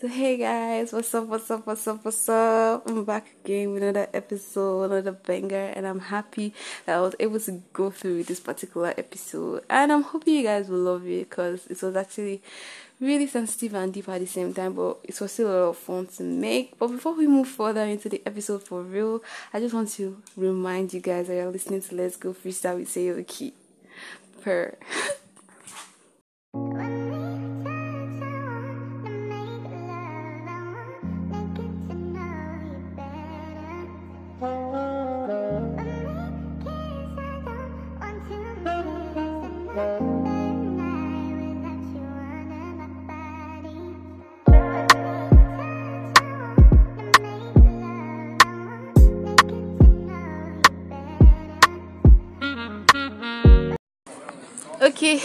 So 0.00 0.08
hey 0.08 0.38
guys, 0.38 0.94
what's 0.94 1.14
up, 1.14 1.26
what's 1.26 1.50
up, 1.50 1.66
what's 1.66 1.86
up, 1.86 2.02
what's 2.02 2.26
up? 2.26 2.88
I'm 2.88 3.04
back 3.04 3.26
again 3.44 3.70
with 3.70 3.82
another 3.82 4.08
episode, 4.14 4.84
another 4.84 5.12
banger, 5.12 5.74
and 5.76 5.86
I'm 5.86 6.00
happy 6.00 6.54
that 6.86 6.96
I 6.96 7.00
was 7.02 7.14
able 7.20 7.38
to 7.40 7.62
go 7.74 7.90
through 7.90 8.24
this 8.24 8.40
particular 8.40 8.94
episode. 8.96 9.62
And 9.68 9.92
I'm 9.92 10.00
hoping 10.00 10.36
you 10.36 10.42
guys 10.44 10.70
will 10.70 10.78
love 10.78 11.06
it 11.06 11.28
because 11.28 11.66
it 11.66 11.82
was 11.82 11.96
actually 11.96 12.40
really 12.98 13.26
sensitive 13.26 13.74
and 13.74 13.92
deep 13.92 14.08
at 14.08 14.20
the 14.20 14.26
same 14.26 14.54
time, 14.54 14.72
but 14.72 15.00
it 15.04 15.20
was 15.20 15.32
still 15.32 15.48
a 15.48 15.52
lot 15.64 15.68
of 15.68 15.76
fun 15.76 16.06
to 16.06 16.22
make. 16.22 16.78
But 16.78 16.86
before 16.86 17.12
we 17.12 17.26
move 17.26 17.48
further 17.48 17.84
into 17.84 18.08
the 18.08 18.22
episode 18.24 18.62
for 18.62 18.80
real, 18.80 19.22
I 19.52 19.60
just 19.60 19.74
want 19.74 19.90
to 19.90 20.22
remind 20.34 20.94
you 20.94 21.00
guys 21.00 21.26
that 21.26 21.34
you're 21.34 21.52
listening 21.52 21.82
to 21.82 21.94
Let's 21.94 22.16
Go 22.16 22.32
Freestyle 22.32 22.78
with 22.78 22.88
Sayoki. 22.88 23.52
Per. 24.40 24.78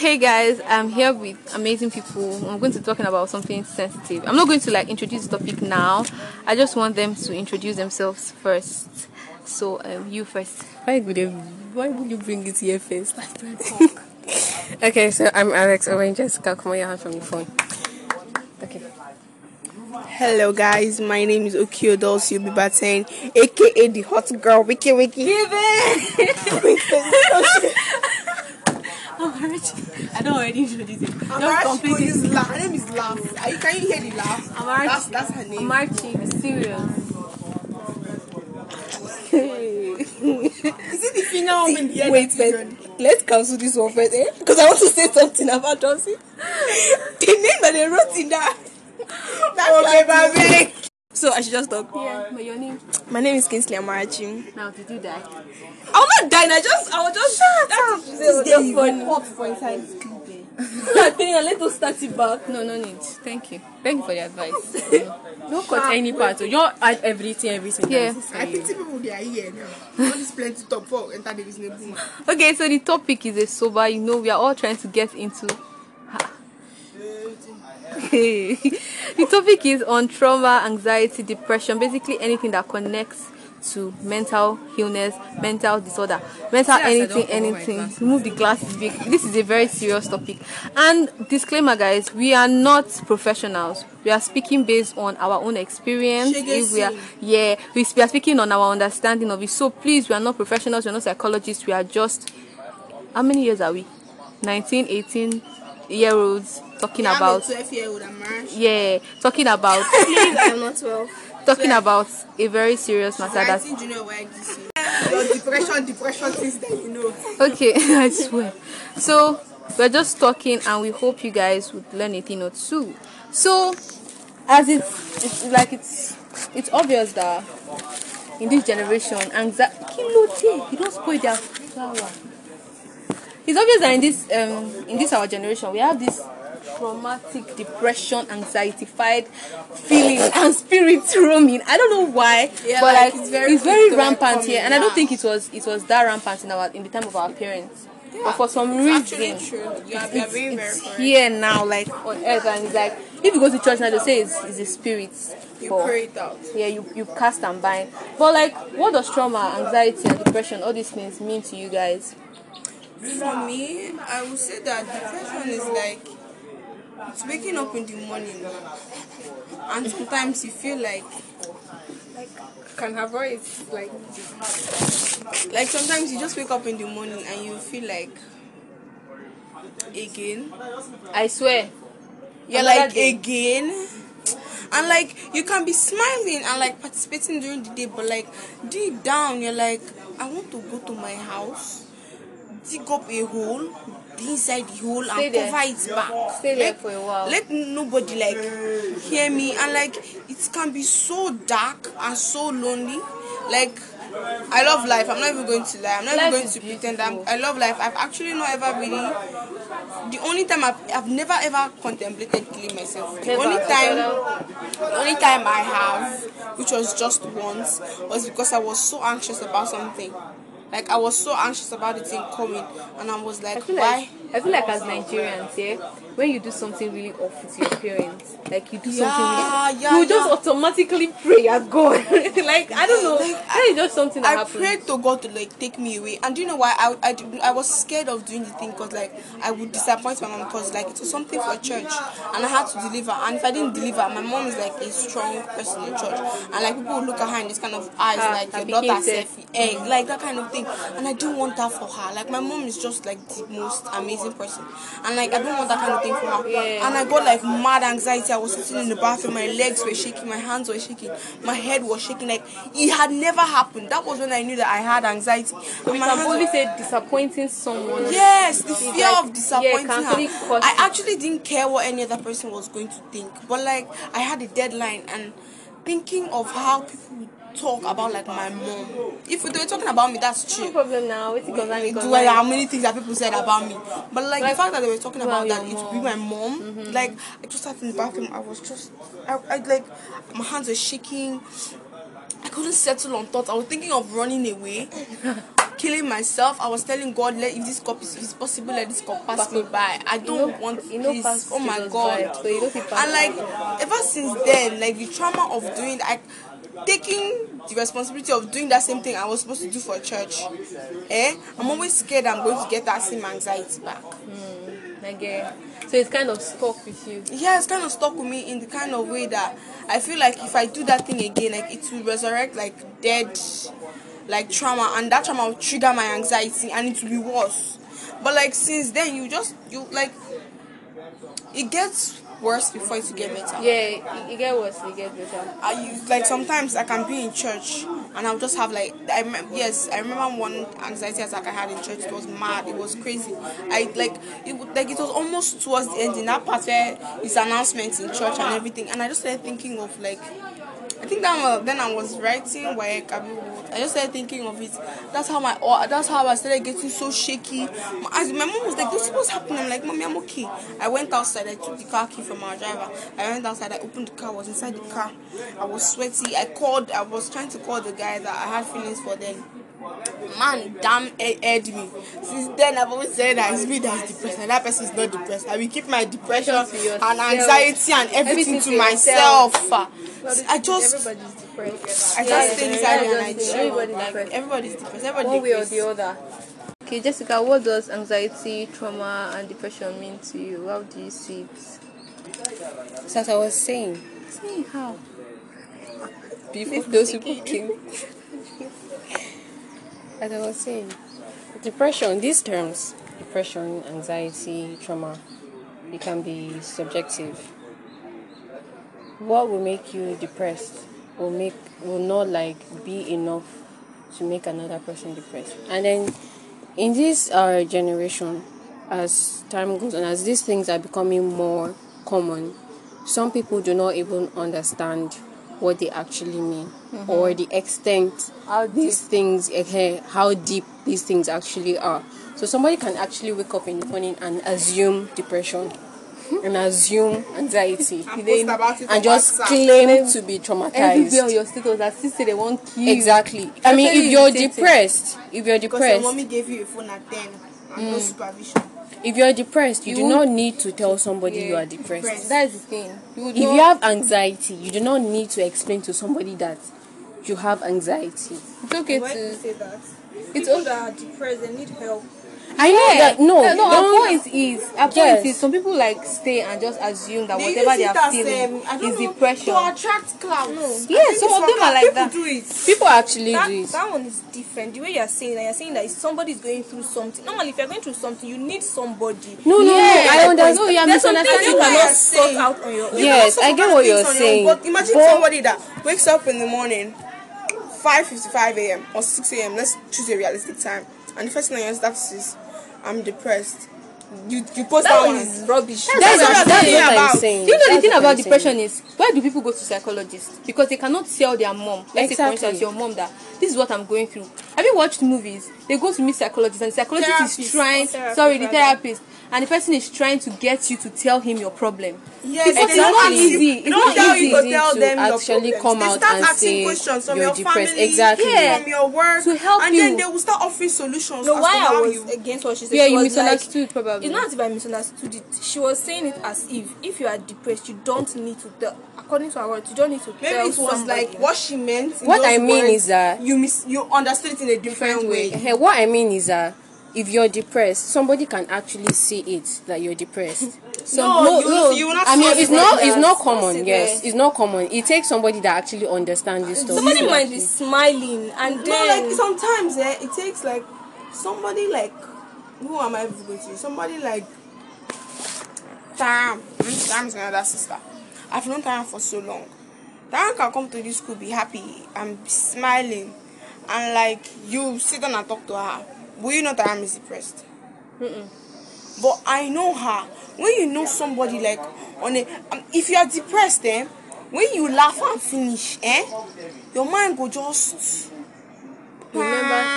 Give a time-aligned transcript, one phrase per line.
[0.06, 2.36] hey guys, I'm here with amazing people.
[2.48, 4.24] I'm going to be talking about something sensitive.
[4.28, 6.06] I'm not going to like introduce the topic now.
[6.46, 9.08] I just want them to introduce themselves first.
[9.46, 10.62] So, um, you first.
[10.84, 11.32] Why would you
[11.74, 13.18] why would you bring it here first?
[14.84, 16.56] okay, so I'm Alex Owen Jessica.
[16.56, 17.48] Come on your hand from your phone.
[18.62, 18.84] Okay.
[20.08, 25.26] Hello guys, my name is Okio Dulce Bibaten, aka the hot girl, Wiki Wiki.
[25.26, 25.52] Give
[29.52, 31.06] I don't already introduce it.
[31.12, 32.32] Just Amarachi complete is it.
[32.32, 32.48] laugh.
[32.50, 33.46] Her name is Laugh.
[33.46, 34.50] Are you, can you hear the laugh?
[34.56, 34.86] Amarachi.
[34.88, 35.68] That's, that's her name.
[35.68, 36.82] Marching, serious.
[39.36, 42.12] is it the female one in the end?
[42.12, 44.26] Wait, but let's cancel this one first, eh?
[44.40, 46.06] Because I want to say something about Dulce.
[46.06, 46.12] the
[47.28, 48.58] name that they wrote in that.
[49.56, 50.75] That's okay, baby.
[51.16, 51.90] So I should just talk.
[51.96, 52.78] Yeah, but your name?
[53.10, 54.54] My name is Kingsley Amarachi.
[54.54, 55.16] Now, did you die?
[55.16, 56.44] I will not die.
[56.54, 57.38] I just, I will just.
[57.40, 58.06] Shut up.
[58.06, 59.06] This girl is funny.
[59.06, 59.82] hot for inside.
[60.58, 62.50] Let us start it back.
[62.50, 63.02] No, no need.
[63.02, 63.62] Thank you.
[63.82, 64.92] Thank you for the advice.
[65.50, 65.92] Don't cut ah.
[65.94, 66.42] any part.
[66.42, 67.90] You don't add everything, everything.
[67.92, 68.14] Yeah.
[68.34, 70.06] I pity people they are here now.
[70.06, 71.96] All this plenty top four enter the reasonable.
[72.28, 73.88] Okay, so the topic is a sober.
[73.88, 75.48] You know, we are all trying to get into.
[77.00, 77.28] Eh,
[78.12, 83.32] the topic is on trauma, anxiety, depression, basically anything that connects
[83.72, 87.96] to mental illness, mental disorder, mental See, anything, don't cover my anything.
[88.00, 88.92] Remove the glasses big.
[89.06, 90.38] This is a very serious topic.
[90.76, 93.84] And disclaimer, guys, we are not professionals.
[94.04, 96.34] We are speaking based on our own experience.
[96.36, 96.92] If we are,
[97.22, 99.50] yeah, we, we are speaking on our understanding of it.
[99.50, 100.86] So please, we are not professionals.
[100.86, 101.66] We are not psychologists.
[101.66, 102.32] We are just
[103.14, 103.86] how many years are we?
[104.44, 105.42] 19, 18
[105.90, 108.48] year olds talking about 12 year old Amarachi.
[108.58, 111.10] yeah, talking about Please, I am not 12.
[111.46, 113.34] talking about a very serious matter.
[113.36, 115.12] That's think junior YGC.
[115.12, 117.14] Your depression, depression things that you know.
[117.52, 117.74] okay.
[117.76, 118.54] I swear.
[118.98, 119.40] So
[119.78, 122.94] we're just talking, and we hope you guys would learn a thing or two.
[123.32, 123.74] So,
[124.48, 126.16] as it's, it's like it's
[126.56, 127.44] it's obvious that
[128.40, 129.76] in this generation, anxiety.
[130.02, 132.10] You don't spoil their flower.
[133.48, 136.22] It's obvious that in this um in this our generation we have this
[136.78, 141.62] traumatic depression, anxiety-fied feelings and spirits roaming.
[141.68, 144.74] I don't know why, Yeah, but like, like, it's very it's very rampant here, and
[144.74, 147.16] I don't think it was it was that rampant in our in the time of
[147.16, 147.88] our parents.
[148.24, 149.84] but for some It's reason, actually true.
[149.88, 153.34] You are, you very, very it's here now, like on earth, and it's like if
[153.34, 155.12] you go to church now, they say it's, it's a spirit.
[155.62, 156.38] You but- pray it out.
[156.56, 157.90] yeah, you, you cast and bind.
[158.20, 162.16] But like, what does trauma, anxiety, and depression, all these things mean to you guys?
[163.00, 166.08] For me, I would say that depression is like
[167.10, 168.46] it's waking up in the morning,
[169.72, 171.04] and sometimes you feel like
[172.16, 172.30] like
[172.78, 173.92] Can her voice like
[175.54, 178.12] like sometimes you just wake up in the morning and you feel like
[179.96, 180.52] again
[181.14, 181.70] I swear.
[182.48, 183.10] you're Another like day.
[183.12, 183.88] again
[184.72, 188.28] and like you can be smiling and like participating during the day but like
[188.70, 189.82] deep down you're like
[190.20, 191.86] i want to go to my house
[192.70, 193.70] dig up a hole
[194.20, 195.52] inside the hole Stay and there.
[195.52, 197.28] cover it back Stay there Let- for a while.
[197.28, 199.96] let nobody like hear me and like
[200.30, 203.00] it can be so dark and so lonely
[203.52, 203.78] like
[204.50, 205.10] I love life.
[205.10, 205.98] I'm not even going to lie.
[206.00, 207.28] I'm not Life even going to pretend I'm.
[207.28, 207.76] I love life.
[207.82, 208.96] I've actually not ever really.
[210.12, 213.20] The only time I've, I've never ever contemplated killing myself.
[213.20, 213.42] The Never.
[213.44, 216.24] only time, the only time I have,
[216.58, 220.14] which was just once, was because I was so anxious about something.
[220.76, 222.62] Like I was so anxious about the thing coming,
[223.00, 224.10] and I was like, feel why?
[224.25, 225.76] like I feel like as Nigerians, yeah,
[226.16, 229.82] when you do something really off with your parents, like you do Yeah, something, really,
[229.82, 230.34] yeah, you just yeah.
[230.34, 231.98] automatically pray at God.
[232.12, 234.56] like I don't know, that is just something that I happens.
[234.58, 236.74] prayed to God to like take me away, and do you know why?
[236.78, 240.22] I I, did- I was scared of doing the thing because like I would disappoint
[240.22, 241.92] my mom because like it was something for church,
[242.34, 243.12] and I had to deliver.
[243.12, 246.20] And if I didn't deliver, my mom is like a strong person in church,
[246.54, 248.82] and like people would look at her in this kind of eyes, Ah, like your
[248.82, 249.26] daughter selfie.
[249.26, 250.66] selfie, egg, like that kind of thing.
[250.98, 252.14] And I don't want that for her.
[252.16, 254.64] Like my mom is just like the most amazing person,
[255.04, 256.50] and like I don't want that kind of thing for her.
[256.50, 256.88] Yeah.
[256.88, 258.32] And I got like mad anxiety.
[258.34, 261.12] I was sitting in the bathroom, my legs were shaking, my hands were shaking,
[261.44, 262.28] my head was shaking.
[262.28, 262.44] Like
[262.74, 263.90] it had never happened.
[263.90, 265.56] That was when I knew that I had anxiety.
[265.86, 268.04] My can only say disappointing someone.
[268.12, 270.60] Yes, the fear like- of disappointing yeah, her.
[270.62, 274.20] I actually didn't care what any other person was going to think, but like I
[274.20, 275.34] had a deadline and
[275.86, 279.14] thinking of how people would talk about like my mom.
[279.28, 280.74] If they were talking about me, that's No true.
[280.74, 281.36] problem now.
[281.36, 283.76] It's because I'm Do I how many things that people said about me?
[284.14, 286.16] But like, Like, the fact that they were talking about that it would be my
[286.16, 286.92] mom, mm-hmm.
[286.92, 287.14] like
[287.44, 288.30] I just sat in the bathroom.
[288.32, 288.92] I was just,
[289.28, 289.86] I, I like,
[290.36, 291.42] my hands were shaking.
[292.44, 293.50] I couldn't settle on thoughts.
[293.50, 294.88] I was thinking of running away,
[295.78, 296.62] killing myself.
[296.62, 299.26] I was telling God, let if this cup is if it's possible, let this cup
[299.26, 300.00] pass me by.
[300.06, 301.50] I don't know- want you know this.
[301.52, 302.20] Oh my God!
[302.20, 305.98] vibe, so you don't feel and like ever since then, like the trauma of doing
[305.98, 306.22] that.
[306.86, 310.42] Taking the responsibility of doing that same thing I was supposed to do for church,
[311.10, 311.36] eh?
[311.58, 314.04] I'm always scared I'm going to get that same anxiety back.
[315.20, 315.56] Get.
[315.88, 317.24] So it's kind of stuck with you.
[317.32, 319.56] yeah, it's kind of stuck with me in the kind of way that
[319.88, 323.40] I feel like if I do that thing again, like it will resurrect like dead,
[324.28, 327.78] like trauma, and that trauma will trigger my anxiety, and it will be worse.
[328.24, 330.12] But like since then, you just you like
[331.54, 333.62] it gets worse before it get better.
[333.62, 335.54] Yeah, you, you get worse, you get better.
[335.62, 337.84] I use like sometimes I can be in church
[338.16, 339.22] and I'll just have like I
[339.54, 342.00] yes I remember one anxiety attack I had in church.
[342.06, 342.68] It was mad.
[342.68, 343.36] It was crazy.
[343.36, 344.16] I like
[344.46, 348.08] it like it was almost towards the end in that part where it's announcements in
[348.10, 348.90] church and everything.
[348.90, 350.22] And I just started thinking of like
[351.02, 354.72] I think that was, then I was writing where I just started thinking of it.
[355.12, 357.64] That's how my oh, that's how I started getting so shaky.
[358.14, 360.48] As my mom was like, "This what's happening?" I'm like, "Mommy, I'm okay."
[360.80, 361.48] I went outside.
[361.48, 362.90] I took the car key from our driver.
[363.18, 363.74] I went outside.
[363.74, 364.30] I opened the car.
[364.30, 365.12] I was inside the car.
[365.60, 366.36] I was sweaty.
[366.36, 366.92] I called.
[366.92, 369.16] I was trying to call the guy that I had feelings for.
[369.16, 369.44] Then
[370.40, 371.90] man damn he- heard me.
[372.22, 375.12] Since then I've always said that it's me that's depressed and that person is not
[375.12, 375.48] depressed.
[375.48, 379.54] I will keep my depression and anxiety and everything, Everything to to myself.
[379.54, 379.90] yourself.
[380.50, 383.76] I just I just stay inside and I chill.
[383.76, 384.32] Like depressed.
[384.32, 385.06] everybody's depressed.
[385.06, 386.18] Everybody One way or the other.
[386.84, 390.68] Okay, Jessica, what does anxiety, trauma, and depression mean to you?
[390.68, 391.58] How do you see it?
[393.10, 394.96] So as I was saying, See how?
[396.54, 397.72] before those people came.
[400.26, 400.92] As I was saying,
[401.62, 405.20] depression, these terms, depression, anxiety, trauma,
[405.94, 407.38] it can be subjective.
[409.20, 410.80] What will make you depressed
[411.20, 413.46] will make will not like be enough
[414.18, 415.58] to make another person depressed.
[415.70, 416.12] And then
[416.76, 418.42] in this uh, generation,
[418.90, 422.56] as time goes on, as these things are becoming more common,
[423.06, 425.20] some people do not even understand
[425.60, 427.10] what they actually mean mm-hmm.
[427.10, 432.04] or the extent How these things eh, how deep these things actually are
[432.36, 436.46] so somebody can actually wake up in the morning and assume depression hmm?
[436.46, 439.46] and assume anxiety And it and just WhatsApp.
[439.48, 442.88] claim to be Everywhere on traumatized your status, that sister they want kill.
[442.88, 444.50] exactly i mean if you're irritating.
[444.50, 447.28] depressed if you're depressed, Because your mommy gave you a phone at 10
[447.78, 448.02] and no mm.
[448.02, 448.62] supervision.
[449.06, 452.30] If you're depressed you, You do won't- need to tell somebody you are depressed Depressed.
[452.30, 453.00] That is the thing.
[453.16, 456.58] You if you have anxiety you do not need to explain to somebody that
[457.26, 459.36] you have anxiety it's okay Why do you to.
[459.36, 459.80] say that?
[460.18, 460.64] It's People okay.
[460.66, 462.04] that are depressed, they need help.
[462.58, 463.00] I know Yeah.
[463.00, 465.26] that no no, our don't- point is, our point Yes.
[465.26, 468.54] is, some people like stay and just assume that They whatever they are as, feeling
[468.56, 469.46] um, I don't is know, depression.
[469.54, 470.52] To attract clouds.
[470.56, 470.96] No.
[470.96, 472.12] Yeah, some of them are like that.
[472.12, 472.46] do it.
[472.66, 474.74] people actually That, do it that one is different.
[474.74, 477.26] The way you're saying that, you're saying that if somebody is going through something.
[477.26, 479.38] Normally, if you're going through something, you need somebody.
[479.46, 479.72] No, no, Yeah.
[479.72, 480.12] no.
[480.12, 480.56] I understand.
[480.56, 482.98] No, you are There's some things misunderstanding you what cannot sort out on your own.
[482.98, 486.26] Yes, I get what you're on your own, saying, But imagine somebody that wakes up
[486.28, 486.96] in the morning,
[487.84, 488.86] 5:55 a.m.
[488.96, 489.56] or 6 a.m.
[489.56, 490.86] Let's choose a realistic time,
[491.18, 492.38] and the first thing on your status is,
[492.86, 493.70] "I'm depressed."
[494.30, 495.16] You you post that, That one.
[495.16, 495.88] is rubbish.
[495.88, 497.46] That's, That's that's, that's what I'm about- saying.
[497.48, 500.40] Do you know the thing about depression is why do people go to psychologists?
[500.46, 501.84] Because they cannot tell their mom.
[501.94, 504.30] Let's say for instance your mom that this is what I'm going through.
[504.56, 505.50] Have you watched movies?
[505.68, 507.52] They go to meet psychologists and the psychologist is Therapist.
[507.56, 508.58] trying Therapist, sorry, the rather.
[509.30, 509.34] Therapist.
[509.34, 512.02] and the person is trying to get you to tell him your problem.
[512.24, 513.46] Yes, it's don't easy.
[513.46, 515.62] You, It's don't not tell you easy to tell to them your actually problems.
[515.62, 517.70] come out start and asking say questions from you're your depressed.
[517.74, 518.32] family, Exactly.
[518.34, 518.58] Yeah.
[518.58, 519.82] from your work, To help and you.
[519.82, 521.28] then they will start offering solutions.
[521.28, 522.76] No, why to I was you, against what she said.
[522.76, 524.08] Yeah, she you misunderstood like, probably.
[524.08, 525.24] It's not as if I misunderstood it.
[525.42, 528.76] She was saying it as if if you are depressed, you don't need to tell.
[528.98, 531.02] According to her words, you don't need to maybe tell it was somebody.
[531.06, 532.02] like what she meant.
[532.02, 534.58] in What those I mean words, is that- you mis- you understood it in a
[534.58, 535.32] different, way.
[535.32, 536.56] Eh, what I mean is that
[536.96, 540.60] if you're depressed, somebody can actually see it that you're depressed.
[540.96, 542.76] No, you- you will not I mean, it's not.
[542.76, 543.54] like It's not Not common.
[543.56, 544.08] sit Yes, there.
[544.08, 544.68] it's not common.
[544.72, 546.76] It takes somebody that actually understands this stuff.
[546.76, 550.64] Somebody to might actually- be smiling and No, then like sometimes eh, it takes like
[551.12, 551.92] somebody like
[552.60, 553.58] who am I even going to?
[553.58, 554.26] Somebody like
[555.98, 556.40] Taram.
[556.40, 557.78] Mm, Taram is my other sister.
[558.32, 559.46] I've known Taram for so long.
[560.12, 561.64] Taram can come to this school, be happy
[561.96, 563.14] and be smiling,
[563.70, 565.86] and like you sit down and talk to her.
[566.18, 567.46] Will you know Taram is depressed?
[568.00, 570.08] But I know her.
[570.38, 571.60] When you know somebody like
[572.02, 573.86] on a, um, if you are depressed, eh,
[574.32, 576.06] when you laugh and finish, eh,
[576.74, 578.12] your mind go just
[579.14, 579.76] remember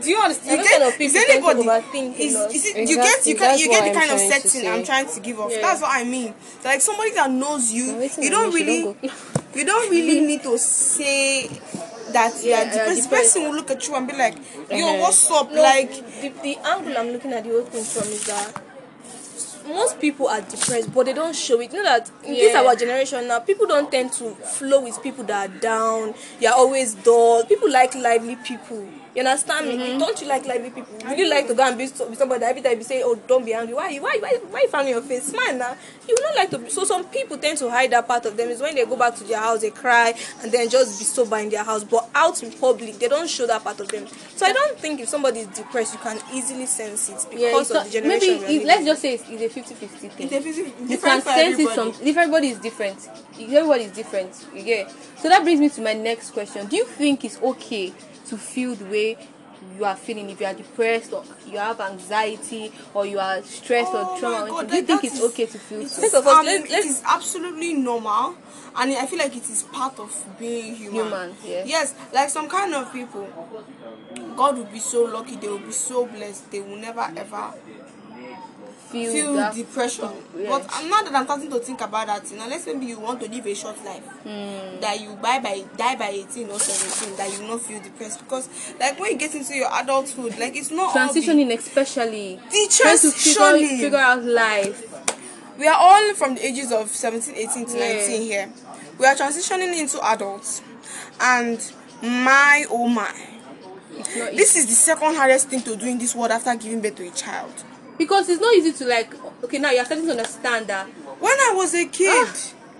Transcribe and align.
do 0.00 0.10
you 0.10 0.18
understand? 0.18 0.60
You 0.60 0.68
get, 0.68 1.00
is 1.00 1.12
people 1.12 1.26
tend 1.26 1.44
to 1.44 1.50
anybody? 1.50 2.22
Is, 2.22 2.34
is 2.36 2.66
it, 2.66 2.88
you 2.88 2.96
get 2.96 3.26
you, 3.26 3.36
can, 3.36 3.58
you 3.58 3.68
get 3.68 3.84
the 3.84 3.90
I'm 3.90 3.94
kind 3.94 4.10
of 4.10 4.20
setting. 4.20 4.68
I'm 4.68 4.84
trying 4.84 5.08
to 5.08 5.20
give 5.20 5.40
off. 5.40 5.50
Yeah. 5.50 5.62
That's 5.62 5.80
what 5.80 5.90
I 5.90 6.04
mean. 6.04 6.34
Like 6.64 6.80
somebody 6.80 7.12
that 7.12 7.30
knows 7.30 7.72
you, 7.72 8.02
you 8.20 8.30
don't 8.30 8.52
really, 8.52 8.82
don't 8.82 9.02
you 9.54 9.64
don't 9.64 9.90
really 9.90 10.20
need 10.20 10.42
to 10.42 10.58
say 10.58 11.48
that 12.12 12.34
Yeah, 12.42 12.62
yeah, 12.62 12.74
you're 12.74 12.84
person 12.84 13.02
depressed. 13.02 13.36
will 13.38 13.54
look 13.54 13.70
at 13.70 13.86
you 13.88 13.94
and 13.94 14.06
be 14.06 14.14
like, 14.16 14.36
"Yo, 14.70 14.86
Uh-huh. 14.86 15.00
what's 15.00 15.30
up?" 15.30 15.52
no, 15.52 15.62
Like, 15.62 15.92
the, 16.20 16.28
the 16.42 16.56
angle 16.64 16.96
I'm 16.98 17.08
looking 17.12 17.32
at 17.32 17.44
the 17.44 17.50
whole 17.50 17.62
thing 17.62 17.84
from 17.84 18.08
is 18.12 18.24
that 18.26 18.62
most 19.66 20.00
people 20.00 20.28
are 20.28 20.40
depressed, 20.40 20.92
but 20.94 21.06
they 21.06 21.12
don't 21.12 21.36
show 21.36 21.60
it. 21.60 21.72
You 21.72 21.82
know 21.82 21.90
that 21.90 22.10
in 22.24 22.34
this 22.34 22.54
Yeah. 22.54 22.62
our 22.62 22.74
generation 22.74 23.28
now, 23.28 23.38
people 23.40 23.66
don't 23.66 23.90
tend 23.90 24.12
to 24.14 24.30
flow 24.34 24.80
with 24.80 25.02
people 25.02 25.24
that 25.24 25.50
are 25.50 25.52
down. 25.60 26.14
You're 26.40 26.54
always 26.54 26.94
dull. 26.94 27.44
People 27.44 27.70
like 27.70 27.94
lively 27.94 28.36
people. 28.36 28.88
You 29.18 29.26
understand 29.26 29.66
me? 29.66 29.76
Mm-hmm. 29.76 29.98
Don't 29.98 30.20
you 30.20 30.28
like 30.28 30.46
lively 30.46 30.70
people? 30.70 30.94
Would 31.08 31.18
you 31.18 31.28
like 31.28 31.48
to 31.48 31.54
go 31.54 31.64
and 31.64 31.76
be 31.76 31.88
so- 31.88 32.14
somebody 32.14 32.44
every 32.44 32.62
time 32.62 32.78
you 32.78 32.84
say, 32.84 33.02
"Oh, 33.02 33.16
don't 33.16 33.44
be 33.44 33.52
angry"? 33.52 33.74
Why? 33.74 33.96
Why? 33.98 34.16
Why? 34.20 34.38
Why 34.48 34.60
you 34.62 34.68
frowning 34.68 34.92
your 34.92 35.02
face? 35.02 35.24
Smile 35.24 35.56
now. 35.56 35.74
You 36.08 36.14
not 36.22 36.36
like 36.36 36.50
to. 36.50 36.58
Be, 36.58 36.70
so 36.70 36.84
some 36.84 37.04
people 37.06 37.36
tend 37.36 37.58
to 37.58 37.68
hide 37.68 37.90
that 37.90 38.06
part 38.06 38.26
of 38.26 38.36
them. 38.36 38.48
Is 38.48 38.60
when 38.60 38.76
they 38.76 38.84
go 38.84 38.94
back 38.96 39.16
to 39.16 39.24
their 39.24 39.38
house, 39.40 39.62
they 39.62 39.70
cry 39.70 40.14
and 40.40 40.52
then 40.52 40.68
just 40.68 41.00
be 41.00 41.04
sober 41.04 41.36
in 41.38 41.50
their 41.50 41.64
house. 41.64 41.82
But 41.82 42.08
out 42.14 42.40
in 42.44 42.52
public, 42.52 43.00
they 43.00 43.08
don't 43.08 43.28
show 43.28 43.44
that 43.48 43.64
part 43.64 43.80
of 43.80 43.88
them. 43.88 44.06
So 44.36 44.46
I 44.46 44.52
don't 44.52 44.78
think 44.78 45.00
if 45.00 45.08
somebody 45.08 45.40
is 45.40 45.48
depressed, 45.48 45.94
you 45.94 45.98
can 45.98 46.20
easily 46.32 46.66
sense 46.66 47.08
it 47.08 47.26
Yeah, 47.32 47.48
because 47.48 47.62
it's 47.62 47.70
of 47.70 47.74
not, 47.74 47.86
the 47.86 47.90
generation. 47.90 48.40
maybe 48.42 48.54
it, 48.58 48.66
let's 48.66 48.84
just 48.84 49.02
say 49.02 49.14
it's, 49.14 49.24
it's 49.28 49.42
a 49.42 49.48
50 49.48 49.74
50 49.74 50.08
thing. 50.10 50.26
it's 50.26 50.32
a 50.32 50.40
physical 50.40 50.86
you 50.86 50.96
can 50.98 51.20
sense 51.22 51.26
it 51.26 51.52
everybody. 51.52 51.74
some 51.74 52.06
everybody 52.06 52.48
is 52.50 52.58
different 52.60 53.08
everybody 53.40 53.84
is 53.84 53.92
different 53.92 54.46
you 54.54 54.62
get 54.62 54.88
so 55.16 55.28
that 55.28 55.42
brings 55.42 55.58
me 55.58 55.68
to 55.68 55.80
my 55.80 55.92
next 55.92 56.30
question 56.30 56.66
do 56.68 56.76
you 56.76 56.84
think 56.84 57.24
it's 57.24 57.40
okay 57.42 57.92
to 58.28 58.36
feel 58.38 58.74
the 58.74 58.84
way 58.86 59.16
you 59.76 59.84
are 59.84 59.96
feeling 59.96 60.30
if 60.30 60.40
you 60.40 60.46
are 60.46 60.54
depressed 60.54 61.12
or 61.12 61.24
you 61.46 61.58
have 61.58 61.80
anxiety 61.80 62.70
or 62.94 63.04
you 63.06 63.18
are 63.18 63.42
stressed 63.42 63.90
Oh 63.92 64.14
or 64.14 64.18
trauma 64.20 64.48
God, 64.50 64.68
do 64.68 64.76
you 64.76 64.82
that- 64.82 64.86
think 64.86 65.02
that 65.02 65.04
it's 65.04 65.14
is- 65.18 65.24
okay 65.30 65.46
to 65.46 65.58
feel 65.58 65.80
It 65.80 65.88
so 65.90 66.02
First 66.02 66.14
of 66.14 66.26
all, 66.26 66.36
um, 66.36 66.46
let- 66.46 66.64
it 66.64 66.70
let's- 66.70 66.86
is 66.86 67.02
absolutely 67.04 67.74
normal, 67.74 68.36
and 68.76 68.92
I 68.94 69.06
feel 69.06 69.18
like 69.18 69.34
it 69.36 69.48
is 69.50 69.64
part 69.64 69.98
of 69.98 70.10
being 70.38 70.76
human. 70.76 71.04
Human, 71.06 71.36
yeah. 71.44 71.64
Yes, 71.66 71.94
like 72.12 72.30
some 72.30 72.48
kind 72.48 72.72
of 72.74 72.92
people, 72.92 73.26
God 74.36 74.58
will 74.58 74.64
be 74.66 74.78
so 74.78 75.02
lucky, 75.04 75.34
they 75.36 75.48
will 75.48 75.58
be 75.58 75.72
so 75.72 76.06
blessed, 76.06 76.50
they 76.52 76.60
will 76.60 76.76
never 76.76 77.10
ever 77.16 77.52
feel, 78.90 79.12
feel 79.12 79.52
depression. 79.54 80.08
yeah. 80.36 80.48
But 80.48 80.66
I'm 80.72 80.88
not 80.88 81.04
that 81.04 81.14
I'm 81.14 81.24
starting 81.24 81.50
to 81.50 81.58
think 81.58 81.80
about 81.80 82.06
that. 82.06 82.30
You 82.30 82.38
know, 82.38 82.46
let's 82.48 82.66
maybe 82.66 82.86
you 82.86 82.98
want 83.00 83.20
to 83.20 83.28
live 83.28 83.46
a 83.46 83.54
short 83.54 83.82
life, 83.84 84.02
Hmm. 84.24 84.80
that 84.80 85.00
you 85.00 85.10
buy 85.22 85.38
by 85.40 85.64
die 85.76 85.96
by 85.96 86.08
18 86.08 86.48
or 86.50 86.58
17, 86.58 87.16
that 87.16 87.32
you 87.32 87.46
not 87.46 87.60
feel 87.62 87.80
depressed 87.80 88.18
because, 88.20 88.48
like, 88.80 88.98
when 88.98 89.12
you 89.12 89.18
get 89.18 89.34
into 89.34 89.54
your 89.54 89.68
adulthood, 89.72 90.38
like 90.38 90.56
it's 90.56 90.70
not 90.70 90.92
the- 90.94 91.00
transitioning 91.00 91.56
especially 91.58 92.40
trying 92.70 92.98
to 92.98 93.10
figure, 93.10 93.68
figure 93.78 93.98
out 93.98 94.22
life 94.24 94.84
we 95.58 95.66
are 95.66 95.76
all 95.76 96.14
from 96.14 96.36
the 96.36 96.46
ages 96.46 96.70
of 96.70 96.88
17 96.94 97.34
18 97.34 97.66
to 97.66 97.76
Yeah. 97.76 97.94
19 97.94 98.22
here 98.22 98.52
we 98.98 99.06
are 99.06 99.14
transitioning 99.16 99.76
into 99.76 100.00
adults 100.06 100.62
and 101.20 101.60
my 102.00 102.64
oh 102.70 102.86
my 102.86 103.12
this 104.36 104.54
is 104.56 104.66
the 104.66 104.72
second 104.74 105.16
hardest 105.16 105.48
thing 105.48 105.60
to 105.62 105.74
do 105.76 105.86
in 105.86 105.98
this 105.98 106.14
world 106.14 106.30
after 106.30 106.54
giving 106.54 106.80
birth 106.80 106.94
to 106.96 107.06
a 107.06 107.10
child 107.10 107.52
because 107.98 108.28
it's 108.28 108.40
not 108.40 108.54
easy 108.54 108.72
to 108.72 108.86
like 108.86 109.12
okay 109.44 109.58
now 109.58 109.70
you're 109.70 109.84
starting 109.84 110.06
to 110.06 110.12
understand 110.12 110.66
that 110.66 110.86
when 110.86 111.32
i 111.32 111.52
was 111.54 111.74
a 111.74 111.86
kid 111.86 112.28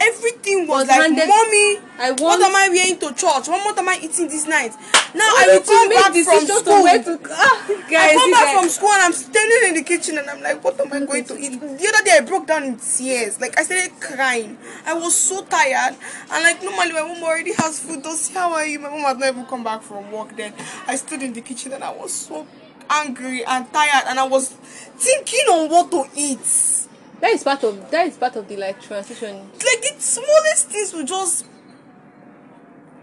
everything 0.01 0.61
was, 0.69 0.87
Was 0.87 0.89
like 0.89 1.01
handed- 1.03 1.27
mommy 1.29 1.79
I 1.99 2.11
want 2.13 2.21
what 2.21 2.41
am 2.41 2.55
i 2.55 2.69
wearing 2.71 2.99
to 3.01 3.09
church 3.15 3.49
what, 3.49 3.65
what 3.65 3.77
am 3.79 3.89
i 3.89 3.99
eating 4.01 4.29
this 4.29 4.47
night 4.47 4.71
now 5.15 5.27
i 5.27 5.45
will 5.49 5.63
come 5.63 5.89
back 5.89 6.13
from 6.13 6.47
school 6.47 6.63
to 6.63 7.19
ah, 7.33 7.67
I 7.69 8.15
come 8.15 8.31
back 8.31 8.45
guys- 8.45 8.55
from 8.61 8.69
school 8.69 8.91
and 8.93 9.03
I'm 9.03 9.13
standing 9.13 9.69
in 9.69 9.75
the 9.75 9.83
kitchen 9.83 10.19
and 10.19 10.29
I'm 10.29 10.41
like, 10.43 10.63
what 10.63 10.79
am 10.81 10.93
I 10.93 11.01
going 11.05 11.25
to 11.25 11.39
eat? 11.39 11.59
The 11.61 11.89
other 11.89 12.05
day 12.05 12.17
I 12.19 12.21
broke 12.21 12.47
down 12.47 12.65
in 12.65 12.77
tears. 12.77 13.41
Like 13.41 13.59
I 13.59 13.63
started 13.65 13.99
crying. 14.01 14.59
I 14.85 14.93
was 14.95 15.15
so 15.17 15.45
tired. 15.45 15.97
And 16.31 16.45
like 16.45 16.63
normally 16.63 16.93
my 16.93 17.03
mom 17.03 17.23
already 17.25 17.55
has 17.55 17.81
food. 17.81 18.03
Don't 18.03 18.17
see 18.17 18.35
how 18.35 18.53
are 18.53 18.67
you? 18.67 18.79
My 18.79 18.91
mom 18.91 19.01
had 19.01 19.19
not 19.19 19.29
even 19.33 19.47
come 19.47 19.65
back 19.65 19.83
from 19.83 20.11
work 20.13 20.37
then. 20.37 20.53
I 20.87 20.97
stood 20.97 21.23
in 21.23 21.33
the 21.33 21.41
kitchen 21.41 21.73
and 21.73 21.83
I 21.83 21.91
was 21.93 22.13
so 22.13 22.47
angry 22.91 23.45
and 23.45 23.73
tired 23.73 24.05
and 24.09 24.19
I 24.19 24.27
was 24.27 24.49
thinking 24.51 25.47
on 25.51 25.71
what 25.71 25.91
to 25.91 26.05
eat. 26.17 26.39
that 27.21 27.31
is 27.33 27.43
part 27.45 27.63
of 27.65 27.91
that 27.91 28.07
is 28.07 28.17
part 28.17 28.37
of 28.37 28.49
the 28.49 28.57
like 28.57 28.81
transition 28.83 29.37
Like 29.53 29.83
the 29.83 29.95
smallest 29.99 30.69
things 30.69 30.93
will 30.93 31.05
just 31.05 31.45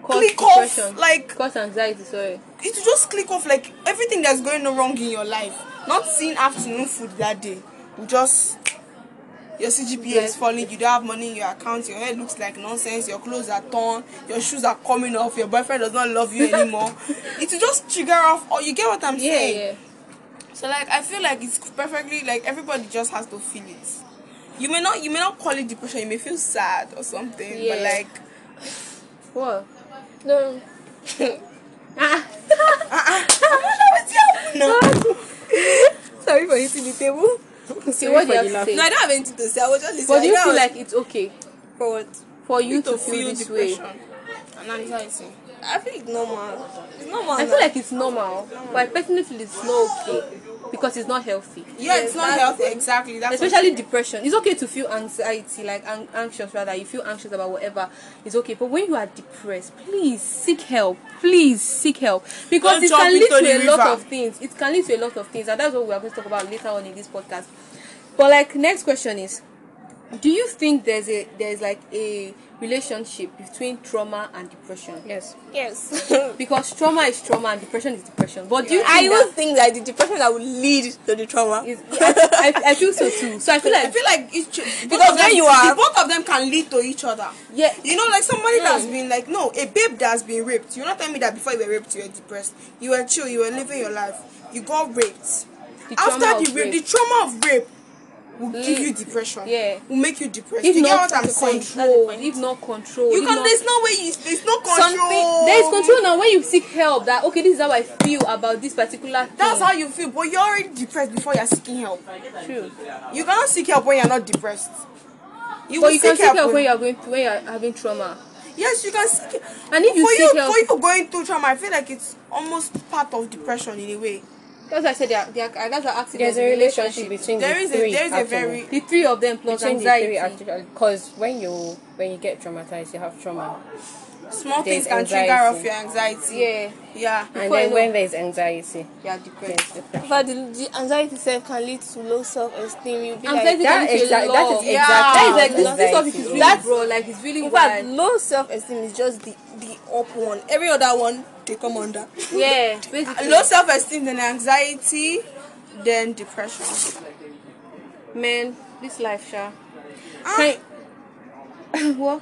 cause 0.04 0.18
Click 0.20 0.42
off, 0.42 0.98
like- 0.98 1.36
cause 1.36 1.56
anxiety 1.56 2.04
sorry 2.04 2.40
it 2.64 2.76
will 2.76 2.84
just 2.84 3.10
click 3.10 3.30
off 3.32 3.46
like 3.46 3.72
everything 3.86 4.22
that's 4.22 4.42
going 4.42 4.64
wrong 4.64 4.98
in 4.98 5.10
your 5.12 5.26
life. 5.26 5.56
Not 5.88 6.06
seeing 6.06 6.36
afternoon 6.36 6.86
food 6.88 7.12
that 7.18 7.40
day. 7.42 7.60
will 7.98 8.08
Just 8.08 8.58
your 9.60 9.70
CGPA 9.70 10.24
is 10.24 10.36
falling, 10.36 10.70
you 10.70 10.78
don't 10.78 10.90
have 10.90 11.04
money 11.06 11.30
in 11.32 11.36
your 11.38 11.48
account, 11.50 11.88
your 11.88 11.98
hair 11.98 12.14
looks 12.16 12.38
like 12.40 12.58
nonsense, 12.58 13.08
your 13.08 13.20
clothes 13.20 13.50
are 13.50 13.62
torn, 13.62 14.04
your 14.28 14.40
shoes 14.42 14.64
are 14.64 14.76
coming 14.76 15.16
off, 15.16 15.38
your 15.38 15.48
boyfriend 15.48 15.82
does 15.82 15.94
not 15.94 16.10
love 16.10 16.34
you 16.34 16.46
anymore. 16.54 16.94
it 17.40 17.52
will 17.52 17.60
just 17.60 17.90
trigger 17.90 18.14
off 18.14 18.50
or 18.52 18.62
you 18.62 18.74
get 18.74 18.88
what 18.88 19.04
I'm 19.04 19.16
yeah 19.16 19.22
saying? 19.22 19.60
yeah 19.60 19.76
So 20.54 20.68
like 20.68 20.90
I 20.90 21.02
feel 21.02 21.22
like 21.22 21.42
it's 21.44 21.58
perfectly 21.72 22.22
like 22.22 22.44
everybody 22.46 22.86
just 22.90 23.12
has 23.12 23.26
to 23.28 23.40
feel 23.40 23.64
it. 23.66 23.88
You 24.60 24.70
may 24.70 24.82
not 24.82 25.04
you 25.04 25.12
may 25.12 25.20
not 25.20 25.38
call 25.38 25.52
it 25.52 25.68
depression, 25.68 26.02
you 26.02 26.08
may 26.08 26.18
feel 26.18 26.38
sad 26.38 26.94
or 26.96 27.04
something, 27.04 27.50
but 27.68 27.78
Yeah. 27.78 27.84
like 27.84 28.08
what 29.34 29.66
No. 30.26 30.62
ah 31.98 32.26
no. 34.56 34.80
Sorry 36.26 36.48
for 36.48 36.58
hitting 36.58 36.86
the 36.86 36.94
table. 36.98 37.40
See 37.92 38.10
what 38.10 38.28
do 38.28 38.34
you 38.34 38.40
have 38.54 38.66
to 38.66 38.66
say 38.66 38.76
No, 38.76 38.84
I 38.84 38.90
don't 38.90 39.02
have 39.02 39.10
anything 39.12 39.36
to 39.38 39.48
say. 39.48 39.62
I 39.62 39.68
was 39.68 39.82
just 39.82 39.94
listening. 39.96 40.18
but 40.18 40.22
do 40.22 40.28
you 40.28 40.36
I 40.36 40.44
feel 40.44 40.54
was- 40.54 40.58
like 40.62 40.76
it's 40.76 40.94
okay 40.94 41.32
for 41.78 41.90
what? 41.92 42.08
for 42.46 42.62
you 42.62 42.82
to 42.84 42.92
to 42.92 42.98
feel 42.98 43.28
this 43.34 43.50
way 43.50 43.74
and 44.60 44.72
anxiety. 44.72 45.26
I 45.64 45.80
feel 45.80 45.94
it's 45.96 46.08
normal. 46.10 46.68
It's 47.00 47.08
normal. 47.10 47.32
I 47.32 47.46
feel 47.46 47.60
like 47.60 47.76
it's 47.76 47.92
normal 47.92 48.48
but 48.72 48.76
I 48.78 48.86
personally 48.88 49.24
feel 49.24 49.42
it's 49.42 49.64
not 49.64 50.08
okay 50.10 50.38
because 50.76 50.98
it's 50.98 51.08
not 51.08 51.24
healthy. 51.24 51.66
Yeah, 51.78 51.98
it's 51.98 52.16
not 52.16 52.38
healthy. 52.38 52.64
Exactly. 52.66 53.20
That's 53.20 53.42
especially 53.42 53.76
depression. 53.76 54.26
It's 54.26 54.36
okay 54.36 54.54
to 54.56 54.68
feel 54.68 54.88
anxiety 54.88 55.64
like 55.64 55.84
an- 55.86 56.08
anxious 56.14 56.54
rather. 56.54 56.76
You 56.76 56.86
feel 56.86 57.04
anxious 57.04 57.32
about 57.32 57.52
whatever. 57.52 57.90
It's 58.24 58.36
okay. 58.36 58.54
But 58.54 58.68
when 58.68 58.88
you 58.88 58.96
are 58.96 59.08
depressed 59.08 59.76
please 59.78 60.22
seek 60.22 60.62
help. 60.62 60.98
Please 61.20 61.62
seek 61.62 61.98
help. 61.98 62.26
Because 62.50 62.82
Don't 62.82 62.84
it 62.84 62.90
can 62.92 63.42
lead 63.42 63.60
to 63.60 63.64
a 63.64 63.70
lot 63.70 63.88
of 63.88 64.04
things. 64.04 64.42
It 64.42 64.58
can 64.58 64.74
lead 64.74 64.86
to 64.86 64.96
a 64.96 65.02
lot 65.02 65.18
of 65.18 65.28
things. 65.28 65.48
And 65.48 65.60
that's 65.60 65.74
what 65.74 65.88
we 65.88 65.94
are 65.94 66.00
going 66.00 66.12
to 66.12 66.16
talk 66.16 66.26
about 66.26 66.50
later 66.50 66.70
on 66.70 66.86
in 66.86 66.96
this 66.96 67.08
podcast. 67.08 67.46
But 68.18 68.30
like 68.32 68.56
next 68.56 68.84
question 68.84 69.20
is 69.20 69.42
do 70.22 70.30
you 70.30 70.48
think 70.48 70.84
there's 70.86 71.10
a 71.10 71.28
there's 71.38 71.62
like 71.62 71.82
a 71.92 72.34
relationship 72.62 73.36
between 73.38 73.80
trauma 73.82 74.30
and 74.34 74.50
depression? 74.50 75.02
Yes. 75.06 75.36
Yes. 75.54 76.12
Because 76.38 76.74
trauma 76.76 77.02
is 77.02 77.22
trauma 77.22 77.50
and 77.50 77.62
depression 77.62 77.94
is 77.96 78.04
depression. 78.04 78.48
But 78.48 78.68
do 78.68 78.74
you 78.76 78.84
I 78.86 79.00
think 79.00 79.04
even 79.06 79.18
that 79.20 79.34
think 79.34 79.58
that 79.58 79.74
the 79.74 79.82
depression 79.82 80.18
that 80.20 80.34
will 80.34 80.42
lead 80.44 80.94
to 81.06 81.16
the 81.16 81.26
trauma. 81.26 81.64
is, 81.66 81.80
I, 81.92 82.54
I, 82.56 82.72
I 82.72 82.76
feel 82.76 82.94
so 82.94 83.10
too. 83.10 83.40
So 83.40 83.54
I 83.54 83.60
feel 83.60 83.72
like 83.72 83.82
I 83.84 83.86
like 83.86 83.94
feel 83.94 84.04
like 84.06 84.36
each 84.36 84.56
Because 84.90 85.10
both 85.12 85.20
when 85.20 85.36
you 85.36 85.46
are- 85.46 85.76
both 85.76 85.98
of 85.98 86.08
them 86.10 86.24
can 86.24 86.50
lead 86.50 86.70
to 86.72 86.80
each 86.80 87.04
other. 87.04 87.30
yeah, 87.54 87.74
You 87.84 87.96
know, 87.96 88.06
like 88.10 88.24
somebody 88.24 88.60
that's 88.60 88.86
mm. 88.86 88.92
been 88.92 89.10
like, 89.10 89.28
no, 89.30 89.52
a 89.56 89.66
babe 89.66 89.98
that's 89.98 90.24
been 90.24 90.46
raped. 90.46 90.76
You're 90.78 90.86
not 90.86 90.98
telling 90.98 91.14
me 91.14 91.20
that 91.20 91.34
before 91.34 91.54
you 91.54 91.60
were 91.66 91.72
raped, 91.72 91.96
you 91.96 92.02
were 92.04 92.08
depressed. 92.10 92.54
You 92.80 92.92
were 92.92 93.04
chill, 93.06 93.28
you 93.28 93.40
were 93.40 93.52
living 93.52 93.80
your 93.80 93.92
life. 93.92 94.16
You 94.54 94.62
got 94.62 94.96
raped. 94.96 95.46
The 95.90 95.96
After 96.00 96.20
the 96.20 96.50
of 96.50 96.56
rape, 96.56 96.66
rape. 96.66 96.74
the 96.74 96.82
trauma 96.82 97.28
of 97.28 97.44
rape 97.46 97.68
will 98.40 98.50
give 98.52 98.78
Mm. 98.78 98.80
you 98.80 98.94
depression. 98.94 99.44
Yeah. 99.48 99.80
Will 99.90 99.96
make 99.98 100.20
you 100.20 100.30
depressed. 100.30 100.66
if 100.66 100.76
you 100.76 100.84
get 100.84 100.90
not 100.92 101.12
what 101.12 101.16
I'm 101.24 101.30
saying? 101.30 101.62
control, 101.62 102.10
if 102.12 102.36
not 102.38 102.62
control, 102.62 103.12
You 103.14 103.26
can. 103.26 103.36
not, 103.36 103.44
There's 103.46 103.62
no 103.64 103.80
way. 103.84 103.92
You, 104.06 104.14
there's 104.14 104.46
no 104.46 104.58
control. 104.58 104.78
something 104.78 105.46
there 105.46 105.60
is 105.64 105.70
control 105.74 106.02
now 106.04 106.20
when 106.20 106.30
you 106.32 106.44
seek 106.44 106.66
help. 106.66 107.06
That 107.06 107.24
okay, 107.26 107.42
this 107.42 107.56
is 107.56 107.62
how 107.62 107.72
I 107.72 107.84
feel 107.84 108.22
about 108.28 108.62
this 108.62 108.74
particular 108.74 109.26
thing. 109.26 109.36
That's 109.38 109.62
how 109.62 109.72
you 109.74 109.90
feel, 109.90 110.10
but 110.10 110.24
you're 110.24 110.42
already 110.42 110.70
depressed 110.74 111.14
before 111.16 111.34
you're 111.36 111.46
seeking 111.48 111.78
help. 111.78 112.02
true. 112.46 112.72
You 113.14 113.24
cannot 113.26 113.50
seek 113.50 113.68
help 113.68 113.86
when 113.86 113.98
you're 113.98 114.08
not 114.08 114.26
depressed. 114.26 114.72
You 115.70 115.82
But 115.82 115.94
you 115.94 116.00
can 116.00 116.16
seek 116.16 116.26
help 116.26 116.38
when 116.38 116.54
when- 116.56 116.64
you 116.64 116.70
are 116.70 116.78
going 116.78 116.96
when 116.96 117.22
you 117.22 117.28
are 117.30 117.40
having 117.40 117.74
trauma. 117.74 118.18
Yes, 118.58 118.86
you 118.86 118.92
can 118.92 119.08
seek. 119.08 119.42
And 119.72 119.84
if 119.84 119.96
you 119.96 120.04
for 120.06 120.12
seek 120.12 120.20
you, 120.34 120.40
help- 120.40 120.54
for 120.54 120.60
you 120.76 120.82
going 120.82 121.08
through 121.10 121.26
trauma, 121.26 121.48
I 121.48 121.56
feel 121.56 121.72
like 121.72 121.90
it's 121.90 122.16
almost 122.32 122.90
part 122.90 123.14
of 123.14 123.30
depression 123.30 123.78
in 123.80 123.90
a 123.90 124.00
way. 124.00 124.22
That's 124.70 124.84
why 124.84 124.90
I 124.90 124.94
said 124.94 125.10
they 125.10 125.16
are, 125.16 125.32
they 125.32 125.42
are, 125.42 125.50
that's 125.50 125.86
an 125.86 125.92
accident. 125.96 126.20
There's 126.20 126.38
a 126.38 126.50
relationship 126.50 127.10
between 127.10 127.40
There 127.40 127.54
the 127.56 127.60
is 127.62 127.72
a 127.72 127.78
three. 127.78 127.92
there 127.94 128.06
is 128.06 128.12
a 128.14 128.24
very 128.26 128.62
the 128.64 128.80
three 128.82 129.06
of 129.06 129.22
them 129.22 129.38
plus 129.38 129.62
between 129.62 129.78
anxiety. 129.78 130.06
the 130.06 130.08
three 130.08 130.18
actually 130.18 130.64
because 130.74 131.12
when 131.18 131.40
you 131.40 131.52
when 131.96 132.12
you 132.12 132.18
get 132.18 132.42
traumatized 132.42 132.94
you 132.94 133.00
have 133.00 133.22
trauma 133.22 133.60
small 134.32 134.64
There's 134.64 134.86
things 134.86 134.88
can 134.88 135.06
trigger 135.06 135.34
off 135.34 135.64
your 135.64 135.74
anxiety. 135.74 136.36
yeah, 136.38 136.72
Yeah. 136.96 137.28
and 137.36 137.52
then 137.54 137.72
when 137.72 137.94
there's 137.94 138.14
anxiety 138.14 138.86
they 139.04 139.10
are 139.10 139.18
depressed. 139.18 139.74
depression. 139.76 140.10
But 140.10 140.26
the, 140.28 140.34
the 140.34 140.78
anxiety 140.80 141.16
itself 141.16 141.46
can 141.48 141.66
lead 141.66 141.82
to 141.82 142.00
low 142.02 142.24
self-esteem. 142.24 143.06
You'll 143.06 143.18
be 143.18 143.28
Anxiety 143.28 143.46
like, 143.50 143.58
that 143.60 143.88
can 143.88 143.88
lead 143.88 143.98
to 143.98 144.04
exact- 144.04 144.26
a 144.26 144.32
that 144.32 144.44
lot. 144.44 144.62
is 144.64 144.68
yeah. 144.70 144.82
exactly 144.82 144.96
That 144.96 145.26
is 145.26 145.30
how 145.32 145.38
like 145.38 145.56
this, 145.56 145.78
this 145.78 145.92
topic 145.92 146.08
is 146.08 146.20
is. 146.20 146.26
really 146.28 146.40
That's- 146.40 146.66
bro, 146.66 146.84
like 146.86 147.08
it's 147.08 147.24
really 147.24 147.46
in 147.46 147.52
fact, 147.52 147.86
low 147.86 148.18
self-esteem 148.18 148.78
is 148.78 148.94
just 148.94 149.22
the 149.22 149.36
the 149.60 149.78
up 149.94 150.16
one. 150.16 150.42
Every 150.50 150.70
other 150.70 150.98
one 151.00 151.24
they 151.46 151.56
come 151.56 151.78
under. 151.78 152.08
Yeah, 152.34 152.80
basically. 152.92 153.28
Low 153.30 153.42
self 153.44 153.70
esteem, 153.70 154.06
then 154.06 154.20
anxiety, 154.20 155.20
then 155.84 156.14
depression. 156.14 156.66
man, 158.14 158.56
this 158.82 159.00
life, 159.00 159.30
sha. 159.30 159.52
Ah, 160.26 160.56
Can 161.74 161.98
what? 162.00 162.22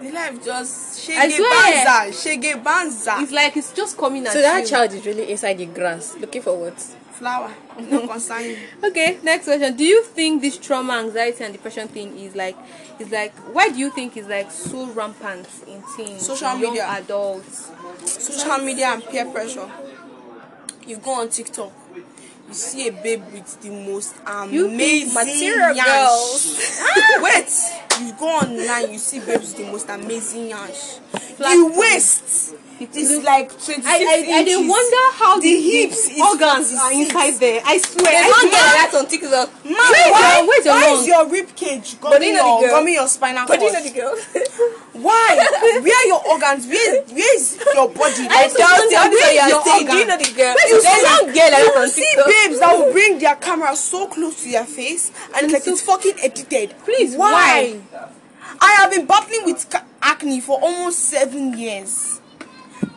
The 0.00 0.10
life 0.10 0.44
just 0.44 1.08
I 1.10 1.28
shege 1.28 1.36
swear. 1.36 1.84
banza, 1.84 2.08
shege 2.12 2.62
banza. 2.62 3.22
It's 3.22 3.32
like 3.32 3.56
it's 3.56 3.72
just 3.72 3.96
coming 3.96 4.26
at 4.26 4.32
so 4.32 4.40
that 4.40 4.60
you. 4.62 4.66
child 4.68 4.92
is 4.92 5.04
really 5.06 5.30
inside 5.30 5.58
the 5.58 5.66
grass 5.66 6.16
looking 6.18 6.42
for 6.42 6.58
what 6.58 6.78
Flower, 7.12 7.52
no 7.78 8.06
concern 8.08 8.42
you. 8.44 8.56
Okay, 8.84 9.18
next 9.22 9.44
question. 9.44 9.76
Do 9.76 9.84
you 9.84 10.02
think 10.02 10.42
this 10.42 10.56
trauma, 10.58 10.94
anxiety, 10.94 11.44
and 11.44 11.52
depression 11.52 11.86
thing 11.86 12.16
is 12.18 12.34
like, 12.34 12.56
is 12.98 13.10
like, 13.12 13.32
why 13.54 13.68
do 13.68 13.76
you 13.78 13.90
think 13.90 14.16
it's 14.16 14.26
like 14.28 14.50
so 14.50 14.86
rampant 14.92 15.46
in 15.68 15.84
teens, 15.96 16.26
Social 16.26 16.56
media. 16.56 16.84
adults? 16.86 17.70
Social 18.06 18.58
media 18.58 18.86
and 18.86 19.04
peer 19.04 19.26
pressure. 19.26 19.70
You 20.86 20.96
go 20.96 21.20
on 21.20 21.28
TikTok, 21.28 21.70
you 22.52 22.58
see 22.58 22.88
a 22.88 22.92
babe 22.92 23.22
with 23.32 23.62
the 23.62 23.70
most 23.70 24.14
amazing 24.26 25.14
material 25.14 25.74
girls. 25.74 26.58
Ah! 26.82 27.20
Wait, 27.22 27.48
you 28.04 28.12
go 28.18 28.26
online, 28.26 28.92
you 28.92 28.98
see 28.98 29.20
babes 29.20 29.54
with 29.54 29.56
the 29.56 29.72
most 29.72 29.88
amazing. 29.88 30.50
Flat 30.52 31.56
the 31.56 31.74
waist 31.78 32.54
It 32.80 32.96
is 32.96 33.10
looks- 33.12 33.24
like 33.24 33.48
26 33.50 33.86
I, 33.86 33.90
I, 33.90 33.94
I 33.94 34.42
dey 34.44 34.52
inches. 34.54 34.68
wonder 34.68 35.04
how 35.14 35.38
the 35.38 35.46
the, 35.54 35.60
hips 35.62 36.10
organs 36.18 36.74
are 36.74 36.92
inside 36.92 37.34
there. 37.38 37.62
I 37.64 37.78
swear. 37.78 38.04
There's 38.04 38.26
I 38.26 38.30
one 38.30 38.46
girl 38.50 38.70
that's 38.74 38.94
on 38.96 39.06
TikTok. 39.06 39.48
Man, 39.64 39.74
why, 39.76 40.38
your- 40.38 40.48
where's 40.48 40.64
your 40.66 40.74
why 40.74 40.90
is 40.98 41.06
your 41.06 41.28
rib 41.30 41.54
cage 41.54 42.00
gumming 42.00 42.22
you 42.28 42.34
know 42.34 42.42
the 42.42 42.48
your, 42.48 42.60
girl. 42.60 42.70
gumming 42.80 42.94
your 42.94 43.08
spinal 43.08 43.46
But 43.46 43.60
you 43.60 43.72
know 43.72 43.82
the 43.82 43.90
girl. 43.90 44.14
Why? 44.92 45.36
Where 45.80 45.96
are 45.96 46.06
your 46.06 46.20
organs? 46.28 46.66
Where, 46.66 47.02
where 47.02 47.34
is 47.36 47.56
your 47.74 47.88
body? 47.88 48.26
I 48.28 48.44
Like, 48.44 48.52
just 48.52 48.58
wonder 48.60 49.16
where 49.16 49.30
is 49.32 49.34
your 49.34 49.48
your 49.48 49.64
Do 49.64 49.70
you 49.70 49.88
organ? 49.88 50.08
know 50.08 50.18
the 50.18 50.32
girl? 50.36 50.54
You 50.68 50.82
There's 50.82 50.84
see- 50.84 51.04
one 51.04 51.24
girl 51.26 51.50
that's 51.50 51.64
you 51.64 51.80
on 51.80 51.88
see 51.88 52.06
TikTok. 52.14 52.26
babes 52.28 52.58
that 52.60 52.78
will 52.78 52.92
bring 52.92 53.18
their 53.18 53.36
camera 53.36 53.74
so 53.76 54.06
close 54.08 54.42
to 54.44 54.50
their 54.50 54.64
face 54.66 55.10
and 55.34 55.44
it's 55.46 55.52
like 55.54 55.66
it's 55.66 55.80
fucking 55.82 56.14
edited. 56.22 56.74
Please, 56.84 57.16
why? 57.16 57.80
I 58.60 58.72
have 58.82 58.90
been 58.90 59.06
battling 59.06 59.44
with 59.46 59.64
acne 60.02 60.40
for 60.40 60.60
almost 60.60 60.98
seven 61.00 61.56
years. 61.58 62.11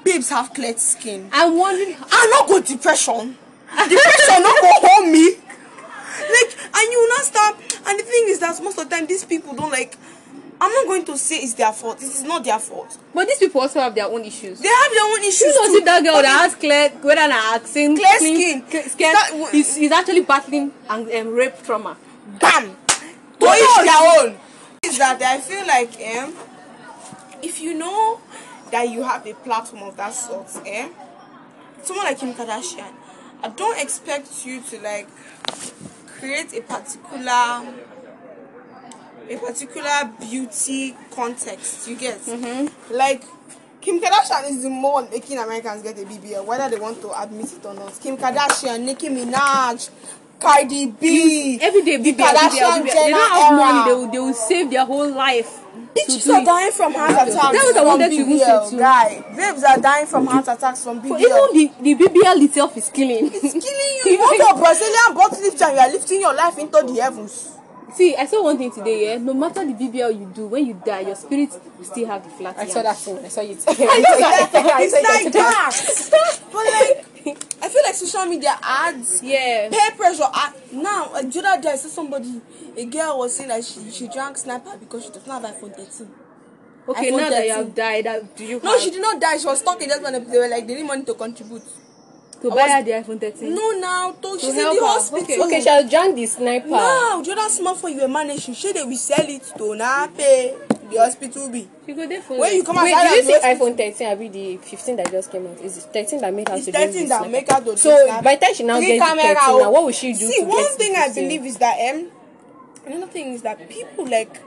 Babes 0.06 0.30
have 0.30 0.54
clear 0.54 0.78
skin. 0.78 1.30
I'm 1.34 1.58
wondering. 1.58 1.98
I 2.00 2.28
not 2.40 2.48
go 2.48 2.62
depression. 2.62 3.36
Depression 3.70 4.42
not 4.44 4.62
go 4.62 4.72
hold 4.88 5.12
me. 5.12 5.32
Like 5.36 6.52
and 6.78 6.92
you 6.94 7.10
not 7.10 7.26
stop. 7.26 7.60
And 7.88 8.00
the 8.00 8.04
thing 8.04 8.26
is 8.28 8.40
that 8.40 8.62
most 8.64 8.78
of 8.80 8.88
the 8.90 8.96
time 8.96 9.06
these 9.08 9.26
people 9.26 9.54
don't 9.54 9.72
like. 9.72 9.98
I'm 10.62 10.72
not 10.72 10.86
going 10.86 11.04
to 11.06 11.18
say 11.18 11.36
it's 11.40 11.54
their 11.56 11.74
fault. 11.74 11.98
It 12.02 12.06
is 12.06 12.24
not 12.24 12.46
their 12.46 12.60
fault. 12.60 12.98
But 13.14 13.28
these 13.28 13.40
people 13.40 13.60
also 13.60 13.82
have 13.82 13.94
their 13.94 14.06
own 14.06 14.24
issues. 14.24 14.62
They 14.62 14.70
have 14.70 14.92
their 14.94 15.04
own 15.04 15.20
issues. 15.20 15.42
You 15.42 15.54
know, 15.54 15.66
too. 15.68 15.74
see 15.80 15.84
that 15.84 16.04
girl 16.04 16.22
that 16.22 16.40
has 16.44 16.56
clear, 16.56 16.90
whether 17.02 17.20
an 17.22 17.32
accent, 17.34 18.00
Clear 18.00 18.18
skin. 18.20 18.62
clear 18.62 18.84
skin, 18.84 19.12
That- 19.14 19.50
he's, 19.52 19.76
he's 19.76 19.92
actually 19.92 20.22
battling 20.22 20.72
and 20.90 21.12
um, 21.12 21.34
rape 21.34 21.62
trauma. 21.64 21.98
bam 22.40 22.78
to 23.40 23.46
each 23.46 23.84
their 23.84 24.24
own 24.24 24.38
is 24.84 24.98
that 24.98 25.22
i 25.22 25.38
feel 25.40 25.68
like 25.68 25.92
um, 26.18 26.34
if 27.44 27.60
you 27.60 27.74
know 27.78 28.20
that 28.76 28.90
you 28.90 29.04
have 29.04 29.26
a 29.26 29.34
platform 29.36 29.84
of 29.84 29.96
that 29.96 30.14
sort 30.14 30.48
eh, 30.66 30.90
someone 31.82 32.06
like 32.06 32.20
kim 32.20 32.34
kardashian 32.34 32.92
i 33.42 33.48
don't 33.48 33.80
expect 33.82 34.46
you 34.46 34.62
to 34.62 34.78
like 34.82 35.08
create 36.20 36.52
a 36.54 36.62
particular 36.62 37.74
a 39.30 39.38
particular 39.38 40.12
beauty 40.20 40.94
context 41.12 41.88
you 41.88 41.96
get 41.96 42.20
like 42.92 43.24
Kim 43.80 44.02
Kardashian 44.02 44.50
is 44.50 44.64
the 44.64 44.70
one 44.70 45.08
making 45.12 45.38
Americans 45.38 45.84
get 45.84 45.96
a 46.00 46.06
BBL, 46.06 46.44
whether 46.44 46.68
they 46.76 46.82
want 46.82 47.00
to 47.02 47.22
admit 47.22 47.54
it 47.54 47.64
or 47.64 47.76
not. 47.76 47.94
Kim 48.02 48.18
Kardashian, 48.18 48.82
Nicki 48.84 49.10
Minaj, 49.10 49.92
Cardi 50.40 50.88
B, 50.88 51.60
Every 51.62 51.84
day, 51.84 51.98
the 51.98 52.14
BBL, 52.14 52.18
BBL, 52.18 52.50
BBL. 52.50 52.84
They 52.84 53.12
don't 53.12 53.32
have 53.32 53.54
era. 53.54 53.58
money. 53.58 53.90
They 53.92 53.96
will, 53.96 54.12
they 54.12 54.18
will 54.20 54.34
save 54.34 54.72
their 54.72 54.86
whole 54.86 55.12
life. 55.14 55.65
To 55.76 56.02
Bitches 56.02 56.34
are 56.34 56.44
dying 56.44 56.72
from 56.72 56.94
heart 56.94 57.12
attacks. 57.12 57.36
That's 57.36 57.54
what 57.56 57.78
I 57.78 57.80
from 57.80 57.88
wanted 57.88 58.10
to 58.10 58.16
even 58.16 58.40
say 58.40 58.46
BBL. 58.46 58.80
Guy, 58.80 59.36
babes 59.36 59.64
are 59.64 59.78
dying 59.80 60.06
from 60.08 60.26
heart 60.28 60.48
attacks 60.48 60.84
from 60.84 61.00
But 61.00 61.20
BBL. 61.20 61.54
even 61.54 61.74
the, 61.84 61.96
the 61.96 61.96
BBL 62.04 62.42
itself 62.44 62.78
is 62.78 62.90
killing. 62.90 63.30
It's 63.34 63.54
killing 63.54 63.92
you. 64.06 64.12
You 64.16 64.20
want 64.20 64.58
a 64.58 64.60
Brazilian 64.60 65.14
butt 65.14 65.32
lift 65.42 65.62
and 65.62 65.74
you 65.74 65.80
are 65.80 65.90
lifting 65.92 66.22
your 66.22 66.34
life 66.36 66.58
into 66.58 66.82
the 66.82 67.02
heavens. 67.02 67.55
See, 67.96 68.16
I 68.16 68.26
saw 68.26 68.44
one 68.44 68.58
thing 68.58 68.72
today, 68.72 69.12
yeah. 69.12 69.18
No 69.18 69.34
matter 69.34 69.66
the 69.66 69.72
BBL 69.74 70.20
you 70.20 70.26
do, 70.36 70.48
when 70.48 70.66
you 70.66 70.74
die, 70.86 71.02
your 71.02 71.16
spirit 71.16 71.50
still 71.82 72.08
have 72.08 72.24
the 72.24 72.30
flat. 72.30 72.58
I 72.58 72.66
saw 72.68 72.82
that 72.84 72.98
thing 72.98 73.18
I 73.24 73.30
saw 73.30 73.42
you 73.42 73.54
it's 73.56 73.66
like 73.66 75.32
that. 75.34 75.72
But 76.52 76.66
like, 76.66 77.38
I 77.64 77.70
feel 77.70 77.84
like 77.84 77.96
social 77.96 78.26
media 78.26 78.58
ads 78.62 79.24
Yeah. 79.24 79.70
peer 79.70 79.92
pressure. 79.96 80.24
Ah 80.26 80.54
now 80.72 81.12
like 81.14 81.32
the 81.32 81.40
other 81.40 81.62
day 81.62 81.70
i 81.72 81.76
saw 81.76 81.88
somebody 81.88 82.42
a 82.76 82.86
girl 82.86 83.20
was 83.20 83.36
saying 83.36 83.50
that 83.50 83.64
she 83.64 83.90
she 83.92 84.08
drank 84.10 84.38
sniper 84.38 84.76
because 84.78 85.06
she 85.06 85.10
does 85.12 85.26
not 85.26 85.42
have 85.42 85.56
iphone 85.56 85.74
13 85.74 86.10
Okay, 86.88 87.12
iPhone 87.12 87.18
now 87.18 87.30
that 87.30 87.46
you 87.48 87.52
have 87.54 87.74
died, 87.76 88.06
that, 88.06 88.36
do 88.36 88.44
you 88.46 88.60
no 88.64 88.72
have 88.74 88.82
she 88.82 88.92
did 88.92 89.02
not 89.02 89.20
die. 89.20 89.38
She 89.38 89.48
was 89.48 89.62
talking 89.64 89.88
just 89.88 90.04
when 90.04 90.14
they 90.30 90.38
were 90.38 90.48
like 90.48 90.68
they 90.68 90.76
need 90.76 90.84
money 90.86 91.04
to 91.06 91.14
contribute 91.16 91.64
to 92.50 92.56
buy 92.56 92.70
her 92.70 92.84
the 92.84 92.92
iPhone 92.92 93.20
13? 93.20 93.54
no 93.56 93.72
now 93.80 94.12
to 94.12 94.40
she's 94.40 94.50
in 94.50 94.56
the 94.58 94.64
her. 94.64 94.86
hospital 94.86 95.24
Okay. 95.24 95.42
okay 95.42 95.62
she 95.62 95.70
has 95.70 95.90
drank 95.90 96.16
the 96.16 96.26
sniper 96.26 96.68
now 96.70 97.22
the 97.22 97.32
other 97.32 97.50
small 97.50 97.76
phone 97.76 97.94
you 97.94 98.02
were 98.02 98.08
managing 98.08 98.54
shey 98.54 98.72
they 98.74 98.84
will 98.84 98.96
sell 98.98 99.26
it 99.28 99.44
to 99.58 99.76
na 99.76 100.08
pay 100.08 100.54
the 100.92 100.98
hospital 100.98 101.50
bill 101.50 101.68
She 101.86 101.94
go 101.94 102.08
there 102.08 102.22
for 102.22 102.38
when 102.40 102.56
you 102.56 102.64
come 102.64 102.76
wait 102.78 102.94
did 102.94 103.26
you 103.26 103.34
see 103.34 103.40
iphone 103.50 103.76
13 103.76 104.08
abi 104.08 104.28
the 104.30 104.58
15 104.58 104.96
that 104.98 105.12
just 105.12 105.32
came 105.32 105.48
out 105.48 105.60
is 105.62 105.78
it 105.78 105.90
13 105.92 106.22
that 106.22 106.34
made 106.34 106.48
her 106.50 106.56
it's 106.56 106.66
to 106.66 106.72
do 106.72 106.78
thirteen 106.78 107.02
this 107.02 107.10
that 107.10 107.32
make 107.32 107.52
her 107.52 107.60
to 107.60 107.66
do 107.72 107.78
so 107.78 108.22
by 108.22 108.36
the 108.36 108.46
time 108.46 108.54
she 108.54 108.64
now 108.64 108.80
gets 108.80 108.94
the 108.94 109.00
camera, 109.06 109.24
13 109.24 109.38
oh. 109.48 109.60
now 109.60 109.72
what 109.72 109.84
will 109.86 109.92
she 109.92 110.14
do 110.14 110.20
See, 110.28 110.40
to 110.42 110.46
one 110.46 110.62
get 110.62 110.72
the 110.72 110.78
thing 110.78 110.96
I 110.96 111.10
believe 111.14 111.46
is 111.46 111.58
that 111.58 111.76
um, 111.96 112.12
another 112.86 113.08
thing 113.12 113.34
is 113.34 113.42
that 113.42 113.68
people 113.70 114.06
like, 114.06 114.40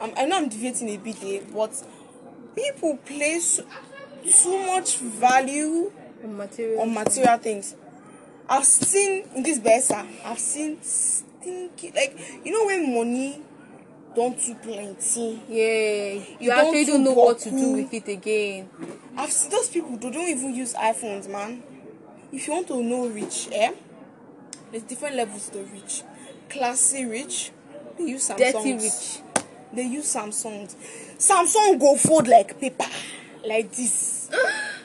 um, 0.00 0.12
I 0.16 0.24
know 0.26 0.36
I'm 0.36 0.48
deviating 0.48 0.88
a 0.88 0.96
bit 0.96 1.16
here, 1.16 1.42
but 1.54 1.70
people 2.56 2.96
place 2.98 3.60
too 4.42 4.66
much 4.66 4.98
value 4.98 5.92
material. 6.26 6.80
on 6.80 6.94
material 6.94 7.38
things. 7.38 7.74
I've 8.48 8.64
seen 8.64 9.26
in 9.34 9.42
this 9.42 9.58
Bessa, 9.58 10.06
I've 10.24 10.38
seen 10.38 10.82
stinky 10.82 11.92
like 11.94 12.18
you 12.44 12.52
know 12.52 12.66
when 12.66 12.94
money 12.94 13.42
don't 14.16 14.40
too 14.40 14.54
plenty. 14.56 15.42
Yeah, 15.48 16.12
you, 16.12 16.36
You 16.40 16.50
actually 16.50 16.84
don't 16.86 17.04
know 17.04 17.14
do 17.14 17.20
what 17.20 17.38
to 17.40 17.50
do 17.50 17.72
with 17.72 17.92
it 17.92 18.08
again. 18.08 18.68
I've 19.16 19.30
seen 19.32 19.50
those 19.50 19.68
people 19.68 19.96
they 19.96 20.10
don't 20.10 20.28
even 20.28 20.54
use 20.54 20.74
iPhones, 20.74 21.28
man. 21.30 21.62
If 22.32 22.46
you 22.46 22.54
want 22.54 22.68
to 22.68 22.82
know 22.82 23.06
rich, 23.08 23.48
eh? 23.52 23.72
There's 24.70 24.82
different 24.82 25.16
levels 25.16 25.48
to 25.50 25.58
rich. 25.64 26.02
Classy 26.48 27.04
rich, 27.04 27.52
they 27.98 28.04
use 28.04 28.28
Samsung. 28.28 28.38
Dirty 28.52 28.72
rich. 28.74 29.20
They 29.72 29.82
use 29.82 30.14
Samsungs. 30.14 30.74
Samsung 31.18 31.78
go 31.78 31.96
fold 31.96 32.28
like 32.28 32.58
paper, 32.58 32.86
like 33.44 33.70
this. 33.72 34.30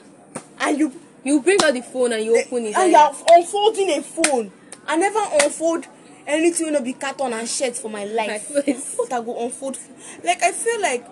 and 0.60 0.78
you 0.78 0.92
You 1.24 1.40
bring 1.40 1.62
out 1.64 1.72
the 1.74 1.82
phone 1.82 2.12
and 2.12 2.24
you 2.24 2.36
eh, 2.36 2.44
open 2.46 2.66
it. 2.66 2.76
and 2.76 2.90
you 2.90 2.96
are 2.96 3.14
unfolding 3.32 3.90
a 3.90 4.02
phone. 4.02 4.52
I 4.86 4.96
never 4.96 5.20
unfold 5.42 5.86
anything 6.26 6.72
when 6.72 6.84
be 6.84 6.92
carton 6.92 7.32
and 7.32 7.48
shirt 7.48 7.76
for 7.76 7.88
my 7.90 8.04
life. 8.04 8.50
But 8.54 8.68
I 9.12 9.22
go 9.22 9.44
unfold. 9.44 9.78
Like 10.22 10.42
I 10.42 10.52
feel 10.52 10.80
like 10.82 11.06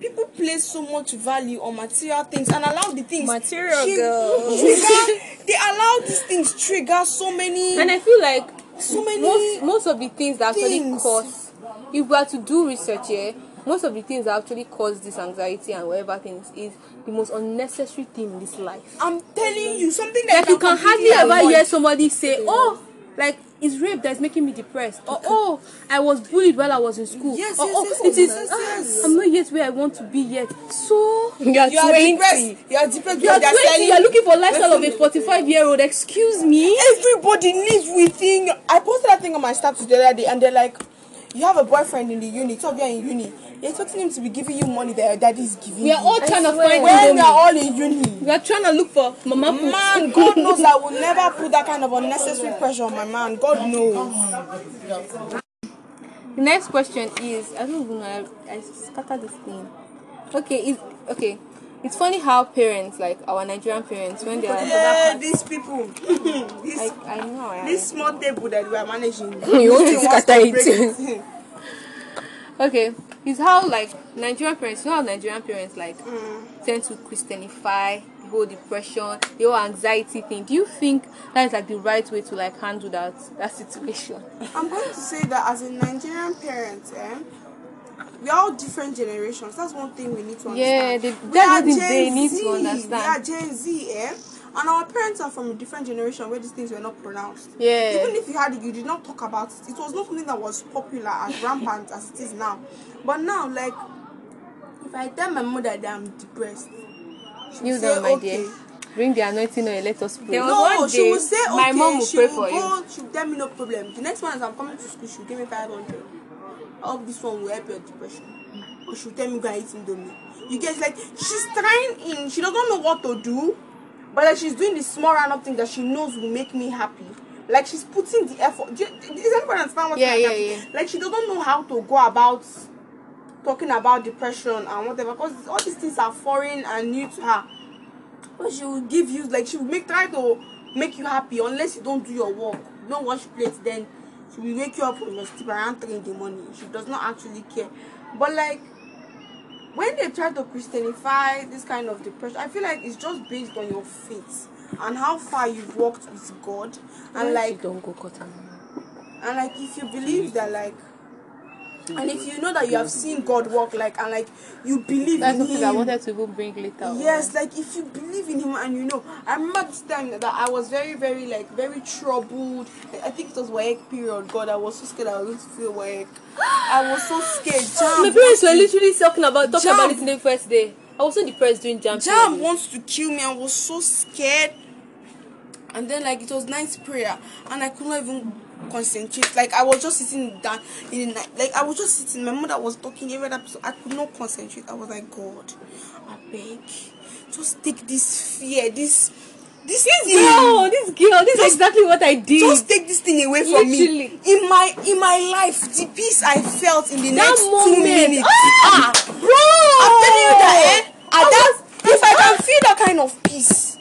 people 0.00 0.24
place 0.26 0.64
so 0.64 0.82
much 0.82 1.12
value 1.12 1.60
on 1.60 1.76
material 1.76 2.24
things 2.24 2.48
and 2.48 2.64
allow 2.64 2.90
the 2.92 3.02
things 3.02 3.26
Material 3.28 3.84
tri- 3.84 3.96
girl. 3.96 4.58
trigger. 4.58 5.20
they 5.46 5.54
allow 5.54 5.96
these 6.00 6.22
things 6.22 6.66
trigger 6.66 7.02
so 7.04 7.34
many. 7.36 7.78
and 7.78 7.90
I 7.90 7.98
feel 8.00 8.20
like 8.20 8.50
So 8.80 9.04
many 9.04 9.20
most 9.22 9.62
most 9.62 9.86
of 9.86 9.98
the 10.00 10.08
things 10.08 10.38
that 10.38 10.50
actually 10.56 10.80
cause 10.98 11.52
if 11.92 12.06
we 12.08 12.16
are 12.16 12.24
to 12.26 12.38
do 12.38 12.66
research 12.66 13.06
here, 13.06 13.34
most 13.64 13.84
of 13.84 13.94
the 13.94 14.02
things 14.02 14.24
that 14.24 14.36
actually 14.36 14.64
cause 14.64 15.00
this 15.00 15.16
anxiety 15.16 15.72
and 15.72 15.86
whatever 15.86 16.18
things 16.18 16.50
is 16.56 16.72
the 17.06 17.12
most 17.12 17.30
unnecessary 17.32 18.04
thing 18.14 18.32
in 18.32 18.40
this 18.40 18.58
life. 18.58 18.96
I'm 19.00 19.20
telling 19.34 19.78
you 19.78 19.90
something 19.90 20.22
that 20.26 20.40
Like 20.40 20.48
you 20.48 20.58
can 20.58 20.76
hardly 20.76 21.08
ever 21.10 21.32
avoid. 21.34 21.50
hear 21.54 21.64
somebody 21.64 22.08
say, 22.08 22.38
"Oh, 22.40 22.80
like 23.16 23.36
it's 23.60 23.78
rape 23.78 24.02
that's 24.02 24.20
making 24.20 24.44
me 24.46 24.52
depressed," 24.52 25.00
or 25.06 25.20
"Oh, 25.26 25.60
I 25.90 26.00
was 26.00 26.20
bullied 26.20 26.56
while 26.56 26.72
I 26.72 26.78
was 26.78 26.98
in 26.98 27.06
school," 27.06 27.36
Yes, 27.36 27.58
or 27.58 27.66
yes, 27.66 27.74
"Oh, 27.76 27.84
yes, 27.84 28.00
it 28.00 28.18
is 28.22 28.28
yes, 28.30 28.48
ah, 28.50 28.56
yes. 28.78 29.04
I'm 29.04 29.16
not 29.16 29.30
yet 29.30 29.48
where 29.52 29.64
I 29.64 29.70
want 29.70 29.94
to 29.96 30.02
be 30.04 30.20
yet." 30.20 30.48
So 30.70 31.32
You 31.40 31.58
are 31.60 31.68
You 31.68 31.78
are 31.78 31.92
depressed. 31.92 32.56
You 32.70 32.76
are 32.78 32.86
depressed. 32.88 33.20
you 33.20 33.28
are 33.28 33.38
because 33.38 33.52
they 33.56 33.68
20, 33.68 33.86
you 33.86 33.92
are 33.92 34.00
looking 34.00 34.22
for 34.24 34.36
lifestyle 34.36 34.72
of 34.72 34.82
a 34.82 34.90
45 34.90 35.48
year 35.48 35.64
old. 35.64 35.80
Excuse 35.80 36.42
me. 36.42 36.76
Everybody 36.96 37.52
lives 37.52 37.88
within. 37.94 38.50
I 38.68 38.80
posted 38.80 39.10
that 39.10 39.20
thing 39.20 39.34
on 39.34 39.40
my 39.42 39.52
status 39.52 39.84
the 39.86 39.96
other 40.02 40.14
day, 40.16 40.24
and 40.26 40.40
they're 40.40 40.50
like, 40.50 40.76
"You 41.34 41.44
have 41.44 41.56
a 41.58 41.64
boyfriend 41.64 42.10
in 42.10 42.20
the 42.20 42.26
uni. 42.26 42.56
Two 42.56 42.68
of 42.68 42.76
you 42.78 42.82
are 42.84 42.88
in 42.88 43.06
uni. 43.08 43.32
You're 43.64 43.70
expecting 43.70 44.02
him 44.02 44.10
to 44.12 44.20
be 44.20 44.28
giving 44.28 44.58
you 44.58 44.66
money 44.66 44.92
that 44.92 45.06
your 45.08 45.16
daddy 45.16 45.40
is 45.40 45.56
giving 45.56 45.84
We 45.84 45.90
are 45.90 45.98
you. 45.98 46.06
all 46.06 46.18
trying 46.18 46.42
to 46.42 46.52
find 46.52 46.82
when 46.82 47.14
we 47.14 47.20
are 47.22 47.32
all 47.32 47.56
in 47.56 47.74
uni." 47.74 48.10
We 48.20 48.30
are 48.30 48.38
trying 48.38 48.62
to 48.64 48.72
look 48.72 48.90
for 48.90 49.16
mama. 49.24 49.52
Man, 49.52 50.10
God 50.10 50.36
knows 50.36 50.60
I 50.62 50.74
will 50.74 50.90
never 50.90 51.34
put 51.34 51.50
that 51.52 51.64
kind 51.64 51.82
of 51.82 51.90
unnecessary 51.94 52.52
pressure 52.58 52.84
on 52.84 52.92
my 52.92 53.06
man. 53.06 53.36
God 53.36 53.66
knows. 53.70 54.20
The 56.36 56.42
next 56.42 56.66
question 56.68 57.10
is 57.22 57.54
I 57.54 57.64
don't 57.64 57.84
even 57.84 58.00
know. 58.00 58.28
I, 58.46 58.52
I 58.52 58.60
scattered 58.60 59.22
this 59.22 59.30
thing. 59.32 59.66
Okay, 60.34 60.56
is 60.56 60.78
okay. 61.08 61.38
It's 61.82 61.96
funny 61.96 62.18
how 62.18 62.44
parents, 62.44 62.98
like 62.98 63.18
our 63.26 63.46
Nigerian 63.46 63.82
parents, 63.82 64.24
when 64.24 64.42
they 64.42 64.48
are 64.48 64.62
Yeah, 64.62 65.16
these 65.16 65.42
people. 65.42 65.86
this, 65.86 66.80
I, 66.80 66.92
I 67.06 67.20
know. 67.26 67.48
I, 67.48 67.64
this 67.64 67.88
small 67.88 68.12
table 68.18 68.50
that 68.50 68.70
we 68.70 68.76
are 68.76 68.86
managing. 68.86 69.32
You 69.48 69.72
want 69.72 69.88
to 69.88 70.00
scatter 70.00 70.34
it. 70.36 71.24
okay, 72.60 72.94
it's 73.24 73.38
how 73.38 73.66
like 73.68 73.90
Nigerian 74.16 74.56
parents. 74.56 74.84
You 74.84 74.90
know 74.90 74.96
how 74.98 75.02
Nigerian 75.02 75.42
parents 75.42 75.76
like 75.76 75.98
Mm. 76.04 76.64
tend 76.64 76.84
to 76.84 76.94
Christianify 76.94 78.02
the 78.22 78.28
whole 78.28 78.46
depression, 78.46 79.18
the 79.38 79.44
whole 79.44 79.56
anxiety 79.56 80.20
thing. 80.22 80.44
Do 80.44 80.54
you 80.54 80.64
think 80.66 81.04
that 81.34 81.46
is 81.46 81.52
like 81.52 81.66
the 81.66 81.76
right 81.76 82.08
way 82.10 82.20
to 82.22 82.34
like 82.34 82.58
handle 82.60 82.90
that 82.90 83.14
that 83.38 83.54
situation? 83.56 84.22
I'm 84.54 84.68
going 84.68 84.88
to 84.88 84.94
say 84.94 85.22
that 85.22 85.50
as 85.50 85.62
a 85.62 85.70
Nigerian 85.70 86.34
parent, 86.34 86.82
eh, 86.96 87.18
we 88.22 88.30
are 88.30 88.38
all 88.38 88.52
different 88.54 88.96
generations. 88.96 89.56
That's 89.56 89.72
one 89.74 89.92
thing 89.92 90.14
we 90.14 90.22
need 90.22 90.38
to 90.40 90.48
understand. 90.48 90.58
Yeah, 90.58 90.98
they- 90.98 91.28
that's 91.30 91.66
what 91.66 91.80
they- 91.88 92.10
need 92.10 92.30
to 92.30 92.48
understand. 92.50 92.90
We 92.90 92.96
are 92.96 93.20
Gen 93.20 93.54
Z, 93.54 93.92
eh? 93.92 94.12
And 94.56 94.68
our 94.68 94.84
parents 94.86 95.20
are 95.20 95.30
from 95.30 95.50
a 95.50 95.54
different 95.54 95.86
generation 95.86 96.30
where 96.30 96.38
these 96.38 96.52
things 96.52 96.70
were 96.70 96.78
not 96.80 97.00
pronounced. 97.02 97.50
Yeah. 97.58 98.00
Even 98.02 98.14
if 98.14 98.28
you 98.28 98.34
had 98.34 98.54
it, 98.54 98.62
you 98.62 98.72
did 98.72 98.86
not 98.86 99.04
talk 99.04 99.22
about 99.22 99.48
it. 99.48 99.68
It 99.68 99.76
was 99.76 99.92
not 99.92 100.06
something 100.06 100.26
that 100.26 100.40
was 100.40 100.62
popular 100.62 101.10
as 101.10 101.42
rampant 101.42 101.90
as 101.90 102.10
it 102.10 102.20
is 102.20 102.32
now. 102.34 102.60
But 103.04 103.18
now, 103.18 103.48
like, 103.48 103.74
if 104.86 104.94
I 104.94 105.08
tell 105.08 105.30
my 105.32 105.42
mother 105.42 105.76
that 105.76 105.86
I'm 105.86 106.06
depressed, 106.18 106.68
she 107.52 107.62
will 107.62 107.66
You 107.66 107.78
say, 107.78 108.00
my 108.00 108.10
okay. 108.12 108.36
dear. 108.42 108.52
Bring 108.94 109.12
the 109.12 109.22
anointing 109.22 109.66
oil. 109.66 109.82
Let 109.82 110.00
us 110.02 110.18
pray. 110.18 110.38
No, 110.38 110.60
one 110.60 110.88
she 110.88 110.98
day, 110.98 111.10
will 111.10 111.18
say 111.18 111.36
okay. 111.48 111.56
my 111.56 111.72
mom 111.72 111.98
will 111.98 112.06
she 112.06 112.16
pray 112.16 112.26
will 112.28 112.34
for 112.44 112.50
go, 112.50 112.84
She 112.88 113.00
will 113.02 113.08
tell 113.10 113.26
me 113.26 113.36
no 113.36 113.48
problem. 113.48 113.92
The 113.92 114.02
next 114.02 114.22
one 114.22 114.34
as 114.36 114.42
I'm 114.42 114.54
coming 114.54 114.76
to 114.76 114.82
school, 114.84 115.08
she 115.08 115.18
will 115.18 115.24
give 115.24 115.38
me 115.40 115.46
five 115.46 115.68
hundred. 115.68 116.00
I 116.80 116.86
hope 116.92 117.04
this 117.06 117.20
one 117.20 117.42
will 117.42 117.48
help 117.48 117.68
your 117.68 117.80
depression. 117.80 118.22
Or 118.86 118.94
she 118.94 119.08
will 119.08 119.16
tell 119.16 119.28
me 119.28 119.40
go 119.40 119.48
and 119.48 119.58
eat 119.62 119.66
indomie. 119.66 120.14
You 120.48 120.60
guys 120.60 120.78
like 120.78 120.96
she's 120.96 121.46
trying 121.52 122.00
in. 122.18 122.30
She 122.30 122.40
doesn't 122.40 122.68
know 122.68 122.78
what 122.78 123.02
to 123.02 123.20
do, 123.20 123.56
but 124.14 124.24
like 124.24 124.36
she's 124.36 124.54
doing 124.54 124.74
the 124.74 124.82
small 124.82 125.14
random 125.14 125.40
thing 125.40 125.56
that 125.56 125.68
she 125.68 125.82
knows 125.82 126.16
will 126.16 126.30
make 126.30 126.54
me 126.54 126.70
happy. 126.70 127.06
Like 127.48 127.66
she's 127.66 127.84
putting 127.84 128.26
the 128.26 128.40
effort. 128.40 128.74
Do 128.74 128.84
you, 128.84 128.90
does 129.00 129.10
anybody 129.10 129.60
understand 129.60 129.90
what 129.90 129.98
Yeah, 129.98 130.14
yeah, 130.14 130.32
yeah. 130.32 130.64
Like 130.72 130.88
she 130.88 130.98
doesn't 130.98 131.28
know 131.28 131.40
how 131.40 131.62
to 131.64 131.82
go 131.82 132.06
about 132.06 132.44
talking 133.44 133.70
about 133.70 134.04
depression 134.04 134.66
and 134.66 134.86
whatever 134.86 135.12
because 135.12 135.46
all 135.46 135.62
these 135.62 135.74
things 135.74 135.98
are 135.98 136.12
foreign 136.12 136.64
and 136.64 136.90
new 136.90 137.08
to 137.10 137.22
her. 137.22 137.44
But 138.38 138.52
she 138.52 138.64
will 138.64 138.80
give 138.80 139.10
you 139.10 139.26
like 139.28 139.46
she 139.46 139.56
will 139.58 139.64
make 139.64 139.86
try 139.86 140.06
to 140.06 140.42
make 140.74 140.96
you 140.98 141.04
happy 141.04 141.38
unless 141.38 141.76
you 141.76 141.82
don't 141.82 142.04
do 142.04 142.12
your 142.12 142.32
work. 142.32 142.60
You 142.82 142.88
don't 142.88 143.04
wash 143.04 143.26
plates, 143.36 143.58
then 143.58 143.86
she 144.34 144.40
will 144.40 144.56
wake 144.58 144.76
you 144.78 144.84
up 144.84 144.98
from 144.98 145.14
your 145.14 145.26
sleep 145.26 145.48
around 145.48 145.80
three 145.80 145.94
in 145.94 146.02
the 146.02 146.14
morning. 146.14 146.48
She 146.58 146.66
does 146.66 146.86
not 146.88 147.02
actually 147.02 147.42
care. 147.42 147.68
But 148.18 148.32
like 148.34 148.60
when 149.74 149.96
they 149.96 150.08
try 150.10 150.32
to 150.32 150.42
Christianify 150.44 151.50
this 151.50 151.64
kind 151.64 151.88
of 151.88 152.02
depression, 152.02 152.36
I 152.36 152.48
feel 152.48 152.62
like 152.62 152.80
it's 152.82 152.96
just 152.96 153.28
based 153.28 153.56
on 153.56 153.68
your 153.68 153.82
faith 153.82 154.48
and 154.80 154.96
how 154.96 155.18
far 155.18 155.48
you've 155.48 155.76
walked 155.76 156.10
with 156.10 156.32
God. 156.42 156.76
And 157.14 157.34
like 157.34 157.62
don't 157.62 157.82
go 157.82 157.92
cut 157.92 158.18
and 159.24 159.36
like 159.38 159.52
if 159.56 159.76
you 159.78 159.88
believe 159.88 160.34
that 160.34 160.52
like 160.52 160.74
and 161.90 162.10
if 162.10 162.26
you 162.26 162.40
know 162.40 162.52
that 162.52 162.68
you 162.68 162.76
have 162.76 162.90
seen 162.90 163.22
God 163.24 163.46
work 163.50 163.74
like 163.74 163.98
and 163.98 164.10
like 164.10 164.28
you 164.64 164.80
believe 164.80 165.20
That's 165.20 165.34
in 165.38 165.46
something 165.46 165.56
him 165.62 165.68
I 165.68 165.72
wanted 165.72 166.00
to 166.02 166.10
even 166.10 166.32
bring 166.32 166.54
later. 166.54 166.84
on. 166.84 166.98
Yes, 167.00 167.34
like 167.34 167.56
if 167.58 167.76
you 167.76 167.84
believe 167.84 168.28
in 168.28 168.40
him 168.40 168.54
and 168.54 168.74
you 168.74 168.84
know, 168.84 169.02
I 169.26 169.34
remember 169.36 169.64
this 169.64 169.82
time 169.82 170.10
that 170.10 170.24
I 170.24 170.48
was 170.50 170.70
very, 170.70 170.94
very 170.94 171.26
like 171.26 171.50
very 171.52 171.80
troubled. 171.80 172.68
I 173.02 173.10
think 173.10 173.30
it 173.30 173.36
was 173.36 173.50
work 173.50 173.90
period. 173.90 174.28
God, 174.28 174.48
I 174.48 174.56
was 174.56 174.78
so 174.78 174.86
scared 174.86 175.08
I 175.08 175.20
was 175.20 175.26
going 175.26 175.38
to 175.38 175.44
feel 175.44 175.72
work. 175.72 176.08
I 176.38 176.90
was 176.90 177.02
so 177.08 177.20
scared. 177.20 177.62
My 177.62 178.08
JAMB, 178.10 178.14
parents 178.14 178.42
were 178.42 178.48
literally 178.54 178.94
talking 178.94 179.24
about 179.24 179.52
talking 179.52 179.70
JAMB. 179.70 179.74
about 179.74 179.90
it 179.92 179.98
in 179.98 180.06
the 180.06 180.18
first 180.18 180.48
day. 180.48 180.74
I 180.98 181.02
was 181.02 181.14
so 181.14 181.26
depressed 181.26 181.62
during 181.62 181.80
JAMB. 181.80 182.04
JAMB 182.06 182.26
period. 182.28 182.40
wants 182.42 182.66
to 182.68 182.78
kill 182.80 183.10
me. 183.10 183.20
I 183.22 183.34
was 183.34 183.52
so 183.52 183.80
scared. 183.80 184.52
And 185.74 185.90
then 185.90 186.04
like 186.04 186.22
it 186.22 186.30
was 186.30 186.46
night 186.46 186.78
prayer, 186.84 187.18
and 187.50 187.62
I 187.62 187.68
could 187.68 187.88
not 187.88 188.02
even 188.04 188.32
concentrate. 188.70 189.34
Like 189.36 189.52
I 189.52 189.62
was 189.62 189.82
just 189.82 189.98
sitting 189.98 190.38
down 190.40 190.60
in 190.92 191.08
the 191.08 191.14
night. 191.14 191.28
Like 191.38 191.52
I 191.54 191.62
was 191.64 191.76
just 191.76 191.98
sitting. 191.98 192.24
My 192.24 192.32
mother 192.32 192.58
was 192.60 192.76
talking 192.76 193.12
every 193.12 193.26
other 193.26 193.36
episode. 193.36 193.60
I 193.64 193.72
could 193.72 193.92
not 193.94 194.16
concentrate. 194.16 194.68
I 194.68 194.74
was 194.74 194.88
like, 194.88 195.10
God, 195.10 195.52
I 196.08 196.16
beg, 196.30 196.60
just 197.32 197.62
take 197.62 197.86
this 197.86 198.38
fear, 198.38 198.70
this, 198.70 199.10
this 199.66 199.84
thing. 200.04 200.16
No, 200.16 200.68
this 200.70 200.90
girl, 200.90 201.24
this 201.24 201.38
is 201.40 201.54
exactly 201.54 201.84
what 201.84 202.02
I 202.02 202.14
did. 202.16 202.40
Just 202.40 202.68
take 202.68 202.86
this 202.86 203.00
thing 203.00 203.24
away 203.26 203.42
from 203.44 203.70
me. 203.70 204.04
In 204.06 204.48
my 204.48 204.74
in 204.86 205.00
my 205.00 205.18
life, 205.32 205.60
the 205.76 205.86
peace 205.94 206.22
I 206.22 206.40
felt 206.42 206.90
in 206.92 207.00
the 207.02 207.10
That 207.10 207.28
next 207.28 207.42
two 207.42 207.82
minutes. 207.82 208.28
Ah! 208.28 208.92
bro! 209.06 209.44
I'm 209.80 209.94
telling 210.04 210.22
you 210.22 210.34
that, 210.42 210.58
eh? 210.66 210.90
At 211.16 211.30
that, 211.30 211.62
if 211.84 212.02
I 212.02 212.14
can 212.14 212.38
feel 212.38 212.58
that 212.62 212.78
kind 212.84 213.00
of 213.00 213.22
peace 213.22 213.78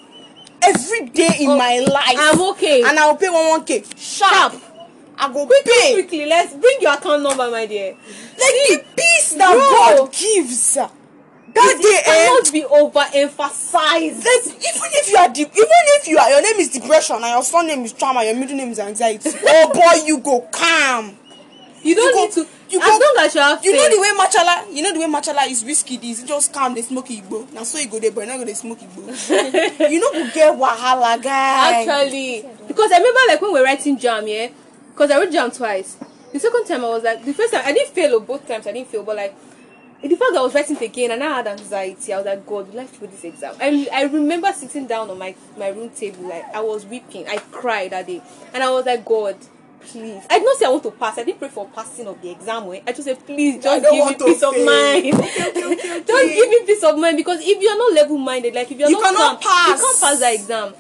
every 0.62 1.10
day 1.10 1.36
in 1.42 1.50
Oh, 1.50 1.58
my 1.58 1.80
life, 1.80 2.16
I'm 2.18 2.42
okay. 2.52 2.82
and 2.84 2.98
I'll 3.00 3.18
pay 3.18 3.30
one 3.30 3.50
one 3.50 3.66
k 3.66 3.84
sharp. 3.98 4.54
I 4.54 4.63
go 5.34 5.46
quickly, 5.46 5.72
pay 5.82 5.94
quickly, 5.94 6.26
let's 6.26 6.54
bring 6.54 6.78
your 6.82 6.94
account 6.94 7.24
number, 7.24 7.50
my 7.52 7.66
dear. 7.66 7.94
like 7.94 8.56
the 8.70 8.84
peace 8.96 9.34
that 9.34 9.52
Bro. 9.54 10.06
God 10.06 10.12
gives. 10.14 10.78
That 11.56 11.78
day, 11.84 12.00
eh? 12.00 12.26
cannot 12.26 12.52
be 12.52 12.64
overemphasized. 12.64 14.26
Even 14.26 14.90
if 14.98 15.10
you 15.10 15.18
are 15.18 15.30
de- 15.30 15.42
even 15.42 15.52
if 16.02 16.08
you 16.08 16.18
are 16.18 16.30
your 16.30 16.42
name 16.42 16.60
is 16.60 16.70
depression 16.70 17.18
and 17.18 17.26
your 17.26 17.44
surname 17.44 17.84
is 17.86 17.94
trauma, 17.94 18.24
your 18.24 18.36
middle 18.36 18.56
name 18.58 18.70
is 18.70 18.80
anxiety. 18.80 19.30
oh 19.48 19.72
boy, 19.74 20.04
you 20.06 20.20
go 20.20 20.42
calm. 20.52 21.16
You 21.84 21.94
don't 21.96 22.08
you 22.08 22.14
go- 22.14 22.22
need 22.26 22.32
to. 22.34 22.48
you 22.70 22.80
as 22.82 22.86
go- 22.88 22.98
long 22.98 23.16
as 23.20 23.36
you 23.36 23.42
have 23.42 23.64
You 23.64 23.74
know 23.76 23.90
the 23.90 24.00
way 24.02 24.12
machala, 24.18 24.74
you 24.76 24.82
know 24.82 24.94
the 24.94 25.00
way 25.02 25.06
machala 25.06 25.48
is 25.48 25.64
risky. 25.64 25.96
Is 26.10 26.24
just 26.24 26.52
calm, 26.54 26.74
they 26.74 26.82
smoke 26.82 27.08
igbo. 27.10 27.52
Now 27.54 27.64
so 27.64 27.78
you 27.78 27.88
go 27.88 28.00
there, 28.00 28.12
but 28.12 28.28
not 28.28 28.40
go 28.40 28.46
they 28.46 28.54
smoke 28.56 28.80
igbo. 28.80 29.90
you 29.92 30.00
know 30.00 30.12
go 30.12 30.32
get 30.34 30.56
wahala, 30.58 31.22
guy. 31.22 31.84
Actually, 31.86 32.46
because 32.68 32.92
I 32.92 32.98
remember 32.98 33.20
like 33.28 33.42
when 33.42 33.54
we 33.54 33.60
were 33.60 33.66
writing 33.66 33.98
JAMB, 34.00 34.28
yeah, 34.28 34.48
because 34.94 35.12
I 35.12 35.18
wrote 35.20 35.32
JAMB 35.32 35.58
twice. 35.58 35.98
The 36.32 36.40
second 36.40 36.66
time 36.66 36.84
I 36.86 36.90
was 36.90 37.04
like, 37.04 37.24
the 37.26 37.34
first 37.34 37.54
time 37.54 37.64
I 37.66 37.74
didn't 37.74 37.94
fail, 37.94 38.16
or 38.16 38.22
both 38.22 38.48
times 38.48 38.66
I 38.68 38.72
didn't 38.72 38.88
fail, 38.90 39.04
but 39.04 39.16
like 39.18 39.36
the 40.02 40.10
fact 40.10 40.32
that 40.34 40.40
I 40.40 40.42
was 40.42 40.54
writing 40.54 40.76
it 40.76 40.82
again 40.82 41.12
and 41.12 41.24
I 41.24 41.38
had 41.38 41.48
anxiety, 41.48 42.12
I 42.14 42.18
was 42.18 42.26
like, 42.26 42.46
God, 42.46 42.74
will 42.74 42.80
I 42.80 42.86
fail 42.88 43.08
this 43.10 43.24
exam? 43.24 43.56
And 43.60 43.88
I 43.94 44.04
remember 44.04 44.52
sitting 44.54 44.88
down 44.88 45.10
on 45.10 45.18
my 45.20 45.36
my 45.58 45.68
room 45.70 45.90
table, 45.92 46.28
like 46.28 46.44
I 46.56 46.62
was 46.62 46.86
weeping, 46.86 47.28
I 47.28 47.38
cried 47.38 47.92
that 47.92 48.08
day, 48.08 48.22
and 48.54 48.64
I 48.64 48.70
was 48.72 48.86
like, 48.86 49.04
God. 49.06 49.36
Please, 49.86 50.24
I 50.30 50.40
did 50.40 50.46
not 50.46 50.56
say 50.58 50.66
I 50.66 50.70
want 50.70 50.84
to 50.84 50.92
pass. 50.92 51.18
I 51.18 51.26
didn't 51.26 51.40
pray 51.40 51.50
for 51.50 51.68
passing 51.68 52.08
of 52.08 52.22
the 52.22 52.30
exam. 52.32 52.72
eh. 52.72 52.80
I 52.88 52.94
just 52.94 53.04
said, 53.04 53.20
please, 53.26 53.62
just 53.62 53.84
give 53.92 54.06
me 54.06 54.16
peace 54.16 54.42
of 54.42 54.54
fail. 54.56 54.66
mind. 54.66 55.06
Okay, 55.14 55.50
okay, 55.50 55.66
okay, 55.66 56.04
just 56.08 56.36
give 56.36 56.50
me 56.50 56.66
peace 56.66 56.84
of 56.86 56.98
mind 56.98 57.18
because 57.18 57.42
if 57.42 57.62
you're 57.62 57.78
not 57.78 57.92
level-minded, 57.92 58.56
like 58.56 58.72
if 58.72 58.80
you're 58.80 58.90
You 58.90 59.02
not 59.02 59.14
cannot 59.14 59.42
calm, 59.42 59.68
you 59.68 59.74
pass. 59.74 59.82
can't 59.82 60.00
pass 60.00 60.20
the 60.20 60.34
exam. 60.34 60.74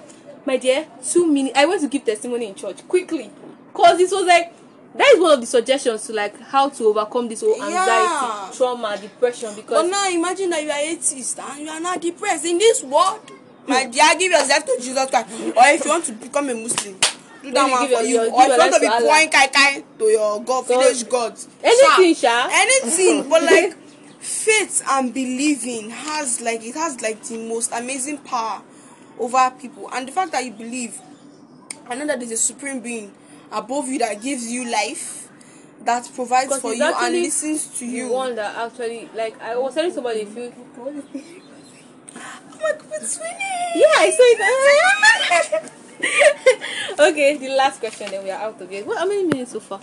My 0.45 0.55
dear, 0.55 0.87
two 1.05 1.27
minutes. 1.27 1.57
I 1.59 1.65
went 1.65 1.81
to 1.81 1.89
give 1.89 2.05
testimony 2.05 2.45
in 2.47 2.55
church 2.55 2.87
quickly, 2.87 3.29
cause 3.73 3.97
this 3.97 4.11
was 4.11 4.25
like 4.25 4.53
that 4.95 5.07
is 5.15 5.19
one 5.19 5.31
of 5.33 5.41
the 5.41 5.47
suggestions 5.47 6.05
to 6.07 6.13
like 6.13 6.39
how 6.39 6.69
to 6.69 6.83
overcome 6.85 7.27
this 7.27 7.41
whole 7.41 7.55
anxiety, 7.55 7.73
Yeah. 7.81 8.51
trauma, 8.55 8.95
depression. 9.01 9.49
because 9.55 9.65
But 9.65 9.83
Because 9.85 9.91
now 9.91 10.07
imagine 10.09 10.49
that 10.51 10.63
you 10.63 10.69
are 10.69 10.77
atheist 10.79 11.39
and 11.39 11.61
you 11.65 11.69
are 11.69 11.79
not 11.79 11.99
depressed 11.99 12.45
in 12.45 12.59
this 12.59 12.83
world. 12.83 13.19
My 13.65 13.85
dear, 13.85 14.03
give 14.19 14.31
yourself 14.31 14.65
to 14.65 14.77
Jesus 14.79 15.09
Christ. 15.09 15.29
Or 15.31 15.63
if 15.65 15.83
you 15.85 15.89
want 15.89 16.05
to 16.05 16.11
become 16.11 16.49
a 16.49 16.53
Muslim, 16.53 16.95
do 17.41 17.51
that 17.51 17.71
one 17.71 17.87
for 17.89 18.01
you. 18.03 18.19
Or 18.19 18.25
if 18.25 18.51
you 18.51 18.57
want 18.57 18.73
to 18.75 18.79
be 18.79 18.87
pouring 18.87 19.29
kai 19.31 19.47
kai 19.47 19.83
to 19.97 20.05
your 20.05 20.39
God, 20.43 20.45
God. 20.45 20.67
village 20.67 21.09
gods. 21.09 21.47
Anything, 21.63 22.13
Sha. 22.13 22.49
Anything. 22.51 23.27
But 23.29 23.43
like 23.43 23.75
faith 24.19 24.83
and 24.89 25.13
believing 25.13 25.89
has 25.89 26.39
like 26.41 26.61
it 26.63 26.75
has 26.75 27.01
like 27.01 27.23
the 27.23 27.37
most 27.37 27.71
amazing 27.73 28.19
power 28.19 28.61
over 29.17 29.51
people. 29.59 29.89
And 29.91 30.07
the 30.07 30.11
fact 30.11 30.33
that 30.33 30.43
you 30.45 30.51
believe 30.51 30.99
I 31.89 31.95
know 31.95 32.05
that 32.07 32.19
there's 32.19 32.31
a 32.31 32.37
supreme 32.37 32.79
being 32.79 33.11
above 33.51 33.87
you 33.87 33.99
that 33.99 34.21
gives 34.21 34.49
you 34.51 34.69
life, 34.69 35.29
that 35.85 36.09
provides 36.15 36.57
for 36.59 36.73
you 36.73 36.83
and 36.83 36.93
actually 36.95 37.21
listens 37.23 37.67
to 37.79 37.85
the 37.85 37.91
you. 37.91 38.09
one 38.09 38.35
that 38.35 38.55
actually 38.55 39.09
like 39.15 39.39
I 39.41 39.55
was 39.57 39.73
telling 39.73 39.91
somebody 39.91 40.21
if 40.21 40.35
you 40.35 40.53
Oh 40.75 40.91
my 42.61 42.71
God, 42.71 42.85
it's 42.93 43.17
winning. 43.19 43.71
Yeah, 43.75 43.97
I 43.97 44.09
saw 44.11 45.63
it. 45.63 45.71
okay, 46.99 47.37
the 47.37 47.49
last 47.55 47.79
question, 47.79 48.09
then 48.11 48.23
we 48.23 48.31
are 48.31 48.41
out 48.41 48.59
of 48.61 48.69
here. 48.69 48.83
What? 48.85 48.97
How 48.99 49.05
many 49.07 49.23
minutes 49.23 49.51
so 49.51 49.59
far? 49.59 49.79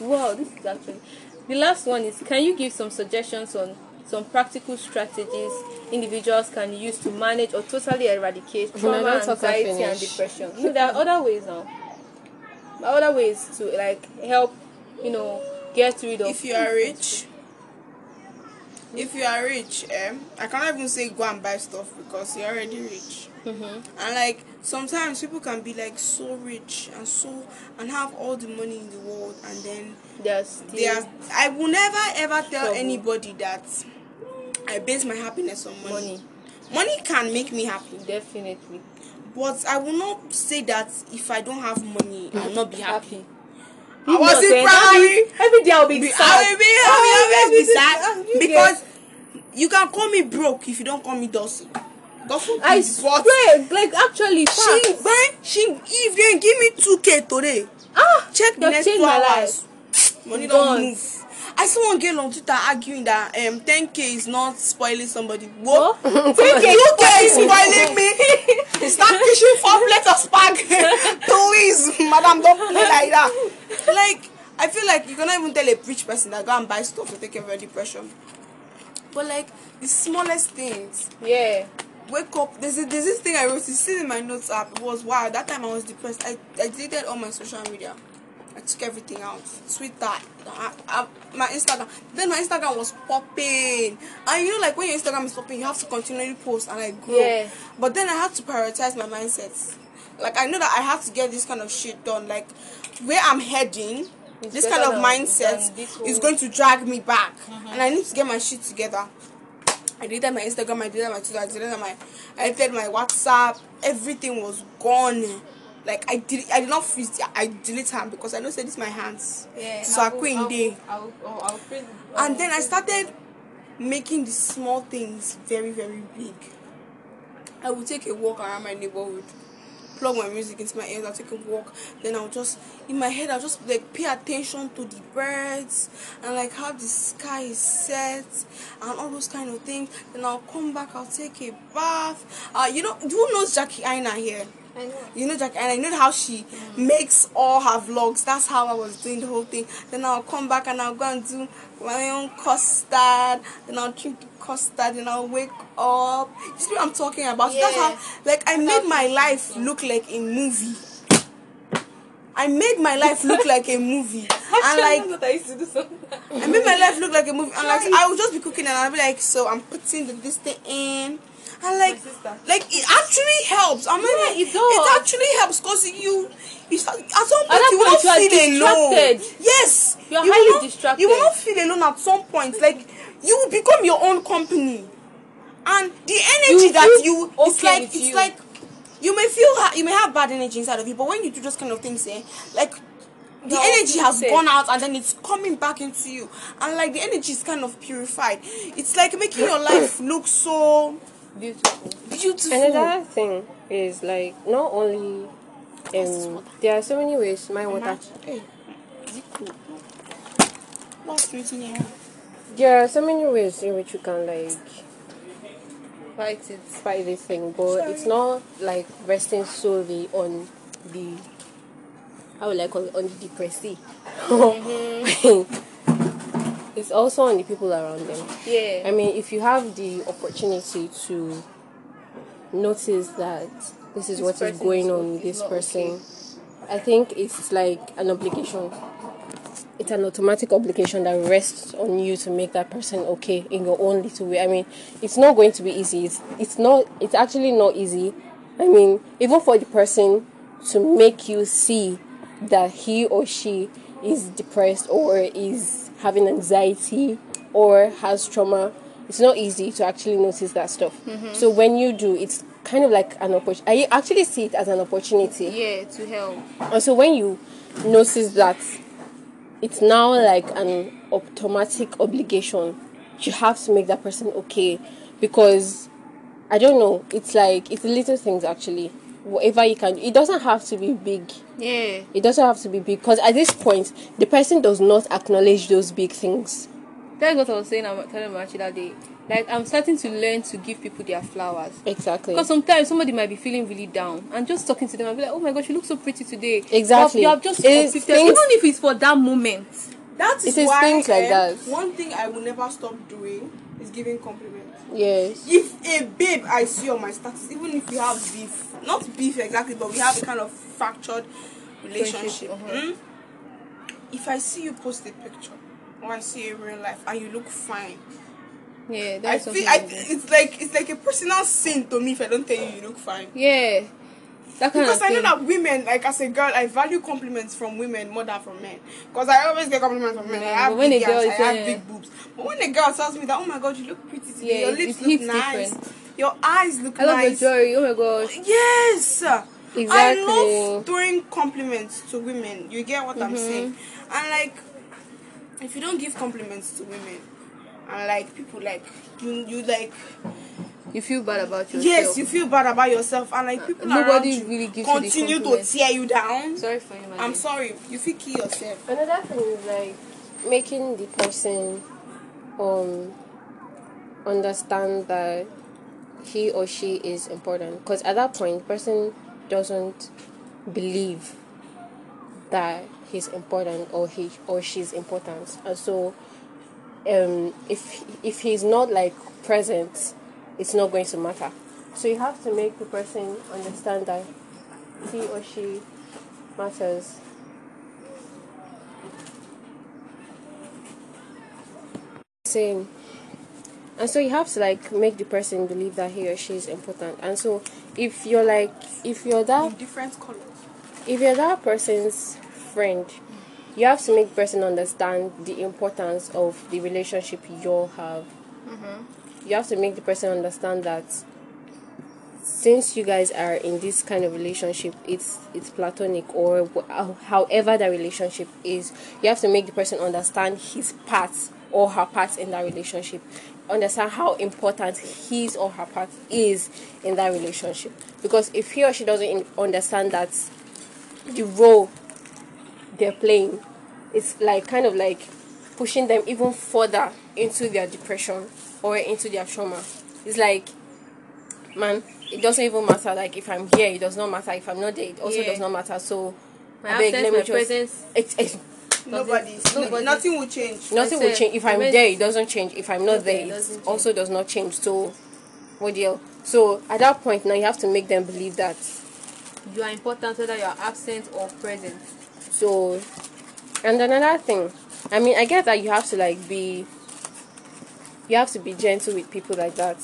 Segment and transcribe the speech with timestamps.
[0.00, 1.00] Wow, this is actually
[1.48, 2.02] the last one.
[2.02, 3.74] Is can you give some suggestions on
[4.06, 5.52] some practical strategies
[5.92, 10.10] individuals can use to manage or totally eradicate No, trauma, don't and anxiety, and finish.
[10.10, 10.52] depression?
[10.58, 11.66] No, there are other ways now.
[12.84, 14.54] Other ways to like help,
[15.02, 15.40] you know,
[15.74, 16.28] get rid of.
[16.28, 17.26] if you are rich
[18.96, 22.46] if you are rich eh, i cannot even say go and buy stuff because you're
[22.46, 23.82] already rich Mhm.
[23.98, 27.42] and like sometimes people can be like so rich and so
[27.78, 29.96] and have all the money in the world and then
[30.44, 32.78] still they are i will never ever tell Trouble.
[32.78, 33.64] anybody that
[34.68, 36.20] i base my happiness on money money,
[36.72, 38.80] money can make me happy definitely
[39.34, 42.76] but i will not say that if i don't have money i will not be
[42.78, 43.24] happy happy.
[44.06, 46.22] i was Not in saying primary every, day I'll be be, sad.
[46.22, 48.84] I will be, I will always be sad You because
[49.54, 51.68] you can call me broke if you don't call me Dawson.
[52.28, 57.20] Dawson I what swear, like actually, she buy she if they give me two k
[57.22, 57.66] today.
[57.96, 59.64] ah, Check the next two hours.
[60.26, 61.24] Money don't move.
[61.56, 65.46] I saw one girl on Twitter arguing that um 10k is not spoiling somebody.
[65.60, 65.96] What?
[66.02, 66.04] What?
[66.36, 68.03] 10k, 2k is spoiling me.
[68.88, 70.56] Start pushing four plates of spag.
[71.24, 73.50] Please, madam, don't play like that.
[73.86, 76.82] Like, I feel like you cannot even tell a rich person that go and buy
[76.82, 78.10] stuff to take care of your depression.
[79.12, 79.48] But like
[79.80, 81.08] the smallest things.
[81.22, 81.66] Yeah,
[82.10, 82.60] Wake up.
[82.60, 83.56] There's, a, there's this thing I wrote.
[83.56, 84.72] It's still in my notes app.
[84.72, 85.30] It was wow.
[85.30, 86.22] That time I was depressed.
[86.26, 87.94] I, I deleted all my social media.
[88.56, 89.42] I took everything out.
[89.74, 89.94] Twitter,
[90.46, 91.88] I, I, my Instagram.
[92.14, 93.98] Then my Instagram was popping.
[94.28, 96.78] And you know, like when your Instagram is popping, you have to continually post and
[96.78, 97.18] like grow.
[97.18, 97.48] Yeah.
[97.78, 99.76] But then I had to prioritize my mindset.
[100.20, 102.28] Like I know that I have to get this kind of shit done.
[102.28, 102.48] Like
[103.04, 104.06] where I'm heading,
[104.42, 106.22] It's this kind of mindset is Mm-hmm.
[106.22, 109.04] going to drag me back, and I need to get my shit together.
[110.00, 111.96] I deleted my Instagram, I deleted my Twitter, I deleted my,
[112.38, 113.58] I deleted my WhatsApp.
[113.82, 115.40] Everything was gone.
[115.86, 117.20] Like I did, I did not freeze.
[117.34, 119.48] I delete them because I know say this my hands.
[119.56, 119.82] Yeah.
[119.82, 120.76] So I quit day.
[122.16, 123.12] And then I started
[123.78, 126.34] making the small things very very big.
[127.62, 129.24] I would take a walk around my neighborhood,
[129.98, 131.74] plug my music into my ears, I'll take a walk.
[132.02, 135.90] Then I'll just in my head I'll just like pay attention to the birds
[136.22, 138.26] and like how the sky is set
[138.80, 139.90] and all those kind of things.
[140.14, 142.50] Then I'll come back, I'll take a bath.
[142.54, 144.46] Uh you know who knows Jackie Aina here?
[144.76, 144.94] I know.
[145.14, 146.44] You know Jackie, and I know how she
[146.76, 148.24] makes all her vlogs.
[148.24, 149.66] That's how I was doing the whole thing.
[149.90, 151.46] Then I'll come back and I'll go and do
[151.80, 153.40] my own custard.
[153.66, 154.96] Then I'll drink the custard.
[154.96, 156.30] Then I'll wake up.
[156.46, 157.52] You see what I'm talking about?
[157.52, 160.76] So That's how, like, I made my life look like a movie.
[162.36, 164.26] I made my life look like a movie,
[164.64, 165.86] and like I used to do.
[166.32, 168.66] I made my life look like a movie, and like I would just be cooking,
[168.66, 171.20] and I'll be like, so I'm putting the, this thing in,
[171.64, 171.98] and like,
[172.46, 173.86] like it actually helps.
[173.86, 176.30] I mean, Yeah, it It actually helps because you,
[176.70, 179.20] you start, at some point at you will not you feel alone.
[179.40, 181.02] Yes, You are will highly not, distracted.
[181.02, 182.60] You will not feel alone at some point.
[182.60, 182.86] Like
[183.22, 184.84] you will become your own company,
[185.66, 188.14] and the energy You that you, it's like it's you.
[188.14, 188.36] like
[189.00, 191.30] you may feel ha- you may have bad energy inside of you, but when you
[191.30, 192.22] do those kind of things, eh,
[192.54, 192.72] like
[193.44, 196.30] the No, energy has gone out and then it's coming back into you
[196.62, 200.96] and like the energy is kind of purified it's like making your life look so
[201.38, 201.90] Beautiful.
[202.08, 202.52] beautiful.
[202.52, 205.28] Another thing is like not only
[205.94, 207.98] um there are so many ways my water.
[208.24, 208.42] Hey,
[209.32, 209.48] cool?
[211.06, 211.84] Lost written here.
[212.56, 214.56] there are so many ways in which you can like
[216.16, 216.60] Fight it.
[216.60, 220.46] fight this thing but it's not like resting solely on
[220.92, 221.14] the
[222.38, 222.94] how will I call it?
[222.94, 223.76] On the depressee
[226.76, 228.82] it's also on the people around them Yeah.
[228.86, 231.42] I mean, if you have the opportunity to
[232.52, 233.48] notice that
[233.94, 236.00] this is This what is going on with this person,
[236.68, 238.72] I think it's like an obligation.
[239.78, 243.76] It's an automatic obligation that rests on you to make that person okay in your
[243.80, 244.40] own little way.
[244.40, 244.66] I mean,
[245.02, 246.06] it's not going to be easy.
[246.06, 246.86] It's, it's not.
[247.00, 248.14] It's actually not easy.
[248.58, 250.26] I mean, even for the person
[250.70, 251.98] to make you see
[252.40, 253.68] that he or she
[254.04, 257.18] is depressed or is having anxiety
[257.52, 258.72] or has trauma,
[259.08, 260.98] it's not easy to actually notice that stuff.
[261.06, 261.34] Mm-hmm.
[261.34, 263.84] So when you do, it's kind of like an opportunity.
[263.84, 265.46] I actually see it as an opportunity.
[265.46, 266.38] Yeah, to help.
[266.60, 267.38] And so when you
[267.84, 268.56] notice that
[269.62, 272.78] it's now like an automatic obligation,
[273.20, 274.78] you have to make that person okay
[275.20, 275.88] because
[276.50, 278.90] I don't know, it's like it's little things actually.
[279.24, 281.32] Whatever you can, it doesn't have to be big.
[281.58, 282.02] Yeah.
[282.12, 285.68] It doesn't have to be big because at this point, the person does not acknowledge
[285.68, 286.68] those big things.
[287.18, 287.86] That's what I was saying.
[287.86, 288.92] I'm telling Machi that day.
[289.28, 291.72] Like I'm starting to learn to give people their flowers.
[291.86, 292.34] Exactly.
[292.34, 295.22] Because sometimes somebody might be feeling really down, and just talking to them, I'll be
[295.22, 297.22] like, "Oh my gosh, you look so pretty today." Exactly.
[297.22, 299.66] You have just It is things- even if it's for that moment.
[300.18, 301.56] That is It is why things like eh, that.
[301.66, 304.82] one thing I will never stop doing is giving compliments.
[304.92, 305.44] yes.
[305.48, 309.38] If a babe I see on my status, even if we have beef, not beef
[309.38, 311.24] exactly, but we have a kind of fractured
[311.82, 312.50] relationship.
[312.50, 312.72] Uh-huh.
[312.72, 312.96] mm,
[314.12, 315.52] If I see you post a picture
[316.02, 317.98] or I see you in real life and you look fine,
[318.88, 319.68] Yeah, I that's feel.
[319.68, 322.56] I, I it's like it's like a personal sin to me if I don't tell
[322.56, 323.28] you you look fine.
[323.34, 323.82] yeah,
[324.60, 325.22] that kind Because of I know thing.
[325.22, 328.78] that women, like as a girl, I value compliments from women more than from men.
[329.12, 330.42] Because I always get compliments from men.
[330.42, 331.66] I have when big a girl ass, I have yeah.
[331.66, 332.10] big boobs.
[332.36, 334.68] But when a girl tells me that, oh my god, you look pretty today, Yeah,
[334.68, 335.94] your lips look nice, different.
[336.18, 337.40] your eyes look I love nice.
[337.40, 337.76] the jewelry.
[337.76, 338.36] Oh my gosh.
[338.46, 339.22] Yes.
[339.76, 339.88] Exactly.
[339.90, 342.70] I love throwing compliments to women.
[342.70, 343.24] You get what Mm-hmm.
[343.24, 343.76] I'm saying?
[344.12, 344.56] And like,
[345.60, 347.18] if you don't give compliments to women,
[347.90, 348.84] and like people like
[349.20, 349.92] you, you like
[350.94, 351.84] You feel bad about yourself.
[351.84, 355.40] yes, you feel bad about yourself, and like people Nobody around really gives you continue
[355.40, 356.56] to tear you down.
[356.56, 358.88] Sorry for you, my I'm sorry, you feel kill yourself.
[358.88, 359.96] Another thing is like
[360.48, 361.82] making the person
[362.60, 363.12] um
[364.24, 365.46] understand that
[366.24, 369.12] he or she is important because at that point person
[369.48, 370.10] doesn't
[370.72, 371.34] believe
[372.50, 376.14] that he's important or he or she's important and so
[377.10, 380.14] um if if he's not like present
[380.58, 381.50] it's not going to matter.
[381.94, 384.24] So you have to make the person understand that
[385.10, 385.80] he or she
[386.58, 387.20] matters.
[392.46, 392.88] Same.
[393.98, 396.66] And so you have to like make the person believe that he or she is
[396.66, 397.18] important.
[397.22, 397.62] And so
[397.96, 398.72] if you're like
[399.04, 400.40] if you're that In different colors.
[401.06, 402.36] if you're that person's
[402.72, 403.06] friend
[403.76, 408.24] you have to make the person understand the importance of the relationship you all have
[408.66, 409.02] mm-hmm.
[409.46, 411.04] You have to make the person understand that
[412.42, 416.68] since you guys are in this kind of relationship it's it's platonic or
[417.24, 421.30] however that relationship is you have to make the person understand his part
[421.74, 423.20] or her part in that relationship.
[423.68, 426.70] Understand how important his or her part is
[427.02, 427.92] in that relationship.
[428.22, 430.30] Because if he or she doesn't understand that
[431.26, 431.90] the role
[432.98, 433.58] they're playing
[434.12, 435.20] it's like kind of like
[435.76, 438.46] pushing them even further into their depression
[438.84, 439.80] or into their trauma
[440.26, 440.68] it's like
[441.74, 444.80] man it doesn't even matter like if i'm here it does not matter if i'm
[444.80, 445.46] not there it also Yeah.
[445.50, 446.34] does not matter so
[446.82, 448.02] My abeg, absence, let my just- presence.
[448.14, 448.58] Ex- ex-
[449.06, 450.90] Nobody, nobody- nothing will change.
[450.92, 453.46] nothing will change if i'm there it doesn't change if i'm not Okay, there it
[453.46, 453.86] it doesn't change.
[453.86, 455.12] also does not change so
[455.78, 458.76] what deal so at that point now you have to make them believe that
[459.74, 461.96] You are important whether you are absent or present.
[462.50, 463.00] So,
[463.82, 464.70] and another thing,
[465.10, 466.84] I mean, I get that you have to like be,
[468.28, 469.98] you have to be gentle with people like that.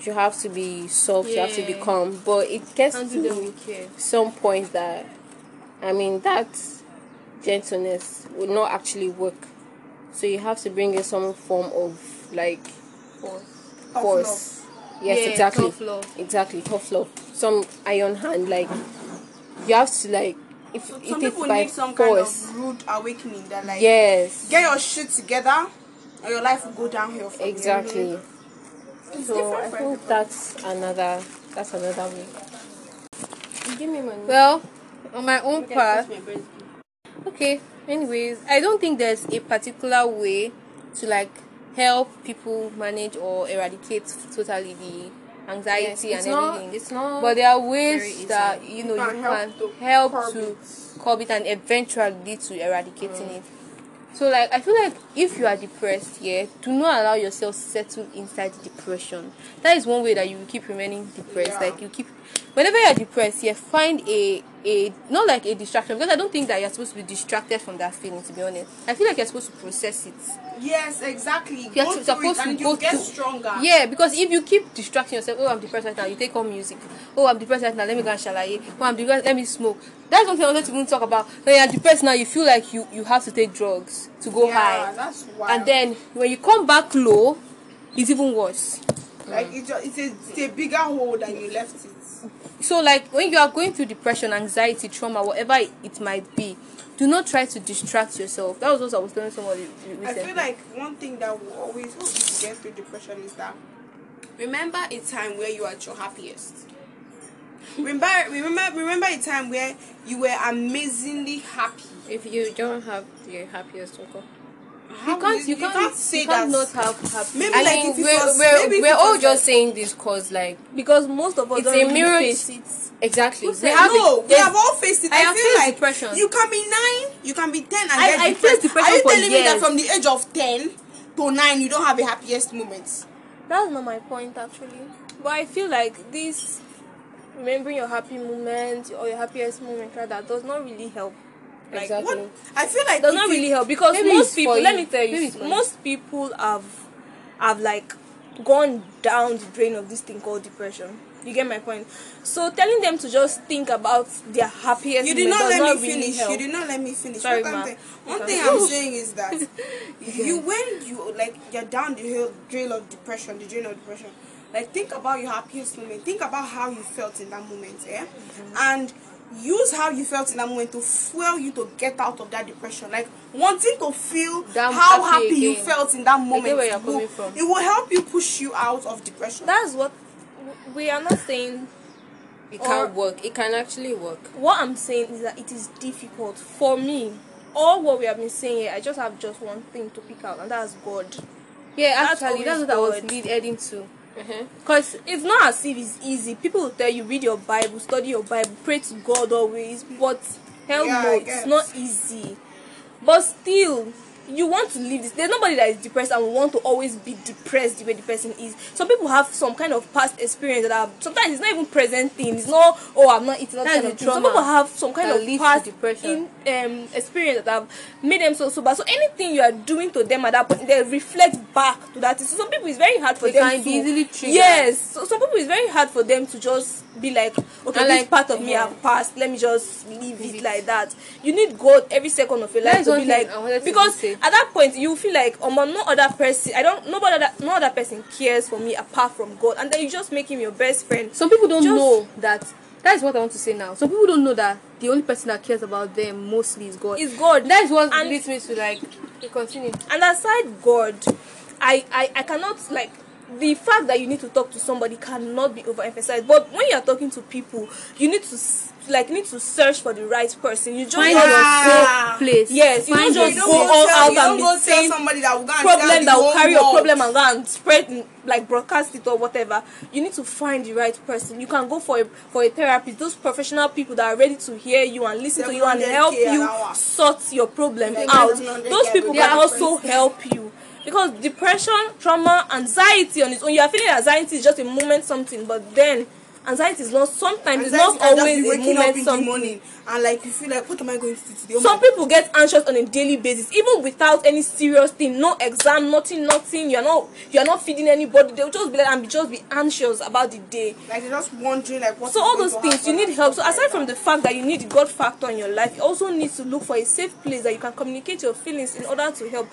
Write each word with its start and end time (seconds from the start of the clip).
You 0.00 0.12
have 0.12 0.38
to 0.42 0.48
be 0.48 0.86
soft. 0.88 1.28
You 1.30 1.38
have 1.40 1.52
to 1.54 1.62
be 1.66 1.74
calm. 1.74 2.20
But 2.24 2.46
it 2.48 2.74
gets 2.74 2.96
Handle 2.96 3.34
to 3.34 3.40
with 3.46 4.00
some 4.00 4.32
point 4.32 4.72
that, 4.72 5.06
I 5.82 5.92
mean, 5.92 6.20
that 6.20 6.48
gentleness 7.42 8.26
will 8.36 8.46
not 8.52 8.70
actually 8.70 9.08
work. 9.08 9.34
So 10.12 10.26
you 10.26 10.38
have 10.38 10.60
to 10.62 10.70
bring 10.70 10.94
in 10.94 11.02
some 11.02 11.34
form 11.34 11.70
of 11.74 11.98
like 12.32 12.64
Force. 13.20 13.42
Tough 13.92 14.02
force. 14.02 14.62
Yes, 15.02 15.18
Yeah, 15.24 15.30
exactly. 15.30 15.64
tough 15.64 15.80
love. 15.80 16.14
Exactly, 16.18 16.60
tough 16.62 16.92
love. 16.92 17.08
Some 17.32 17.64
iron 17.86 18.16
hand, 18.16 18.48
like 18.48 18.68
you 19.66 19.74
have 19.74 19.90
to 19.92 20.08
like 20.10 20.36
if 20.74 20.84
Some 20.86 21.02
it 21.02 21.04
is 21.04 21.18
people 21.32 21.46
by 21.48 21.62
need 21.62 21.70
some 21.70 21.94
force. 21.94 22.46
kind 22.46 22.58
of 22.58 22.64
rude 22.64 22.84
awakening 22.88 23.48
that 23.48 23.64
like 23.66 23.80
yes. 23.80 24.48
get 24.48 24.62
your 24.62 24.78
shit 24.78 25.08
together 25.10 25.66
or 26.24 26.30
your 26.30 26.42
life 26.42 26.64
will 26.64 26.72
go 26.72 26.88
downhill 26.88 27.30
from 27.30 27.44
here. 27.44 27.54
Exactly. 27.54 28.18
It's 29.12 29.26
So 29.26 29.54
I 29.54 29.62
think 29.62 29.74
everybody. 29.74 30.00
that's 30.08 30.64
another 30.64 31.22
that's 31.54 31.74
another 31.74 32.08
way. 32.14 32.26
Give 33.78 33.90
me 33.90 34.00
money. 34.02 34.24
Well, 34.26 34.62
on 35.14 35.24
my 35.24 35.40
own 35.40 35.64
part, 35.68 36.06
okay. 37.26 37.60
Anyways, 37.86 38.38
I 38.48 38.60
don't 38.60 38.80
think 38.80 38.98
there's 38.98 39.24
a 39.32 39.40
particular 39.40 40.06
way 40.06 40.52
to 40.96 41.06
like 41.06 41.30
help 41.76 42.08
people 42.24 42.70
manage 42.76 43.16
or 43.16 43.48
eradicate 43.48 44.04
totally 44.34 44.74
the 44.74 45.10
anxiety 45.50 46.08
it's 46.12 46.26
and 46.26 46.34
not 46.34 46.56
everything. 46.56 46.74
it's 46.74 46.90
not 46.90 47.22
but 47.22 47.34
there 47.36 47.48
are 47.48 47.60
ways 47.60 48.26
that 48.26 48.62
you 48.68 48.84
know 48.84 48.94
You 48.94 49.00
you 49.00 49.06
can 49.06 49.22
can 49.22 49.22
help 49.22 49.58
to 49.58 49.68
help 49.80 50.12
curb 50.12 50.32
to 50.34 50.56
curb 51.00 51.20
it 51.22 51.30
and 51.30 51.46
eventually 51.46 52.14
lead 52.24 52.40
to 52.40 52.60
eradicating 52.66 53.28
mm. 53.28 53.36
it. 53.38 53.42
So 54.18 54.28
like 54.28 54.52
I 54.52 54.60
feel 54.60 54.74
like 54.74 54.96
if 55.14 55.38
you 55.38 55.46
are 55.46 55.56
depressed, 55.56 56.20
yeah, 56.20 56.46
do 56.60 56.72
not 56.72 57.02
allow 57.02 57.14
yourself 57.14 57.54
settle 57.54 58.08
inside 58.16 58.50
depression. 58.64 59.30
That 59.62 59.76
is 59.76 59.86
one 59.86 60.02
way 60.02 60.14
that 60.14 60.28
you 60.28 60.38
will 60.38 60.46
keep 60.46 60.66
remaining 60.66 61.04
depressed. 61.14 61.52
Yeah. 61.52 61.68
Like 61.70 61.80
you 61.80 61.88
keep 61.88 62.08
whenever 62.58 62.76
you 62.76 62.86
are 62.86 62.94
depressed, 62.94 63.42
yeah, 63.44 63.52
find 63.54 64.02
a 64.08 64.42
a 64.66 64.92
not 65.08 65.28
like 65.28 65.46
a 65.46 65.54
distraction 65.54 65.96
because 65.96 66.12
I 66.12 66.16
don't 66.16 66.32
think 66.32 66.48
that 66.48 66.60
you're 66.60 66.68
supposed 66.68 66.90
to 66.90 66.96
be 66.96 67.04
distracted 67.04 67.60
from 67.60 67.78
that 67.78 67.94
feeling. 67.94 68.22
To 68.24 68.32
be 68.32 68.42
honest, 68.42 68.68
I 68.88 68.94
feel 68.94 69.06
like 69.06 69.16
you're 69.16 69.26
supposed 69.26 69.52
to 69.52 69.56
process 69.58 70.06
it. 70.06 70.14
Yes, 70.60 71.00
exactly. 71.02 71.62
You're 71.72 71.84
go 71.84 71.94
to- 71.96 72.04
supposed 72.04 72.40
to 72.42 72.48
and 72.48 72.58
go 72.58 72.72
you 72.72 72.76
get 72.76 72.90
through- 72.90 73.00
stronger. 73.04 73.54
Yeah, 73.60 73.86
because 73.86 74.18
if 74.18 74.28
you 74.30 74.42
keep 74.42 74.74
distracting 74.74 75.16
yourself, 75.16 75.38
oh 75.40 75.46
I'm 75.46 75.60
depressed 75.60 75.86
right 75.86 75.96
now, 75.96 76.06
you 76.06 76.16
take 76.16 76.34
on 76.34 76.50
music. 76.50 76.78
Oh 77.16 77.28
I'm 77.28 77.38
depressed 77.38 77.62
right 77.62 77.76
now, 77.76 77.84
let 77.84 77.96
me 77.96 78.02
go 78.02 78.10
and 78.10 78.18
shalaye. 78.20 78.60
Oh 78.80 78.84
I'm 78.84 78.96
depressed, 78.96 79.24
let 79.24 79.36
me 79.36 79.44
smoke. 79.44 79.80
That's 80.10 80.26
one 80.26 80.36
thing 80.36 80.46
I 80.46 80.48
wanted 80.52 80.64
to 80.64 80.72
even 80.72 80.86
talk 80.86 81.02
about. 81.02 81.26
When 81.44 81.54
you're 81.54 81.72
depressed 81.72 82.02
now, 82.02 82.12
you 82.12 82.26
feel 82.26 82.44
like 82.44 82.72
you 82.74 82.84
you 82.92 83.04
have 83.04 83.22
to 83.26 83.30
take 83.30 83.54
drugs 83.54 84.10
to 84.22 84.30
go 84.30 84.48
Yeah, 84.48 84.54
high, 84.88 84.92
that's 84.94 85.24
wild. 85.38 85.52
and 85.52 85.66
then 85.66 85.94
when 86.14 86.28
you 86.32 86.36
come 86.38 86.66
back 86.66 86.92
low, 86.96 87.38
it's 87.96 88.10
even 88.10 88.34
worse. 88.34 88.80
like 89.28 89.46
it's, 89.52 89.68
just, 89.68 89.86
it's, 89.86 89.98
a, 89.98 90.04
it's 90.06 90.38
a 90.38 90.48
bigger 90.48 90.78
hole 90.78 91.16
than 91.16 91.36
you 91.40 91.52
left 91.52 91.84
it. 91.84 91.90
So 92.60 92.80
like 92.80 93.12
when 93.12 93.30
you 93.30 93.38
are 93.38 93.48
going 93.48 93.72
through 93.72 93.86
depression, 93.86 94.32
anxiety, 94.32 94.88
trauma, 94.88 95.22
whatever 95.22 95.56
it, 95.82 96.00
might 96.00 96.34
be, 96.34 96.56
do 96.96 97.06
not 97.06 97.26
try 97.26 97.46
to 97.46 97.60
distract 97.60 98.18
yourself. 98.18 98.58
That 98.60 98.70
was 98.72 98.80
what 98.80 98.94
I 98.94 98.98
was 98.98 99.12
telling 99.12 99.30
somebody 99.30 99.66
recently. 99.88 100.06
I 100.06 100.14
feel 100.14 100.36
like 100.36 100.58
one 100.76 100.96
thing 100.96 101.18
that 101.20 101.40
will 101.40 101.52
always 101.54 101.94
help 101.94 102.08
you 102.08 102.20
to 102.20 102.42
get 102.42 102.56
through 102.56 102.72
depression 102.72 103.20
is 103.22 103.32
that 103.34 103.54
remember 104.38 104.78
a 104.90 104.98
time 105.00 105.38
where 105.38 105.50
you 105.50 105.64
are 105.64 105.72
at 105.72 105.86
your 105.86 105.96
happiest. 105.96 106.66
Remember, 107.76 108.06
remember, 108.30 108.78
remember 108.78 109.06
a 109.08 109.18
time 109.18 109.50
where 109.50 109.76
you 110.06 110.20
were 110.20 110.36
amazingly 110.46 111.38
happy. 111.38 111.84
If 112.08 112.26
you 112.26 112.52
don't 112.54 112.82
have 112.82 113.04
your 113.28 113.46
happiest 113.46 114.00
uncle. 114.00 114.24
How 114.90 115.14
you 115.14 115.20
can't, 115.20 115.48
you, 115.48 115.54
you 115.56 115.68
can't, 115.70 115.94
say 115.94 116.20
you 116.22 116.26
can't 116.26 116.50
that. 116.50 116.74
not 116.74 116.84
have 116.84 117.12
happy. 117.12 117.38
Maybe 117.38 117.54
I 117.54 117.62
like 117.62 117.74
mean, 117.76 117.90
if 117.92 117.98
it 117.98 118.02
we're, 118.02 118.26
was- 118.26 118.38
we're, 118.38 118.68
maybe 118.68 118.80
we're 118.82 118.88
it 118.88 118.96
all 118.96 119.12
was 119.12 119.22
just 119.22 119.42
like- 119.42 119.44
saying 119.46 119.74
this 119.74 119.92
cause 119.94 120.32
like 120.32 120.58
because 120.74 121.06
most 121.08 121.38
of 121.38 121.50
us 121.52 121.58
It's 121.58 121.66
don't 121.66 121.74
a 121.74 121.78
really 121.78 121.92
mirror- 121.92 122.18
face 122.18 122.48
it. 122.48 122.64
exactly. 123.02 123.48
We 123.48 123.54
have 123.68 123.92
no, 123.92 124.16
it- 124.16 124.22
we 124.22 124.28
there's- 124.28 124.44
have 124.44 124.56
all 124.56 124.74
faced 124.74 125.04
it. 125.04 125.12
I 125.12 125.16
I, 125.16 125.18
have 125.20 125.36
feel 125.36 125.44
faced 125.44 125.58
like 125.58 125.74
depression. 125.74 126.08
you 126.16 126.28
can 126.28 126.50
be 126.50 126.62
nine, 126.68 127.16
you 127.22 127.34
can 127.34 127.52
be 127.52 127.60
ten, 127.62 127.82
and 127.82 127.92
I- 127.92 128.06
get 128.10 128.20
I 128.20 128.32
depressed. 128.32 128.62
depression 128.62 128.92
Are 128.92 128.96
you 128.96 129.02
for 129.02 129.10
telling 129.10 129.32
me 129.32 129.42
that 129.42 129.58
from 129.60 129.76
the 129.76 129.88
age 129.94 130.06
of 130.06 130.32
ten 130.32 130.70
to 131.16 131.30
nine, 131.30 131.60
you 131.60 131.68
don't 131.68 131.84
have 131.84 131.98
a 131.98 132.04
happiest 132.04 132.52
moment? 132.52 133.06
That's 133.48 133.70
not 133.70 133.84
my 133.84 133.98
point 134.00 134.36
actually. 134.38 134.80
But 135.22 135.32
I 135.32 135.44
feel 135.46 135.68
like 135.68 136.10
this 136.12 136.60
remembering 137.36 137.76
your 137.76 137.88
happy 137.88 138.18
moment 138.18 138.92
or 138.98 139.06
your 139.08 139.16
happiest 139.16 139.62
moment 139.62 139.92
rather 139.94 140.22
does 140.22 140.44
not 140.44 140.64
really 140.64 140.88
help. 140.88 141.14
Like 141.72 141.82
Exactly. 141.82 142.16
What? 142.16 142.30
I 142.56 142.66
feel 142.66 142.84
like 142.86 142.98
it 142.98 143.02
does 143.02 143.14
not 143.14 143.28
really 143.28 143.50
help 143.50 143.68
because 143.68 143.94
most 144.04 144.34
people 144.36 144.60
let 144.60 144.74
me 144.76 144.86
tell 144.86 145.04
you 145.04 145.12
Maybe 145.12 145.26
it's 145.26 145.36
for 145.36 145.42
you. 145.44 145.48
most 145.50 145.82
people 145.84 146.32
have 146.38 146.64
have 147.38 147.60
like 147.60 147.92
gone 148.44 148.82
down 149.02 149.36
the 149.36 149.44
drain 149.46 149.74
of 149.74 149.88
this 149.88 150.00
thing 150.00 150.20
called 150.20 150.42
depression. 150.42 150.98
You 151.24 151.34
get 151.34 151.46
my 151.48 151.58
point? 151.58 151.86
So 152.22 152.50
telling 152.50 152.80
them 152.80 152.96
to 152.98 153.10
just 153.10 153.42
think 153.42 153.68
about 153.70 154.08
their 154.32 154.46
happiest 154.46 155.08
You 155.08 155.14
did 155.14 155.28
not 155.28 155.48
let 155.50 155.58
not 155.58 155.76
me 155.76 155.82
really 155.88 156.02
finish. 156.02 156.16
help. 156.18 156.30
You 156.30 156.38
did 156.38 156.52
not 156.52 156.68
let 156.68 156.80
me 156.80 156.92
finish. 156.94 157.20
Sorry, 157.20 157.42
What 157.42 157.52
ma. 157.52 157.64
saying- 157.64 157.76
One 158.06 158.20
thing 158.26 158.40
I'm 158.42 158.60
saying 158.68 158.92
is 158.94 159.12
that 159.14 159.34
you 160.00 160.38
when 160.40 160.86
you 160.86 161.12
like 161.16 161.36
you're 161.52 161.64
down 161.64 161.96
the 161.96 162.02
hill 162.02 162.32
drain 162.48 162.70
of 162.72 162.88
depression, 162.88 163.38
the 163.38 163.46
drain 163.46 163.66
of 163.66 163.72
depression. 163.74 164.10
Like 164.54 164.72
think 164.72 164.94
about 164.94 165.20
your 165.20 165.30
happiest 165.32 165.76
moment. 165.76 166.02
Think 166.04 166.22
about 166.22 166.48
how 166.48 166.70
you 166.70 166.82
felt 166.82 167.20
in 167.20 167.28
that 167.30 167.42
moment, 167.46 167.84
yeah, 167.86 168.04
Mm-hmm. 168.06 168.54
and 168.56 168.92
use 169.36 169.72
how 169.72 169.90
you 169.90 170.04
felt 170.04 170.30
in 170.30 170.36
that 170.38 170.48
moment 170.48 170.72
to 170.72 170.80
fuel 170.80 171.38
you 171.38 171.52
to 171.52 171.68
get 171.76 171.98
out 172.00 172.20
of 172.20 172.30
that 172.30 172.46
depression. 172.46 172.90
Like 172.90 173.08
wanting 173.32 173.76
to 173.78 173.92
feel 173.92 174.42
That 174.54 174.72
how 174.72 175.02
happy 175.02 175.28
happy 175.28 175.40
you 175.40 175.54
felt 175.56 175.94
in 175.94 176.04
that 176.04 176.18
moment. 176.20 176.56
where 176.56 176.66
you're 176.66 176.78
will- 176.78 177.06
from. 177.08 177.32
It 177.36 177.42
will 177.42 177.56
help 177.62 177.92
you 177.92 178.02
push 178.02 178.40
you 178.40 178.54
out 178.54 178.86
of 178.86 179.04
depression. 179.04 179.46
That's 179.46 179.74
what 179.74 179.92
we 180.74 180.88
are 180.90 181.02
not 181.02 181.18
saying 181.18 181.68
It 182.50 182.62
can 182.62 182.94
work. 182.94 183.24
It 183.24 183.34
can 183.34 183.52
actually 183.54 183.94
work. 183.94 184.20
what 184.36 184.60
I'm 184.60 184.76
saying 184.76 185.10
is 185.10 185.20
that 185.22 185.38
it 185.38 185.52
is 185.52 185.66
difficult 185.78 186.38
for 186.38 186.76
me. 186.78 187.12
All 187.54 187.82
what 187.82 187.98
we 187.98 188.04
have 188.06 188.16
been 188.18 188.30
saying 188.30 188.58
here, 188.58 188.72
I 188.74 188.80
just 188.80 188.98
have 188.98 189.18
just 189.18 189.40
one 189.40 189.62
thing 189.72 189.90
to 189.90 190.00
pick 190.02 190.22
out, 190.24 190.38
and 190.38 190.50
that's 190.50 190.74
God. 190.84 191.06
yeah, 191.76 192.06
actually, 192.10 192.44
that's 192.44 192.62
always 192.62 192.68
what 192.68 192.70
I 192.70 192.78
was 192.78 193.02
leading 193.10 193.24
lead 193.24 193.30
heading 194.18 194.38
to. 194.38 194.44
Uh-huh. 194.44 194.64
Cause 194.64 194.96
It's 195.06 195.22
not 195.24 195.48
as 195.48 195.64
if 195.64 195.76
it's 195.76 195.98
easy. 196.02 196.34
People 196.34 196.62
will 196.62 196.70
tell 196.70 196.88
you 196.90 197.04
read 197.04 197.22
your 197.24 197.38
Bible, 197.38 197.80
study 197.80 198.08
your 198.08 198.22
Bible, 198.22 198.50
pray 198.64 198.78
to 198.80 198.94
God 198.94 199.32
always, 199.32 199.84
but 199.84 200.20
hell 200.66 200.86
Yeah, 200.86 201.02
no, 201.02 201.12
it's 201.12 201.46
not 201.46 201.72
easy. 201.76 202.36
But 203.04 203.20
still, 203.22 203.92
you 204.28 204.46
want 204.46 204.70
to 204.72 204.78
live 204.78 205.02
this. 205.02 205.12
There's 205.12 205.30
nobody 205.30 205.56
that 205.56 205.68
is 205.70 205.76
depressed 205.78 206.12
and 206.12 206.34
want 206.34 206.52
to 206.52 206.58
always 206.58 206.96
be 206.96 207.16
depressed 207.24 207.78
the 207.78 207.84
way 207.84 207.94
the 207.94 208.02
person 208.02 208.32
is. 208.32 208.54
Some 208.74 208.88
people 208.88 209.08
have 209.08 209.26
some 209.28 209.54
kind 209.54 209.72
of 209.72 209.90
past 209.92 210.20
experience 210.20 210.68
that 210.68 210.74
have 210.74 210.90
sometimes 211.00 211.32
it's 211.32 211.40
not 211.40 211.50
even 211.52 211.66
present 211.66 212.12
thing. 212.12 212.34
It's 212.36 212.46
not 212.48 212.78
oh 212.96 213.14
I'm 213.16 213.26
not 213.26 213.40
eating 213.40 213.56
that 213.56 213.64
That's 213.64 213.74
kind 213.82 213.86
the 213.86 213.92
of. 213.92 214.12
Some 214.14 214.22
people 214.22 214.42
have 214.42 214.68
some 214.68 214.92
kind 214.92 215.10
of 215.10 215.38
past 215.38 215.64
depression. 215.64 216.28
in 216.44 216.72
um 216.72 216.88
experience 216.94 217.44
that 217.44 217.50
have 217.52 217.70
made 218.02 218.20
them 218.20 218.34
so 218.34 218.48
sober. 218.48 218.74
So 218.74 218.84
anything 218.86 219.34
you 219.34 219.40
are 219.42 219.52
doing 219.52 219.90
to 219.92 220.04
them 220.04 220.24
at 220.24 220.32
that 220.32 220.48
point, 220.48 220.66
they 220.66 220.82
reflect 220.82 221.54
back 221.54 221.92
to 221.94 222.00
that. 222.00 222.20
So 222.20 222.36
some 222.36 222.50
people 222.50 222.68
it's 222.68 222.78
very 222.78 222.98
hard 222.98 223.16
for 223.18 223.26
They 223.26 223.32
them 223.32 223.50
can 223.50 223.64
to 223.64 223.70
easily 223.70 224.04
triggered. 224.04 224.34
Yes, 224.34 224.78
so 224.92 225.04
some 225.04 225.20
people 225.20 225.36
it's 225.36 225.46
very 225.46 225.68
hard 225.68 225.88
for 225.90 226.02
them 226.02 226.26
to 226.26 226.38
just 226.38 226.84
be 227.00 227.12
like, 227.12 227.36
okay, 227.38 227.80
And 227.80 227.90
this 227.90 228.00
like- 228.00 228.10
part 228.10 228.30
of 228.30 228.40
me 228.40 228.50
yeah. 228.52 228.66
have 228.68 228.82
passed. 228.82 229.16
Let 229.16 229.30
me 229.30 229.38
just 229.38 229.88
leave 229.88 230.20
it 230.20 230.42
like 230.42 230.66
that. 230.66 230.94
You 231.22 231.34
need 231.34 231.58
God 231.58 231.86
every 231.90 232.08
second 232.08 232.42
of 232.42 232.52
your 232.54 232.64
life 232.64 232.74
That 232.74 232.80
is 232.80 232.86
to 232.88 232.96
be 233.00 233.06
like 233.06 233.64
because. 233.64 234.04
At 234.22 234.30
that 234.30 234.50
point 234.52 234.76
you 234.76 234.96
feel 234.96 235.14
like 235.14 235.40
um 235.40 235.54
no 235.54 235.82
other 235.86 236.08
person. 236.16 236.52
I 236.56 236.62
don't 236.62 236.88
nobody 236.90 237.16
other, 237.16 237.28
no 237.44 237.54
other 237.56 237.70
person 237.70 238.04
cares 238.16 238.48
for 238.48 238.58
me 238.58 238.74
apart 238.74 239.12
from 239.12 239.36
God, 239.36 239.56
and 239.58 239.70
then 239.70 239.82
you 239.82 239.90
just 239.90 240.12
make 240.12 240.30
him 240.30 240.40
your 240.40 240.52
best 240.52 240.86
friend. 240.86 241.14
some 241.14 241.30
people 241.30 241.48
don't 241.48 241.62
Just- 241.62 241.76
know 241.76 242.08
that. 242.18 242.46
That 242.82 242.94
is 242.96 243.02
what 243.02 243.16
I 243.16 243.18
want 243.18 243.32
to 243.32 243.38
say 243.38 243.54
now. 243.54 243.74
Some 243.74 243.88
people 243.90 244.06
don't 244.06 244.22
know 244.22 244.34
that 244.34 244.56
the 244.78 244.88
only 244.88 245.02
person 245.02 245.28
that 245.28 245.42
cares 245.42 245.64
about 245.64 245.96
them 245.96 246.30
mostly 246.30 246.68
is 246.68 246.76
God. 246.76 247.00
Is 247.00 247.12
God. 247.14 247.44
That 247.46 247.64
is 247.64 247.70
what 247.72 247.92
And- 247.92 248.08
leads 248.08 248.28
me 248.28 248.38
to 248.38 248.54
like 248.56 248.80
continue. 249.32 249.72
and 249.90 250.02
aside 250.02 250.62
god 250.62 250.94
I, 251.60 251.84
I 251.92 252.10
i 252.14 252.22
cannot 252.22 252.56
like 252.70 252.92
the 253.38 253.54
fact 253.54 253.86
that 253.86 254.00
you 254.00 254.06
need 254.06 254.20
to 254.20 254.28
talk 254.28 254.50
to 254.50 254.58
somebody 254.58 254.96
cannot 254.96 255.54
be 255.54 255.62
overemphasized. 255.62 256.26
But 256.26 256.50
when 256.52 256.66
you 256.68 256.76
are 256.76 256.82
talking 256.82 257.10
to 257.10 257.22
people 257.22 257.68
you 257.98 258.10
need 258.10 258.22
to 258.22 258.36
like 258.90 259.10
need 259.10 259.24
to 259.26 259.40
search 259.40 259.80
for 259.80 259.92
the 259.92 260.06
right 260.06 260.34
person. 260.40 260.74
You 260.74 260.84
just 260.84 260.96
Find 260.96 261.12
your 261.12 261.42
Yeah. 261.42 262.16
place. 262.18 262.50
Yes, 262.50 262.88
you 262.88 262.94
Find 262.94 263.14
don't 263.14 263.34
just 263.34 263.46
go 263.46 263.52
all 263.52 263.86
tell, 263.86 264.18
out 264.18 264.30
and 264.30 264.38
be 264.38 264.58
saying 264.60 264.90
somebody 264.90 265.20
that 265.20 265.38
will 265.38 265.44
go 265.44 265.52
and 265.52 265.62
problem 265.62 266.04
that 266.04 266.16
will 266.16 266.32
carry 266.32 266.52
your 266.52 266.72
problem 266.72 267.00
and 267.00 267.14
go 267.14 267.20
and 267.20 267.48
spread 267.48 268.06
like 268.24 268.48
broadcast 268.48 268.94
it 268.94 269.06
or 269.06 269.16
whatever. 269.16 269.62
You 269.92 270.02
need 270.02 270.12
to 270.14 270.24
find 270.24 270.64
the 270.64 270.72
right 270.72 270.98
person. 271.06 271.40
You 271.40 271.46
can 271.46 271.68
go 271.68 271.80
for 271.80 272.00
a 272.00 272.04
for 272.04 272.42
a 272.42 272.48
therapist. 272.48 272.98
Those 272.98 273.14
professional 273.14 273.68
people 273.68 273.94
that 273.96 274.06
are 274.06 274.16
ready 274.16 274.36
to 274.36 274.56
hear 274.56 274.84
you 274.84 275.04
and 275.06 275.20
listen 275.20 275.44
to 275.44 275.54
you 275.54 275.64
and 275.64 275.80
help 275.82 276.14
you 276.14 276.48
sort 276.74 277.32
your 277.32 277.46
problem 277.46 277.96
out. 278.08 278.36
those 278.36 278.90
people 278.90 279.14
can 279.14 279.38
also 279.38 279.76
help 279.76 280.24
you 280.32 280.52
because 280.88 281.10
depression 281.20 281.74
trauma 282.00 282.46
anxiety 282.50 283.22
on 283.22 283.30
its 283.30 283.42
own 283.42 283.52
you 283.52 283.60
are 283.60 283.68
feeling 283.68 283.90
anxiety 283.90 284.36
is 284.36 284.42
just 284.42 284.58
a 284.58 284.64
moment 284.64 285.04
something 285.04 285.44
but 285.44 285.74
then 285.74 286.06
anxiety 286.48 286.82
is 286.82 286.92
not 286.92 287.08
sometimes 287.08 287.64
it's 287.66 287.72
not 287.72 288.00
always 288.00 288.38
a 288.38 288.58
moment 288.58 288.96
something. 289.04 289.26
morning 289.26 289.60
and 289.86 290.02
like 290.02 290.24
you 290.24 290.30
feel 290.30 290.50
like 290.50 290.68
what 290.68 290.80
am 290.80 290.90
I 290.90 290.96
going 290.96 291.14
to 291.16 291.22
do 291.28 291.34
today? 291.34 291.54
Oh 291.56 291.60
some 291.60 291.80
people 291.80 292.06
get 292.06 292.30
anxious 292.34 292.64
on 292.66 292.76
a 292.76 292.84
daily 292.86 293.16
basis 293.16 293.52
even 293.54 293.82
without 293.82 294.24
any 294.26 294.42
serious 294.42 294.90
thing 294.92 295.20
no 295.20 295.36
exam 295.40 295.90
nothing 295.90 296.24
nothing. 296.24 296.70
You're 296.70 296.82
not 296.82 297.08
you're 297.30 297.44
not 297.44 297.62
feeding 297.62 297.88
anybody. 297.88 298.32
They'll 298.34 298.50
just 298.50 298.70
be 298.72 298.78
like 298.78 298.86
and 298.86 299.02
be 299.02 299.08
just 299.08 299.30
be 299.30 299.42
anxious 299.50 300.00
about 300.06 300.30
the 300.30 300.38
day. 300.38 300.74
Like 300.88 301.02
you're 301.02 301.10
just 301.10 301.32
wondering 301.34 301.80
like 301.80 302.00
what 302.00 302.12
so 302.12 302.22
all 302.22 302.36
those 302.38 302.54
things 302.56 302.86
you 302.86 302.94
need 302.94 303.10
help. 303.10 303.34
so 303.34 303.42
aside 303.42 303.62
like 303.62 303.70
from 303.70 303.80
that. 303.86 303.94
the 303.94 303.96
fact 303.96 304.22
that 304.24 304.34
you 304.34 304.44
need 304.44 304.60
the 304.60 304.66
god 304.66 304.88
factor 304.88 305.30
in 305.30 305.38
your 305.38 305.48
life 305.48 305.76
you 305.76 305.82
also 305.82 306.10
need 306.10 306.30
to 306.32 306.44
look 306.44 306.62
for 306.62 306.76
a 306.76 306.84
safe 306.84 307.20
place 307.22 307.42
that 307.42 307.52
you 307.52 307.58
can 307.58 307.72
communicate 307.72 308.22
your 308.22 308.34
feelings 308.34 308.74
in 308.76 308.84
order 308.86 309.10
to 309.10 309.28
help. 309.28 309.48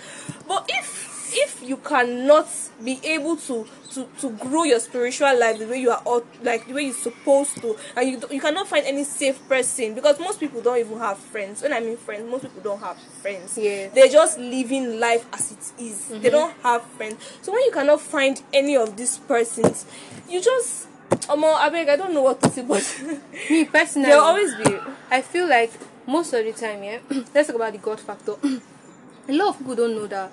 But 0.48 0.66
if 0.70 1.15
if 1.36 1.62
you 1.62 1.78
cannot 1.78 2.48
be 2.84 3.00
able 3.04 3.36
to 3.36 3.68
to 3.92 4.08
to 4.20 4.30
grow 4.32 4.64
your 4.64 4.80
spiritual 4.80 5.38
life 5.40 5.60
the 5.60 5.68
way 5.68 5.80
you 5.80 5.92
are 5.92 6.02
ought, 6.06 6.26
like 6.44 6.66
the 6.68 6.74
way 6.74 6.84
you're 6.84 6.94
supposed 6.94 7.56
to 7.62 7.76
and 7.96 8.10
you, 8.10 8.22
you 8.32 8.40
cannot 8.40 8.68
find 8.68 8.86
any 8.86 9.04
safe 9.04 9.38
person 9.48 9.94
because 9.94 10.20
most 10.20 10.40
people 10.40 10.62
don't 10.62 10.78
even 10.80 10.98
have 10.98 11.18
friends 11.18 11.62
when 11.62 11.74
i 11.74 11.80
mean 11.80 11.98
friends 11.98 12.30
most 12.30 12.44
people 12.44 12.62
don't 12.62 12.80
have 12.80 12.98
friends 13.22 13.58
Yeah. 13.58 13.90
they're 13.90 14.10
just 14.10 14.38
living 14.40 15.00
life 15.00 15.26
as 15.34 15.52
it 15.52 15.82
is. 15.82 16.08
they 16.08 16.16
mm-hmm. 16.16 16.30
don't 16.30 16.54
have 16.64 16.84
friends 16.84 17.18
so 17.42 17.52
when 17.52 17.64
you 17.64 17.72
cannot 17.72 18.02
find 18.02 18.42
any 18.54 18.76
of 18.76 18.96
these 18.96 19.18
persons 19.18 19.86
you 20.30 20.42
just 20.42 20.88
Omo, 21.30 21.56
abeg, 21.56 21.88
I 21.88 21.96
don't 21.96 22.14
know 22.14 22.24
what 22.24 22.42
to 22.42 22.50
say, 22.50 22.62
but 22.64 22.84
Me 23.50 23.66
personally, 23.66 24.10
there'll 24.10 24.24
always 24.26 24.54
be. 24.56 24.78
I 25.10 25.22
feel 25.22 25.48
like 25.48 25.72
most 26.08 26.34
of 26.34 26.44
the 26.44 26.52
time, 26.52 26.84
yeah. 26.84 27.00
let's 27.34 27.48
talk 27.48 27.56
about 27.56 27.72
the 27.74 27.78
God 27.80 28.00
factor. 28.00 28.34
a 28.44 29.34
lot 29.34 29.50
of 29.50 29.58
people 29.60 29.76
don't 29.76 29.96
know 29.96 30.08
that 30.08 30.32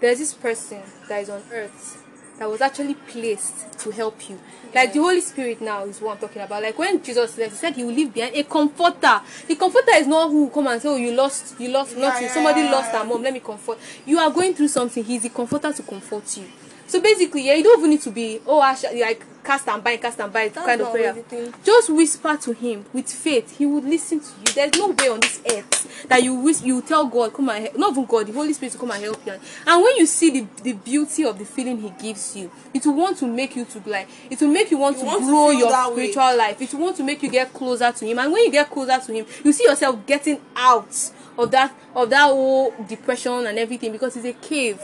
there's 0.00 0.18
this 0.18 0.34
person 0.34 0.80
that 1.08 1.22
is 1.22 1.30
on 1.30 1.42
earth 1.52 1.96
that 2.38 2.48
was 2.48 2.60
actually 2.62 2.94
placed 2.94 3.78
to 3.78 3.90
help 3.90 4.28
you. 4.30 4.38
Like 4.74 4.92
the 4.94 5.00
Holy 5.00 5.20
Spirit 5.20 5.60
now 5.60 5.84
is 5.84 6.00
what 6.00 6.12
I'm 6.14 6.18
talking 6.18 6.40
about. 6.40 6.62
Like 6.62 6.78
when 6.78 7.02
Jesus 7.02 7.36
left, 7.36 7.50
he 7.52 7.56
said 7.58 7.74
he 7.76 7.84
will 7.84 7.92
leave 7.92 8.14
behind 8.14 8.34
a 8.34 8.42
comforter. 8.44 9.20
The 9.46 9.56
comforter 9.56 9.92
is 9.96 10.06
not 10.06 10.30
who 10.30 10.44
will 10.44 10.50
come 10.50 10.68
and 10.68 10.80
say, 10.80 10.88
Oh, 10.88 10.96
you 10.96 11.12
lost, 11.12 11.60
you 11.60 11.68
lost, 11.70 11.96
not 11.96 12.14
Yeah, 12.14 12.20
you. 12.20 12.26
yeah, 12.26 12.32
Somebody 12.32 12.60
yeah, 12.62 12.70
lost 12.72 12.92
yeah. 12.92 13.00
their 13.00 13.04
mom, 13.04 13.22
let 13.22 13.32
me 13.34 13.40
comfort. 13.40 13.78
You 14.06 14.18
are 14.18 14.30
going 14.30 14.54
through 14.54 14.68
something, 14.68 15.04
he's 15.04 15.22
the 15.22 15.28
comforter 15.28 15.72
to 15.72 15.82
comfort 15.82 16.36
you. 16.38 16.44
So 16.86 17.00
basically, 17.00 17.46
yeah, 17.46 17.54
you 17.54 17.62
don't 17.62 17.78
even 17.78 17.90
need 17.90 18.00
to 18.02 18.10
be 18.10 18.40
oh 18.46 18.62
Ash, 18.62 18.84
like 18.84 19.24
cast 19.44 19.68
and 19.68 19.82
bind, 19.82 20.00
cast 20.00 20.20
and 20.20 20.32
bind 20.32 20.52
That's 20.52 20.66
kind 20.66 20.80
of 20.80 20.90
prayer. 20.92 21.08
everything. 21.10 21.52
Just 21.64 21.90
whisper 21.90 22.36
to 22.36 22.52
him 22.52 22.84
with 22.92 23.08
faith. 23.10 23.56
He 23.58 23.66
would 23.66 23.84
listen 23.84 24.20
to 24.20 24.26
you. 24.46 24.52
There's 24.54 24.72
no 24.76 24.88
way 24.88 25.08
on 25.08 25.20
this 25.20 25.40
earth 25.50 26.06
that 26.08 26.22
you 26.22 26.34
whis- 26.34 26.62
you 26.62 26.80
tell 26.82 27.06
God, 27.06 27.32
come 27.32 27.48
and 27.50 27.64
help. 27.64 27.76
Not 27.78 27.90
even 27.92 28.04
God, 28.06 28.26
the 28.26 28.32
Holy 28.32 28.52
Spirit 28.52 28.72
to 28.72 28.78
come 28.78 28.90
and 28.92 29.02
help 29.04 29.24
you. 29.26 29.32
And 29.66 29.82
when 29.82 29.96
you 29.96 30.06
see 30.06 30.30
the, 30.40 30.46
the 30.62 30.72
beauty 30.72 31.24
of 31.24 31.38
the 31.38 31.44
feeling 31.44 31.80
He 31.80 31.90
gives 31.90 32.36
you, 32.36 32.50
it 32.74 32.84
will 32.86 32.94
want 32.94 33.18
to 33.18 33.26
make 33.26 33.56
you 33.56 33.64
to 33.64 33.80
be 33.80 33.90
like. 33.90 34.08
It 34.30 34.40
will 34.40 34.48
make 34.48 34.70
you 34.70 34.78
want 34.78 34.96
You 34.96 35.02
to 35.02 35.06
want 35.06 35.24
grow 35.24 35.50
feel 35.50 35.58
your 35.58 35.70
that 35.70 35.88
way. 35.94 36.10
spiritual 36.10 36.36
life. 36.38 36.60
It 36.62 36.74
will 36.74 36.80
want 36.84 36.96
to 36.96 37.02
make 37.04 37.22
you 37.22 37.30
get 37.30 37.52
closer 37.52 37.92
to 37.92 38.04
Him. 38.06 38.18
And 38.18 38.32
when 38.32 38.44
you 38.44 38.50
get 38.50 38.70
closer 38.70 38.98
to 38.98 39.12
Him, 39.12 39.26
you 39.44 39.52
see 39.52 39.64
yourself 39.64 40.04
getting 40.06 40.40
out 40.56 40.94
of 41.38 41.50
that 41.52 41.72
of 41.94 42.10
that 42.10 42.26
whole 42.26 42.74
depression 42.86 43.46
and 43.46 43.58
everything 43.58 43.92
because 43.92 44.16
it's 44.16 44.26
a 44.26 44.32
cave 44.34 44.78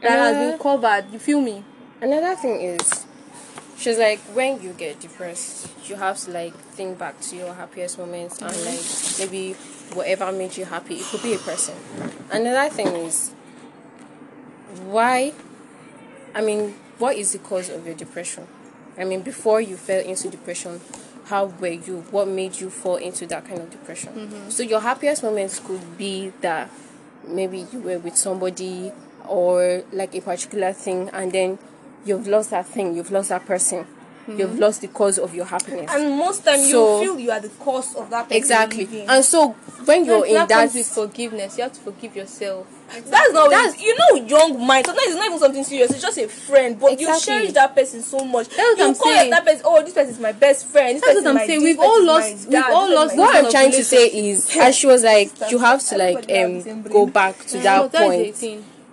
that 0.00 0.10
has 0.10 0.36
been 0.36 0.54
eh. 0.54 0.62
covered. 0.62 1.06
You 1.12 1.18
feel 1.18 1.40
me? 1.40 1.64
Another 2.00 2.36
thing 2.36 2.60
is, 2.60 3.06
she's 3.78 3.98
like, 3.98 4.18
when 4.34 4.60
you 4.60 4.72
get 4.72 5.00
depressed, 5.00 5.68
you 5.88 5.96
have 5.96 6.18
to 6.18 6.30
like 6.30 6.54
think 6.54 6.98
back 6.98 7.20
to 7.20 7.36
your 7.36 7.54
happiest 7.54 7.98
moments 7.98 8.42
and 8.42 8.54
like 8.64 8.80
maybe 9.18 9.52
whatever 9.94 10.30
made 10.32 10.56
you 10.56 10.64
happy. 10.64 10.96
It 10.96 11.04
could 11.04 11.22
be 11.22 11.34
a 11.34 11.38
person. 11.38 11.74
Another 12.30 12.68
thing 12.68 12.88
is, 12.88 13.30
why? 14.84 15.32
I 16.34 16.40
mean, 16.42 16.74
what 16.98 17.16
is 17.16 17.32
the 17.32 17.38
cause 17.38 17.70
of 17.70 17.86
your 17.86 17.94
depression? 17.94 18.46
I 18.98 19.04
mean, 19.04 19.22
before 19.22 19.60
you 19.60 19.76
fell 19.76 20.04
into 20.04 20.28
depression, 20.28 20.80
how 21.26 21.46
were 21.46 21.68
you? 21.68 22.04
What 22.10 22.26
made 22.28 22.60
you 22.60 22.70
fall 22.70 22.96
into 22.96 23.26
that 23.26 23.46
kind 23.46 23.60
of 23.60 23.70
depression? 23.70 24.12
Mm-hmm. 24.14 24.50
So 24.50 24.62
your 24.62 24.80
happiest 24.80 25.22
moments 25.22 25.60
could 25.60 25.96
be 25.96 26.32
that 26.40 26.70
maybe 27.26 27.66
you 27.72 27.80
were 27.80 27.98
with 27.98 28.16
somebody 28.16 28.92
or 29.26 29.84
like 29.92 30.14
a 30.14 30.20
particular 30.20 30.72
thing, 30.72 31.10
and 31.10 31.30
then 31.32 31.58
you've 32.08 32.26
lost 32.26 32.50
that 32.50 32.66
thing, 32.66 32.94
you've 32.96 33.10
lost 33.10 33.28
that 33.28 33.44
person, 33.46 33.86
you've 34.26 34.58
lost 34.58 34.80
the 34.82 34.88
cause 34.88 35.18
of 35.18 35.34
your 35.34 35.46
happiness. 35.46 35.90
And 35.90 36.16
most 36.18 36.44
time 36.44 36.58
So- 36.60 37.00
you 37.00 37.06
feel 37.06 37.20
you 37.20 37.30
are 37.30 37.40
the 37.40 37.48
cause 37.48 37.94
of 37.94 38.10
that 38.10 38.30
exactly. 38.30 39.04
And 39.08 39.24
so 39.24 39.54
when 39.84 40.04
you're 40.04 40.26
in 40.26 40.46
that 40.48 40.74
with 40.74 40.86
forgiveness. 40.86 41.56
You 41.56 41.62
have 41.64 41.72
to 41.72 41.80
forgive 41.80 42.14
yourself. 42.14 42.66
That's 43.06 43.32
not 43.32 43.50
That's- 43.50 43.80
you 43.80 43.96
know 43.96 44.22
young 44.26 44.66
mind. 44.66 44.84
Sometimes 44.86 45.08
it's 45.08 45.16
not 45.16 45.26
even 45.26 45.38
something 45.38 45.64
serious. 45.64 45.90
It's 45.92 46.02
just 46.02 46.18
a 46.18 46.28
friend, 46.28 46.78
but 46.78 47.00
you 47.00 47.08
Exactly. 47.08 47.32
cherish 47.34 47.52
that 47.52 47.74
person 47.74 48.02
so 48.02 48.18
much. 48.24 48.48
That's 48.48 48.58
what 48.58 48.78
you 48.78 48.84
I'm 48.84 48.94
call 48.94 49.12
saying. 49.12 49.30
that 49.30 49.44
person. 49.46 49.62
Oh, 49.64 49.82
this 49.82 49.94
person 49.94 50.10
is 50.14 50.20
my 50.20 50.32
best 50.32 50.66
friend. 50.66 50.96
This 50.96 51.02
That's 51.04 51.24
what 51.24 51.36
I'm 51.40 51.46
saying. 51.46 51.62
We've 51.62 51.78
all 51.80 52.04
lost- 52.04 52.48
we've 52.48 52.64
all 52.70 52.94
lost 52.94 53.16
what 53.16 53.34
I'm 53.34 53.50
trying 53.50 53.72
to 53.72 53.84
say 53.84 54.06
is, 54.08 54.54
and 54.60 54.74
she 54.74 54.86
was 54.86 55.04
like, 55.04 55.30
you 55.50 55.58
have 55.58 55.82
to 55.86 55.96
like 55.98 56.28
Everybody 56.28 56.54
have 56.64 56.64
the 56.64 56.70
um 56.72 56.82
go 56.82 57.06
back 57.06 57.46
to 57.46 57.58
that 57.58 57.92
point. 57.92 58.36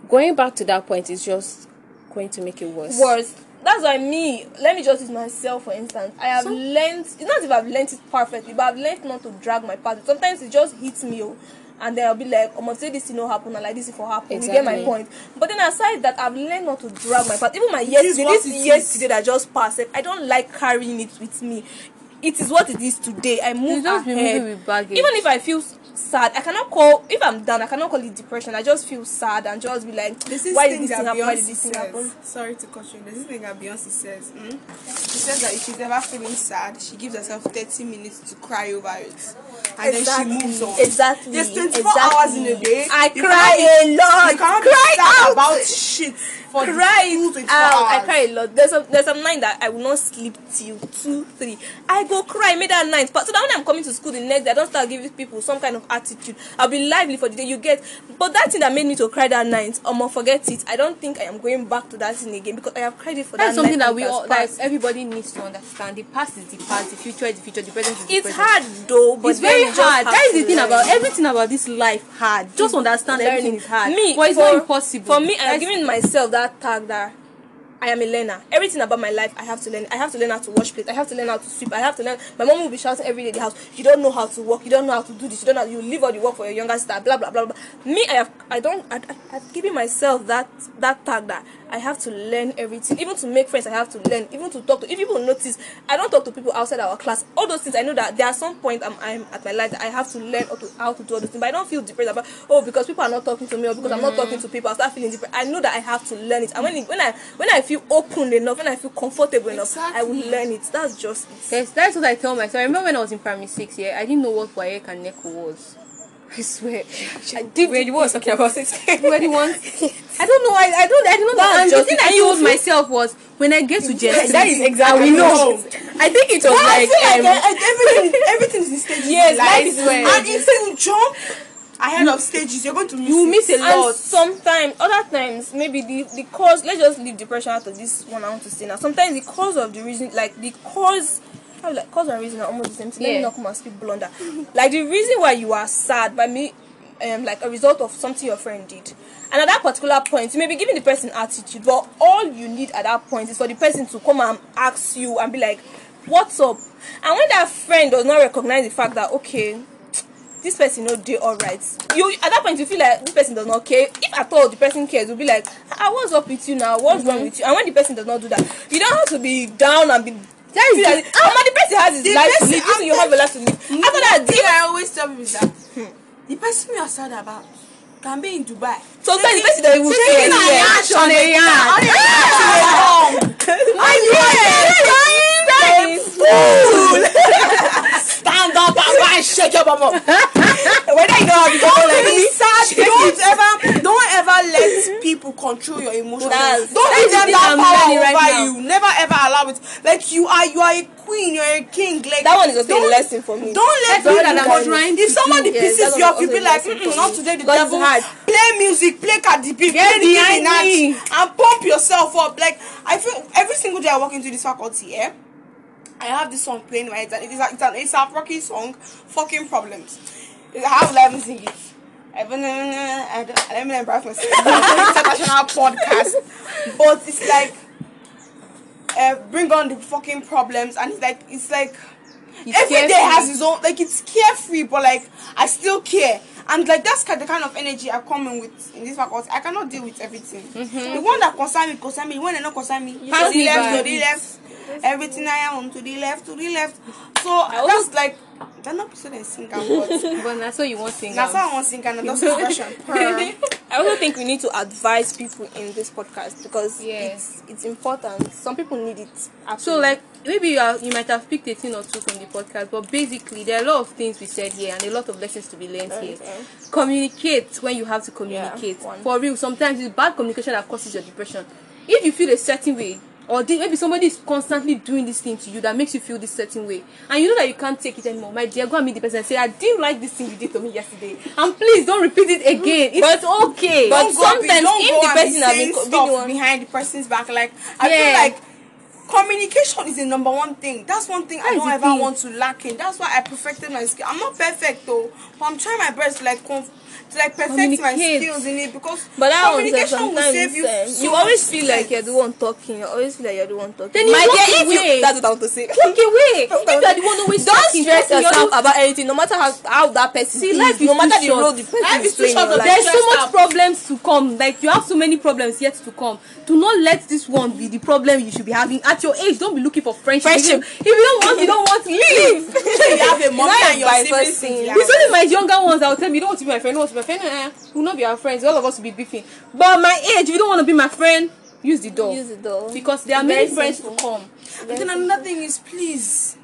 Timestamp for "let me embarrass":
223.50-224.06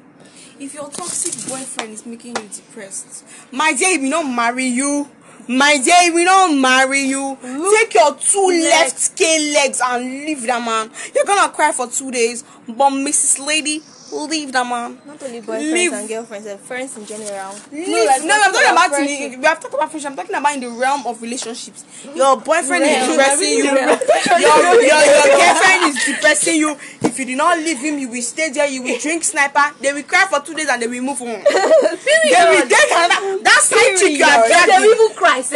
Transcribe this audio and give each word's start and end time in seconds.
if 0.58 0.74
your 0.74 0.88
toxic 0.90 1.32
boyfriend 1.50 1.92
is 1.94 2.06
making 2.06 2.36
you 2.36 2.48
depressed, 2.48 3.24
my 3.50 3.72
dear, 3.72 4.00
we 4.00 4.08
don't 4.10 4.34
marry 4.34 4.66
you. 4.66 5.08
My 5.48 5.76
dear, 5.82 6.14
we 6.14 6.24
don't 6.24 6.60
marry 6.60 7.00
you. 7.00 7.36
Take 7.42 7.94
your 7.94 8.14
two 8.14 8.46
left 8.70 8.96
scale 8.96 9.52
legs 9.54 9.80
and 9.84 10.04
leave 10.04 10.42
that 10.42 10.64
man. 10.64 10.88
You're 11.14 11.24
gonna 11.24 11.50
cry 11.52 11.72
for 11.72 11.88
two 11.88 12.12
days, 12.12 12.44
but 12.68 12.90
Mrs. 12.90 13.44
Lady, 13.44 13.82
leave 14.12 14.52
that 14.52 14.66
man. 14.66 14.98
Not 15.06 15.22
only 15.22 15.40
boyfriends 15.40 15.72
Leave. 15.72 15.92
and 15.92 16.08
girlfriends, 16.08 16.46
and 16.46 16.60
friends 16.60 16.96
in 16.96 17.06
general. 17.06 17.54
Leave. 17.72 17.88
No, 17.88 18.04
like, 18.04 18.22
no, 18.24 18.34
I'm 18.42 18.52
talking 18.52 18.70
about 18.72 18.88
friendship. 18.90 19.38
we 19.38 19.44
have 19.46 19.60
talked 19.60 19.74
about 19.74 19.90
friendship. 19.90 20.10
I'm 20.10 20.16
talking 20.16 20.34
about 20.36 20.54
in 20.54 20.60
the 20.60 20.70
realm 20.70 21.06
of 21.06 21.20
relationships. 21.22 21.84
Your 22.14 22.36
boyfriend 22.40 22.84
is 22.84 23.08
depressing 23.08 23.48
you. 23.48 23.64
Your, 23.64 23.76
your, 24.44 25.00
your 25.08 25.36
girlfriend 25.36 25.96
is 25.96 26.04
depressing 26.04 26.56
you. 26.56 26.76
If 27.02 27.18
you 27.18 27.24
do 27.24 27.36
not 27.36 27.58
leave 27.58 27.78
him, 27.78 27.98
you 27.98 28.08
will 28.08 28.22
stay 28.22 28.50
there. 28.50 28.68
You 28.68 28.82
will 28.82 28.98
drink 28.98 29.24
sniper. 29.24 29.64
They 29.80 29.92
will 29.92 30.02
cry 30.04 30.26
for 30.30 30.40
two 30.40 30.54
days 30.54 30.68
and 30.68 30.80
they 30.80 30.86
will 30.86 31.02
move 31.02 31.20
on. 31.22 31.28
They 32.22 32.44
will 32.48 32.68
get 32.68 32.88
another. 32.90 33.42
That 33.42 33.60
side 33.62 33.96
chick 33.98 34.16
you 34.18 34.24
are 34.24 34.42
They 34.42 34.48
dragging. 34.48 34.88
will 34.88 34.94
even 34.94 35.16
cry. 35.16 35.42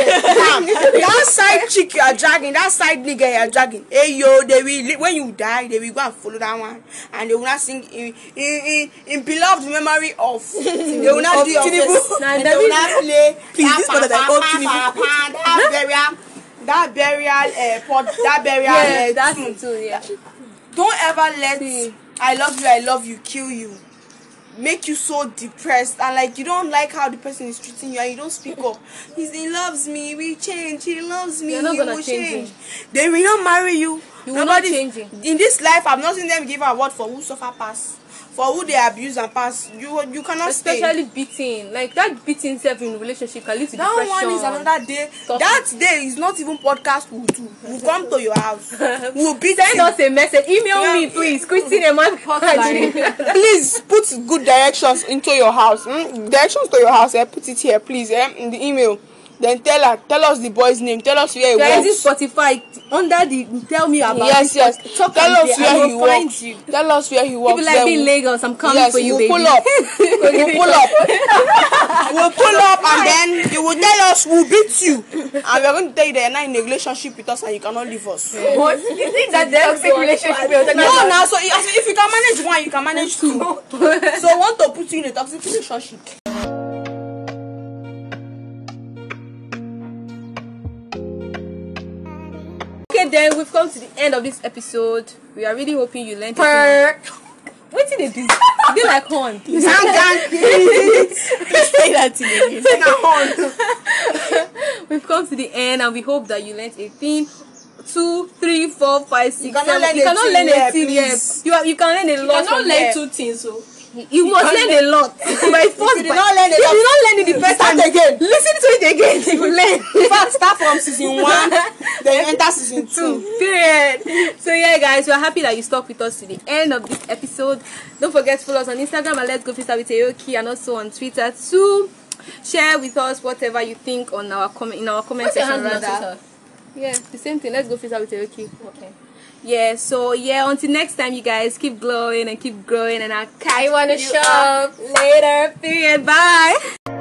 That 1.07 1.24
side 1.26 1.68
chick 1.68 1.94
you 1.94 2.00
are 2.00 2.14
dragging. 2.14 2.52
That 2.52 2.70
side 2.72 2.98
nigga 3.04 3.20
you 3.32 3.38
are 3.38 3.48
dragging. 3.50 3.86
Hey 3.90 4.16
yo, 4.18 4.42
they 4.42 4.62
will 4.62 5.00
when 5.00 5.14
you 5.14 5.32
die, 5.32 5.68
they 5.68 5.78
will 5.78 5.92
go 5.92 6.00
and 6.00 6.14
follow 6.14 6.38
that 6.38 6.59
one, 6.59 6.82
and 7.12 7.30
they 7.30 7.34
will 7.34 7.44
not 7.44 7.61
sing 7.61 7.82
in 7.84 8.14
in 8.34 8.45
in, 8.47 8.90
in 9.07 9.22
beloved 9.24 9.66
memory 9.68 10.12
of. 10.18 10.42
They 10.53 11.12
will 11.12 11.22
not 11.22 11.44
do 11.44 11.51
your 11.51 11.62
Tinubu. 11.62 12.22
and 12.22 12.47
they 12.47 12.57
will 12.57 12.68
not 12.68 13.03
play. 13.03 13.36
Please, 13.55 13.76
this 13.76 13.88
one 13.88 14.01
that 14.03 14.12
I 14.12 14.26
call 14.26 14.40
Tinubu. 14.40 15.03
That 15.44 15.68
burial. 15.70 16.18
That 16.66 16.94
burial, 16.94 17.30
uh, 17.30 17.80
pod, 17.86 18.07
that 18.07 18.40
burial. 18.42 18.64
yeah, 18.72 19.09
uh, 19.11 19.12
that's 19.14 19.36
tune. 19.38 19.55
too. 19.55 19.78
Yeah. 19.78 20.03
Don't 20.74 21.05
ever 21.05 21.38
let 21.38 21.62
I 22.20 22.34
love 22.34 22.59
you, 22.61 22.66
I 22.66 22.80
love 22.80 23.07
you 23.07 23.18
kill 23.18 23.51
you. 23.51 23.76
Make 24.59 24.88
you 24.88 24.94
so 24.94 25.28
depressed 25.28 26.01
and 26.01 26.14
like 26.14 26.38
you 26.38 26.44
don't 26.44 26.70
like 26.70 26.90
how 26.92 27.11
the 27.11 27.18
person 27.18 27.47
is 27.47 27.59
treating 27.59 27.92
you 27.92 28.01
and 28.01 28.11
you 28.11 28.16
don't 28.16 28.30
speak 28.32 28.59
up. 28.59 28.78
He's, 29.16 29.32
he 29.32 29.51
loves 29.51 29.86
me, 29.86 30.14
we 30.14 30.34
change, 30.36 30.84
he 30.84 31.03
loves 31.03 31.42
me, 31.42 31.53
You're 31.53 31.62
not 31.62 31.74
he 31.74 31.80
will 31.80 32.03
change 32.03 32.49
change. 32.49 32.53
They 32.92 33.09
will 33.09 33.22
not 33.22 33.44
marry 33.44 33.72
you. 33.72 34.01
You 34.26 34.32
will 34.32 34.47
not 34.47 34.62
Nobody- 34.62 34.90
change. 34.90 34.97
In 35.24 35.36
this 35.36 35.61
life, 35.61 35.86
I've 35.86 35.99
not 36.01 36.14
seen 36.14 36.26
them 36.28 36.47
give 36.47 36.62
award 36.64 36.92
for 36.92 37.07
who 37.07 37.20
suffer 37.20 37.53
pass. 37.57 37.95
For 38.37 38.45
who 38.53 38.66
they 38.66 38.78
abuse 38.87 39.16
and 39.16 39.32
pass. 39.32 39.70
You 39.78 40.03
you 40.12 40.22
cannot 40.22 40.53
stay. 40.53 40.74
Especially 40.80 41.05
beating. 41.05 41.72
Like 41.72 41.95
that 41.95 42.24
beating 42.26 42.59
self 42.59 42.82
in 42.82 43.01
relationship 43.01 43.45
can 43.45 43.59
lead 43.59 43.70
to 43.70 43.76
That 43.78 43.89
depression. 43.89 44.28
one 44.28 44.37
is 44.37 44.43
another 44.43 44.84
day. 44.87 45.09
Stop 45.24 45.41
that 45.41 45.64
day 45.80 46.05
is 46.07 46.16
not 46.18 46.39
even 46.39 46.59
podcast 46.59 47.11
we'll 47.11 47.24
do. 47.24 47.49
We'll 47.64 47.80
come 47.80 48.11
to 48.11 48.20
your 48.20 48.39
house. 48.39 48.74
We'll 49.14 49.34
beat 49.39 49.57
Send 49.57 49.76
you. 49.76 49.82
us 49.82 49.99
a 50.01 50.09
message. 50.11 50.45
Email 50.49 50.82
Yeah. 50.82 50.95
me, 50.95 51.11
please. 51.11 51.45
Christine 51.47 51.82
Eman 51.84 52.18
Hotline. 52.18 52.93
please 53.32 53.80
put 53.89 54.05
good 54.28 54.45
directions 54.45 55.05
into 55.05 55.30
your 55.30 55.53
house 55.53 55.84
mm? 55.87 56.30
directions 56.30 56.68
to 56.68 56.78
your 56.78 56.93
house 56.93 57.14
eh? 57.14 57.24
put 57.24 57.49
it 57.49 57.59
here 57.59 57.78
please 57.80 58.11
eh? 58.11 58.32
in 58.37 58.51
the 58.51 58.62
email 58.64 58.99
then 59.39 59.59
tell 59.62 59.82
her 59.84 60.01
tell 60.09 60.24
us 60.24 60.39
the 60.41 60.49
boy's 60.51 60.80
name 60.80 61.01
tell 61.01 61.18
us 61.18 61.34
where 61.34 61.53
he 61.53 61.59
There 61.59 61.78
is 61.80 62.05
works 62.05 62.20
this 62.20 62.30
Spotify 62.32 62.62
under 62.93 63.26
the 63.26 63.45
tell 63.68 63.89
me 63.89 64.01
about 64.01 64.16
yes 64.18 64.55
it. 64.55 64.59
yes 64.59 64.97
Talk 64.97 65.12
tell 65.14 65.30
us 65.32 65.57
say, 65.57 65.62
where 65.62 65.87
he 65.89 65.93
find 65.93 66.24
works 66.24 66.43
you. 66.43 66.57
tell 66.70 66.91
us 66.93 67.11
where 67.11 67.26
he 67.26 67.37
works 67.37 67.53
People 67.61 67.64
like 67.66 67.74
then 67.74 67.87
being 67.87 68.07
Lagos. 68.07 68.45
I'm 68.45 68.57
coming 68.57 68.76
yes 68.76 68.93
for 68.93 68.99
you, 68.99 69.16
we'll 69.16 69.28
baby. 69.28 69.32
pull 69.32 69.47
up 69.47 69.64
we'll 69.99 70.53
pull 70.55 70.72
up 70.72 70.91
we'll 72.14 72.30
pull 72.30 72.57
up 72.57 72.80
and 72.84 73.07
then 73.07 73.53
you 73.53 73.62
will 73.62 73.74
tell 73.78 74.01
us 74.11 74.26
we'll 74.26 74.49
beat 74.49 74.80
you 74.82 75.05
and 75.12 75.59
we're 75.64 75.72
going 75.72 75.89
to 75.89 75.95
tell 75.95 76.07
you 76.07 76.12
that 76.14 76.22
you're 76.22 76.30
not 76.30 76.45
in 76.45 76.57
a 76.57 76.61
relationship 76.62 77.16
with 77.16 77.28
us 77.28 77.43
and 77.43 77.55
you 77.55 77.61
cannot 77.61 77.87
leave 77.87 78.07
us 78.09 78.34
What? 78.57 78.78
You 78.78 79.12
think 79.12 79.32
that 79.32 79.51
toxic 79.53 79.97
relationship? 79.97 80.51
no 80.76 81.09
now 81.09 81.24
so 81.24 81.37
if 81.41 81.76
if 81.76 81.87
you 81.87 81.95
can 81.95 82.09
manage 82.11 82.47
one 82.47 82.64
you 82.64 82.70
can 82.70 82.84
manage 82.84 83.16
two 83.18 83.39
so 83.70 84.28
I 84.30 84.37
want 84.39 84.59
to 84.61 84.70
put 84.70 84.91
you 84.93 85.01
in 85.03 85.11
a 85.11 85.12
toxic 85.12 85.45
relationship 85.45 86.01
then 93.16 93.36
we've 93.38 93.50
come 93.50 93.70
to 93.70 93.78
the 93.80 93.88
end 93.98 94.14
of 94.14 94.22
this 94.22 94.40
episode. 94.44 95.12
We 95.34 95.44
are 95.46 95.54
really 95.54 95.72
hoping 95.72 96.06
you 96.06 96.16
learned. 96.18 96.36
Purr. 96.36 96.98
What 97.70 97.88
did 97.88 97.98
they 97.98 98.08
do? 98.12 98.26
They 98.74 98.84
like 98.84 99.04
horn. 99.06 99.38
Down, 99.38 99.62
down, 99.84 100.18
please. 100.28 101.20
Say 101.20 101.92
that 101.92 102.14
to 102.16 102.24
me. 102.24 102.60
Take 102.62 102.80
a 102.80 102.94
horn. 103.02 104.86
We've 104.88 105.06
come 105.06 105.26
to 105.26 105.34
the 105.36 105.50
end, 105.52 105.82
and 105.82 105.92
we 105.92 106.00
hope 106.00 106.26
that 106.28 106.44
you 106.44 106.54
learned 106.56 106.74
a 106.78 106.88
thing. 106.88 107.26
Two, 107.86 108.28
three, 108.40 108.68
four, 108.70 109.00
five, 109.06 109.32
six, 109.32 109.52
cannot 109.54 109.66
seven. 109.66 109.82
learn 109.82 109.96
You 109.96 110.02
cannot 110.04 110.32
learn 110.32 110.48
here, 110.48 110.68
a 110.68 110.72
thing 110.72 110.90
yet. 110.90 111.42
You 111.44 111.52
are, 111.52 111.66
you 111.66 111.76
can 111.76 111.88
learn 111.94 112.18
a 112.18 112.22
lot 112.22 112.24
You 112.24 112.30
cannot 112.30 112.48
from 112.48 112.58
learn 112.58 112.68
there. 112.68 112.92
two 112.92 113.06
things, 113.08 113.40
so 113.40 113.62
You 114.11 114.30
must 114.30 114.53
learn 114.53 114.84
a 114.84 114.90
lot. 114.90 115.16
My 115.24 115.66
first 115.72 115.97
you 115.97 116.03
did 116.03 116.14
not 116.14 116.34
learn 116.36 116.51
If 116.53 116.59
you 116.59 116.70
did 116.76 116.86
not 116.88 116.99
learn 117.05 117.16
it 117.20 117.26
the 117.32 117.40
first 117.47 117.61
time, 117.61 117.78
again. 117.78 118.18
Listen 118.20 118.55
to 118.61 118.68
it 118.76 118.84
again. 118.94 119.16
You 119.36 119.42
learn. 119.42 120.03
In 120.05 120.09
fact, 120.11 120.32
start 120.32 120.59
from 120.59 120.78
season 120.78 121.22
one, 121.22 121.51
then 122.03 122.26
enter 122.28 122.51
season 122.51 122.86
two. 122.86 123.20
Period. 123.38 124.38
So 124.40 124.53
yeah, 124.53 124.78
guys, 124.78 125.07
we're 125.07 125.18
happy 125.18 125.42
that 125.42 125.57
you 125.57 125.62
stuck 125.62 125.88
with 125.88 126.01
us 126.01 126.20
to 126.20 126.26
the 126.26 126.38
end 126.47 126.72
of 126.72 126.86
this 126.88 127.09
episode. 127.09 127.61
Don't 128.01 128.12
forget 128.12 128.38
to 128.40 128.44
follow 128.47 128.61
us 128.61 128.68
on 128.68 128.76
Instagram 128.76 129.16
at 129.16 129.28
Let's 129.28 129.44
Go 129.44 129.53
Freestyle 129.53 129.78
with 129.78 129.88
Taokee 129.88 130.38
and 130.38 130.49
also 130.49 130.76
on 130.76 130.90
Twitter 130.90 131.32
too. 131.32 131.88
Share 132.44 132.78
with 132.78 132.97
us 132.97 133.22
whatever 133.22 133.62
you 133.62 133.74
think 133.74 134.12
on 134.12 134.30
our 134.32 134.49
comment 134.49 134.80
in 134.80 134.88
our 134.88 135.03
comment 135.03 135.26
What's 135.26 135.34
section 135.34 135.53
handle 135.53 135.74
on 135.76 135.82
rather. 135.82 136.18
Yeah, 136.74 136.92
the 137.12 137.18
same 137.18 137.40
thing. 137.40 137.53
Let's 137.53 137.68
go 137.68 137.76
freestyle 137.76 138.01
with 138.01 138.11
Taokee. 138.11 138.51
Okay. 138.68 138.90
Yeah. 139.47 139.76
So 139.76 140.12
yeah, 140.12 140.51
until 140.51 140.70
next 140.70 140.97
time, 140.97 141.12
you 141.12 141.22
guys 141.22 141.57
keep 141.57 141.78
glowing 141.78 142.28
and 142.28 142.40
keep 142.40 142.66
growing, 142.66 143.01
and 143.01 143.12
I'll 143.12 143.30
catch 143.38 143.53
I 143.53 143.70
wanna 143.70 143.97
show 143.97 144.18
up 144.18 144.76
later. 144.78 145.55
Period. 145.62 146.05
Bye. 146.05 146.95